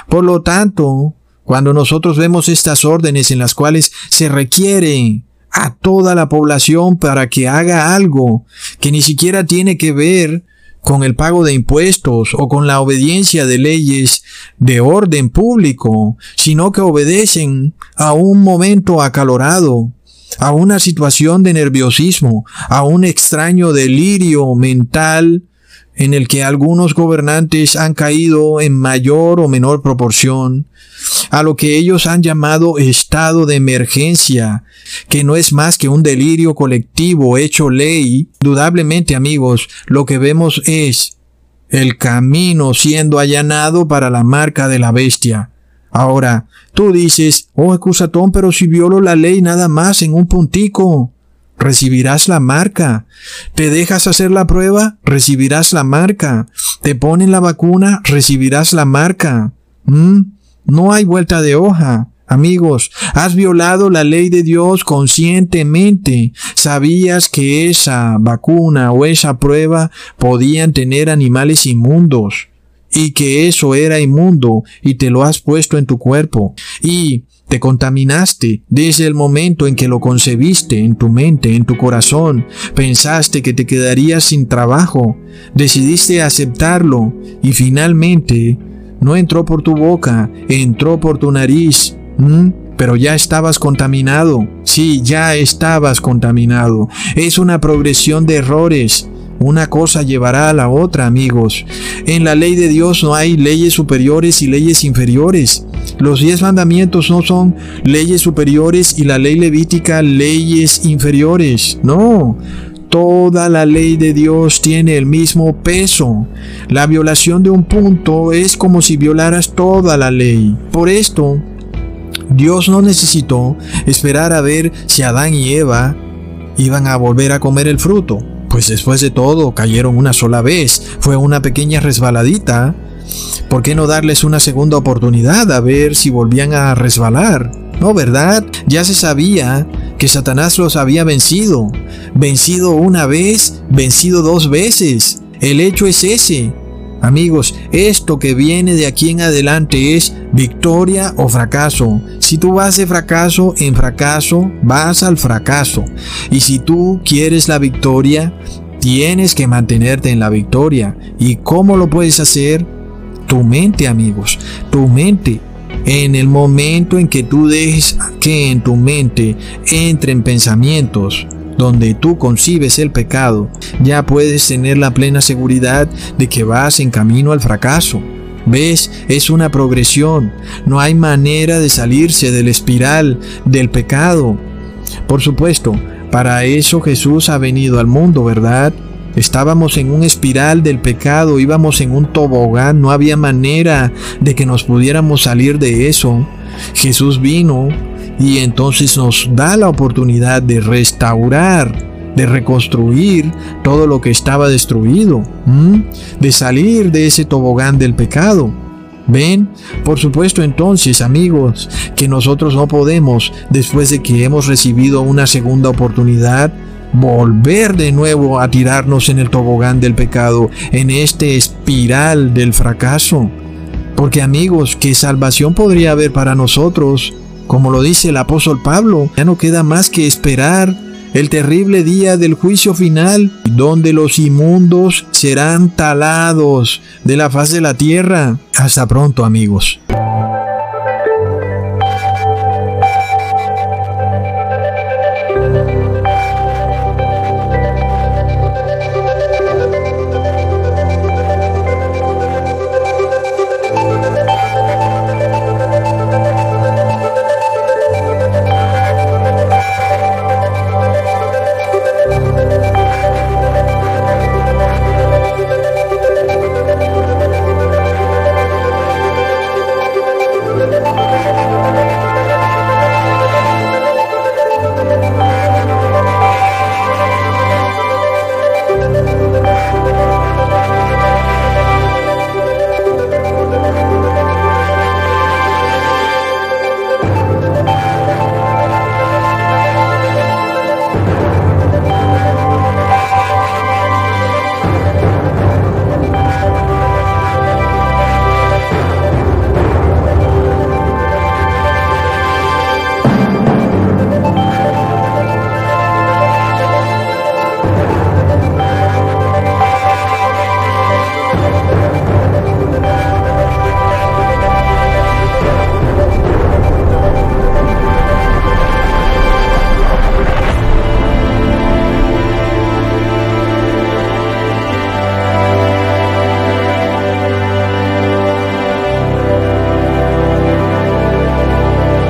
Por 0.08 0.24
lo 0.24 0.42
tanto, 0.42 1.14
cuando 1.44 1.76
nosotros 1.76 2.18
vemos 2.18 2.50
estas 2.50 2.84
órdenes 2.84 3.30
en 3.30 3.38
las 3.38 3.54
cuales 3.54 3.92
se 4.10 4.30
requiere 4.30 5.22
a 5.52 5.76
toda 5.76 6.16
la 6.16 6.30
población 6.30 6.98
para 6.98 7.28
que 7.30 7.48
haga 7.48 7.96
algo 7.96 8.46
que 8.80 8.92
ni 8.92 9.02
siquiera 9.02 9.46
tiene 9.46 9.78
que 9.78 9.92
ver 9.92 10.44
con 10.82 11.04
el 11.04 11.16
pago 11.16 11.44
de 11.44 11.54
impuestos 11.54 12.30
o 12.34 12.48
con 12.48 12.68
la 12.68 12.80
obediencia 12.80 13.46
de 13.46 13.58
leyes 13.58 14.24
de 14.58 14.80
orden 14.80 15.30
público, 15.30 16.18
sino 16.36 16.72
que 16.72 16.82
obedecen 16.82 17.74
a 17.96 18.14
un 18.14 18.42
momento 18.42 19.02
acalorado, 19.02 19.92
a 20.38 20.52
una 20.52 20.80
situación 20.80 21.44
de 21.44 21.54
nerviosismo, 21.54 22.46
a 22.70 22.84
un 22.84 23.04
extraño 23.04 23.74
delirio 23.74 24.56
mental 24.56 25.44
en 26.00 26.14
el 26.14 26.30
que 26.30 26.44
algunos 26.44 26.94
gobernantes 26.94 27.76
han 27.76 27.94
caído 27.94 28.62
en 28.62 28.74
mayor 28.74 29.42
o 29.42 29.50
menor 29.50 29.82
proporción, 29.82 30.66
a 31.30 31.44
lo 31.44 31.58
que 31.58 31.78
ellos 31.78 32.08
han 32.08 32.24
llamado 32.24 32.78
estado 32.78 33.46
de 33.46 33.56
emergencia, 33.56 34.64
que 35.10 35.26
no 35.26 35.36
es 35.36 35.52
más 35.52 35.78
que 35.78 35.90
un 35.90 36.02
delirio 36.02 36.56
colectivo 36.56 37.38
hecho 37.38 37.70
ley. 37.70 38.30
Dudablemente, 38.40 39.14
amigos, 39.14 39.68
lo 39.88 40.06
que 40.06 40.18
vemos 40.18 40.62
es 40.66 41.18
el 41.68 41.98
camino 41.98 42.74
siendo 42.74 43.20
allanado 43.20 43.90
para 43.90 44.10
la 44.10 44.24
marca 44.24 44.70
de 44.70 44.80
la 44.80 44.94
bestia. 44.94 45.52
Ahora, 45.92 46.48
tú 46.74 46.94
dices, 46.94 47.50
oh, 47.56 47.74
excusatón, 47.74 48.32
pero 48.32 48.54
si 48.54 48.68
violo 48.68 49.02
la 49.02 49.18
ley 49.18 49.42
nada 49.42 49.68
más 49.68 50.02
en 50.02 50.14
un 50.14 50.28
puntico 50.28 51.12
recibirás 51.60 52.28
la 52.28 52.40
marca. 52.40 53.06
Te 53.54 53.70
dejas 53.70 54.08
hacer 54.08 54.32
la 54.32 54.48
prueba, 54.48 54.98
recibirás 55.04 55.74
la 55.74 55.84
marca. 55.84 56.48
Te 56.82 56.96
ponen 56.96 57.32
la 57.32 57.40
vacuna, 57.40 58.02
recibirás 58.04 58.74
la 58.74 58.86
marca. 58.86 59.54
¿Mm? 59.86 60.22
No 60.66 60.94
hay 60.94 61.04
vuelta 61.04 61.42
de 61.42 61.56
hoja. 61.56 62.10
Amigos, 62.26 62.92
has 63.16 63.34
violado 63.34 63.90
la 63.90 64.04
ley 64.04 64.30
de 64.30 64.44
Dios 64.44 64.84
conscientemente. 64.84 66.32
Sabías 66.54 67.28
que 67.28 67.70
esa 67.70 68.18
vacuna 68.20 68.92
o 68.92 69.06
esa 69.06 69.40
prueba 69.40 69.90
podían 70.18 70.72
tener 70.72 71.10
animales 71.10 71.66
inmundos. 71.66 72.48
y 72.92 73.12
que 73.12 73.48
eso 73.48 73.76
era 73.76 74.00
inmundo 74.00 74.64
y 74.82 74.96
te 74.96 75.12
lo 75.12 75.24
has 75.24 75.40
puesto 75.40 75.78
en 75.78 75.86
tu 75.86 76.00
cuerpo 76.00 76.56
y 76.82 77.26
te 77.50 77.60
contaminaste 77.60 78.64
desde 78.70 79.08
el 79.08 79.16
momento 79.16 79.68
en 79.68 79.76
que 79.76 79.88
lo 79.88 80.00
concebiste 80.00 80.80
en 80.80 80.96
tu 80.96 81.10
mente, 81.10 81.56
en 81.56 81.66
tu 81.66 81.78
corazón. 81.78 82.46
Pensaste 82.76 83.42
que 83.42 83.54
te 83.54 83.66
quedarías 83.66 84.24
sin 84.24 84.48
trabajo. 84.48 85.18
Decidiste 85.56 86.22
aceptarlo 86.22 87.12
y 87.42 87.54
finalmente 87.54 88.58
no 89.02 89.16
entró 89.16 89.46
por 89.46 89.64
tu 89.64 89.76
boca, 89.76 90.30
entró 90.48 91.00
por 91.00 91.18
tu 91.18 91.32
nariz. 91.32 91.98
Pero 92.78 92.96
ya 92.96 93.16
estabas 93.16 93.58
contaminado. 93.58 94.48
Sí, 94.64 95.02
ya 95.04 95.36
estabas 95.36 96.02
contaminado. 96.02 96.88
Es 97.16 97.40
una 97.40 97.60
progresión 97.60 98.26
de 98.26 98.36
errores. 98.36 99.10
Una 99.40 99.68
cosa 99.68 100.04
llevará 100.04 100.50
a 100.50 100.54
la 100.54 100.70
otra, 100.70 101.06
amigos. 101.06 101.66
En 102.06 102.26
la 102.26 102.36
ley 102.36 102.56
de 102.56 102.68
Dios 102.68 103.04
no 103.04 103.16
hay 103.16 103.38
leyes 103.38 103.74
superiores 103.74 104.42
y 104.42 104.48
leyes 104.48 104.84
inferiores. 104.84 105.66
Los 106.00 106.22
diez 106.22 106.42
mandamientos 106.42 107.10
no 107.10 107.22
son 107.22 107.56
leyes 107.84 108.22
superiores 108.22 108.98
y 108.98 109.04
la 109.04 109.18
ley 109.18 109.38
levítica 109.38 110.02
leyes 110.02 110.86
inferiores. 110.86 111.80
No. 111.84 112.38
Toda 112.90 113.50
la 113.50 113.66
ley 113.66 113.98
de 113.98 114.14
Dios 114.14 114.62
tiene 114.62 114.98
el 114.98 115.06
mismo 115.06 115.56
peso. 115.62 116.26
La 116.70 116.88
violación 116.88 117.44
de 117.44 117.52
un 117.52 117.66
punto 117.66 118.32
es 118.32 118.58
como 118.58 118.82
si 118.82 118.98
violaras 118.98 119.54
toda 119.54 119.98
la 119.98 120.10
ley. 120.10 120.58
Por 120.72 120.90
esto, 120.90 121.40
Dios 122.30 122.70
no 122.70 122.82
necesitó 122.82 123.58
esperar 123.86 124.34
a 124.34 124.42
ver 124.42 124.72
si 124.88 125.04
Adán 125.04 125.34
y 125.34 125.54
Eva 125.54 125.96
iban 126.58 126.88
a 126.88 126.96
volver 126.96 127.32
a 127.32 127.40
comer 127.40 127.68
el 127.68 127.80
fruto. 127.80 128.20
Pues 128.50 128.68
después 128.70 129.02
de 129.02 129.12
todo 129.12 129.54
cayeron 129.54 129.98
una 129.98 130.14
sola 130.14 130.42
vez, 130.42 130.82
fue 131.00 131.16
una 131.16 131.42
pequeña 131.42 131.80
resbaladita. 131.80 132.76
¿Por 133.50 133.64
qué 133.64 133.76
no 133.76 133.88
darles 133.88 134.24
una 134.24 134.40
segunda 134.40 134.78
oportunidad 134.78 135.52
a 135.52 135.60
ver 135.60 135.96
si 135.96 136.10
volvían 136.10 136.54
a 136.54 136.76
resbalar? 136.76 137.52
No, 137.80 137.94
¿verdad? 137.94 138.46
Ya 138.68 138.84
se 138.84 138.94
sabía 138.94 139.66
que 139.98 140.08
Satanás 140.08 140.58
los 140.58 140.76
había 140.76 141.04
vencido. 141.04 141.72
Vencido 142.14 142.72
una 142.72 143.06
vez, 143.06 143.62
vencido 143.70 144.22
dos 144.22 144.50
veces. 144.50 145.22
El 145.40 145.62
hecho 145.62 145.88
es 145.88 146.04
ese. 146.04 146.54
Amigos, 147.02 147.56
esto 147.72 148.20
que 148.20 148.34
viene 148.34 148.74
de 148.74 148.86
aquí 148.86 149.10
en 149.10 149.22
adelante 149.22 149.96
es 149.96 150.14
victoria 150.34 151.14
o 151.16 151.30
fracaso. 151.30 152.02
Si 152.20 152.38
tú 152.38 152.56
vas 152.56 152.76
de 152.76 152.86
fracaso 152.86 153.54
en 153.58 153.74
fracaso, 153.74 154.52
vas 154.62 155.02
al 155.04 155.18
fracaso. 155.18 155.86
Y 156.30 156.42
si 156.42 156.60
tú 156.60 157.00
quieres 157.06 157.48
la 157.48 157.58
victoria, 157.58 158.34
tienes 158.82 159.34
que 159.34 159.48
mantenerte 159.48 160.10
en 160.10 160.20
la 160.20 160.30
victoria. 160.30 160.98
¿Y 161.18 161.38
cómo 161.38 161.78
lo 161.78 161.90
puedes 161.90 162.20
hacer? 162.20 162.66
Tu 163.30 163.44
mente, 163.44 163.88
amigos, 163.88 164.40
tu 164.72 164.88
mente. 164.88 165.40
En 165.86 166.16
el 166.16 166.28
momento 166.28 166.98
en 166.98 167.08
que 167.08 167.22
tú 167.22 167.48
dejes 167.48 167.96
que 168.20 168.50
en 168.50 168.62
tu 168.62 168.76
mente 168.76 169.38
entren 169.72 170.24
pensamientos 170.24 171.28
donde 171.56 171.94
tú 171.94 172.18
concibes 172.18 172.80
el 172.80 172.90
pecado, 172.90 173.52
ya 173.84 174.04
puedes 174.04 174.48
tener 174.48 174.80
la 174.80 174.96
plena 174.96 175.22
seguridad 175.22 175.88
de 176.18 176.28
que 176.28 176.44
vas 176.44 176.80
en 176.80 176.90
camino 176.90 177.32
al 177.32 177.40
fracaso. 177.40 178.02
¿Ves? 178.48 178.90
Es 179.08 179.30
una 179.30 179.52
progresión. 179.52 180.32
No 180.66 180.80
hay 180.80 180.96
manera 180.96 181.60
de 181.60 181.70
salirse 181.70 182.32
del 182.32 182.48
espiral 182.48 183.20
del 183.46 183.70
pecado. 183.70 184.40
Por 185.08 185.22
supuesto, 185.22 185.80
para 186.10 186.46
eso 186.46 186.82
Jesús 186.82 187.30
ha 187.30 187.38
venido 187.38 187.80
al 187.80 187.86
mundo, 187.86 188.24
¿verdad? 188.24 188.74
Estábamos 189.16 189.78
en 189.78 189.92
un 189.92 190.04
espiral 190.04 190.64
del 190.64 190.80
pecado, 190.80 191.40
íbamos 191.40 191.82
en 191.82 191.92
un 191.92 192.12
tobogán, 192.14 192.80
no 192.80 192.92
había 192.92 193.18
manera 193.18 193.92
de 194.22 194.36
que 194.36 194.46
nos 194.46 194.64
pudiéramos 194.64 195.24
salir 195.24 195.60
de 195.60 195.90
eso. 195.90 196.28
Jesús 196.74 197.20
vino 197.20 197.70
y 198.20 198.40
entonces 198.40 198.98
nos 198.98 199.30
da 199.34 199.58
la 199.58 199.70
oportunidad 199.70 200.42
de 200.42 200.60
restaurar, 200.60 202.14
de 202.16 202.26
reconstruir 202.26 203.32
todo 203.64 203.88
lo 203.88 204.02
que 204.02 204.12
estaba 204.12 204.50
destruido, 204.50 205.24
de 206.20 206.32
salir 206.32 206.92
de 206.92 207.08
ese 207.08 207.26
tobogán 207.26 207.78
del 207.78 207.96
pecado. 207.96 208.52
¿Ven? 209.08 209.50
Por 209.84 209.98
supuesto 209.98 210.44
entonces, 210.44 211.02
amigos, 211.02 211.68
que 211.96 212.08
nosotros 212.08 212.54
no 212.54 212.68
podemos, 212.68 213.34
después 213.50 213.90
de 213.90 214.04
que 214.04 214.24
hemos 214.24 214.46
recibido 214.46 215.02
una 215.02 215.26
segunda 215.26 215.70
oportunidad, 215.70 216.54
volver 216.94 217.76
de 217.78 217.92
nuevo 217.92 218.40
a 218.40 218.50
tirarnos 218.50 219.10
en 219.10 219.20
el 219.20 219.30
tobogán 219.30 219.80
del 219.80 219.96
pecado, 219.96 220.50
en 220.72 220.90
este 220.90 221.36
espiral 221.36 222.34
del 222.34 222.54
fracaso. 222.54 223.30
Porque 223.96 224.22
amigos, 224.22 224.78
¿qué 224.80 224.96
salvación 224.96 225.54
podría 225.54 225.92
haber 225.92 226.12
para 226.12 226.36
nosotros 226.36 227.14
como 227.50 227.72
lo 227.72 227.82
dice 227.82 228.10
el 228.10 228.18
apóstol 228.18 228.62
Pablo, 228.62 229.10
ya 229.18 229.26
no 229.26 229.36
queda 229.36 229.64
más 229.64 229.90
que 229.90 230.06
esperar 230.06 230.78
el 231.16 231.30
terrible 231.30 231.84
día 231.84 232.16
del 232.16 232.36
juicio 232.36 232.76
final, 232.76 233.32
donde 233.50 233.92
los 233.92 234.20
inmundos 234.20 235.08
serán 235.10 235.72
talados 235.72 236.80
de 237.04 237.18
la 237.18 237.32
faz 237.32 237.52
de 237.52 237.62
la 237.62 237.74
tierra. 237.74 238.38
Hasta 238.56 238.86
pronto 238.86 239.26
amigos. 239.26 239.80